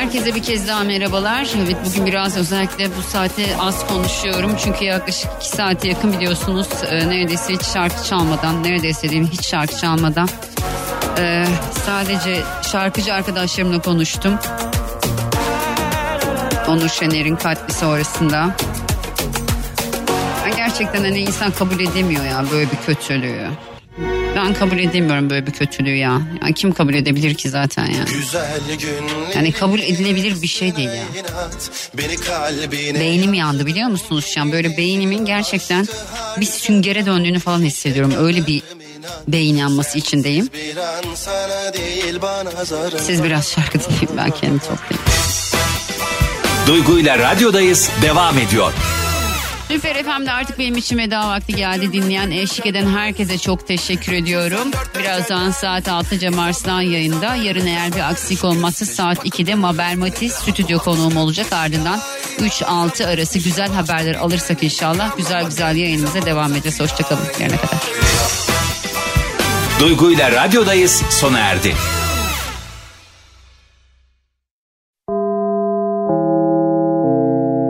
[0.00, 1.48] Herkese bir kez daha merhabalar.
[1.64, 4.56] Evet bugün biraz özellikle bu saate az konuşuyorum.
[4.64, 9.76] Çünkü yaklaşık iki saate yakın biliyorsunuz e, neredeyse hiç şarkı çalmadan, neredeyse diyeyim hiç şarkı
[9.76, 10.28] çalmadan
[11.18, 11.44] e,
[11.86, 14.34] sadece şarkıcı arkadaşlarımla konuştum.
[16.68, 18.56] Onur Şener'in katli sonrasında.
[20.46, 23.48] Ben gerçekten hani insan kabul edemiyor ya böyle bir kötülüğü.
[24.44, 26.20] Ben kabul edemiyorum böyle bir kötülüğü ya.
[26.42, 28.04] Yani kim kabul edebilir ki zaten ya.
[29.34, 31.04] Yani kabul edilebilir bir şey değil ya.
[33.00, 34.52] Beynim yandı biliyor musunuz şu an?
[34.52, 35.86] Böyle beynimin gerçekten
[36.40, 38.14] bir süngere döndüğünü falan hissediyorum.
[38.18, 38.62] Öyle bir
[39.28, 40.48] beyin yanması içindeyim.
[42.98, 45.04] Siz biraz şarkı dinleyin ben kendimi toplayayım.
[46.66, 48.72] Duygu ile radyodayız devam ediyor.
[49.70, 51.92] Süper FM'de artık benim için veda vakti geldi.
[51.92, 54.70] Dinleyen, eşlik eden herkese çok teşekkür ediyorum.
[54.98, 57.34] Birazdan saat 6 Cem Arslan yayında.
[57.34, 61.52] Yarın eğer bir aksilik olmazsa saat 2'de Mabel Matiz stüdyo konuğum olacak.
[61.52, 62.00] Ardından
[62.38, 66.80] 3-6 arası güzel haberler alırsak inşallah güzel güzel yayınımıza devam edeceğiz.
[66.80, 67.26] Hoşçakalın.
[67.40, 67.80] Yarına kadar.
[69.80, 71.74] Duygu ile radyodayız sona erdi.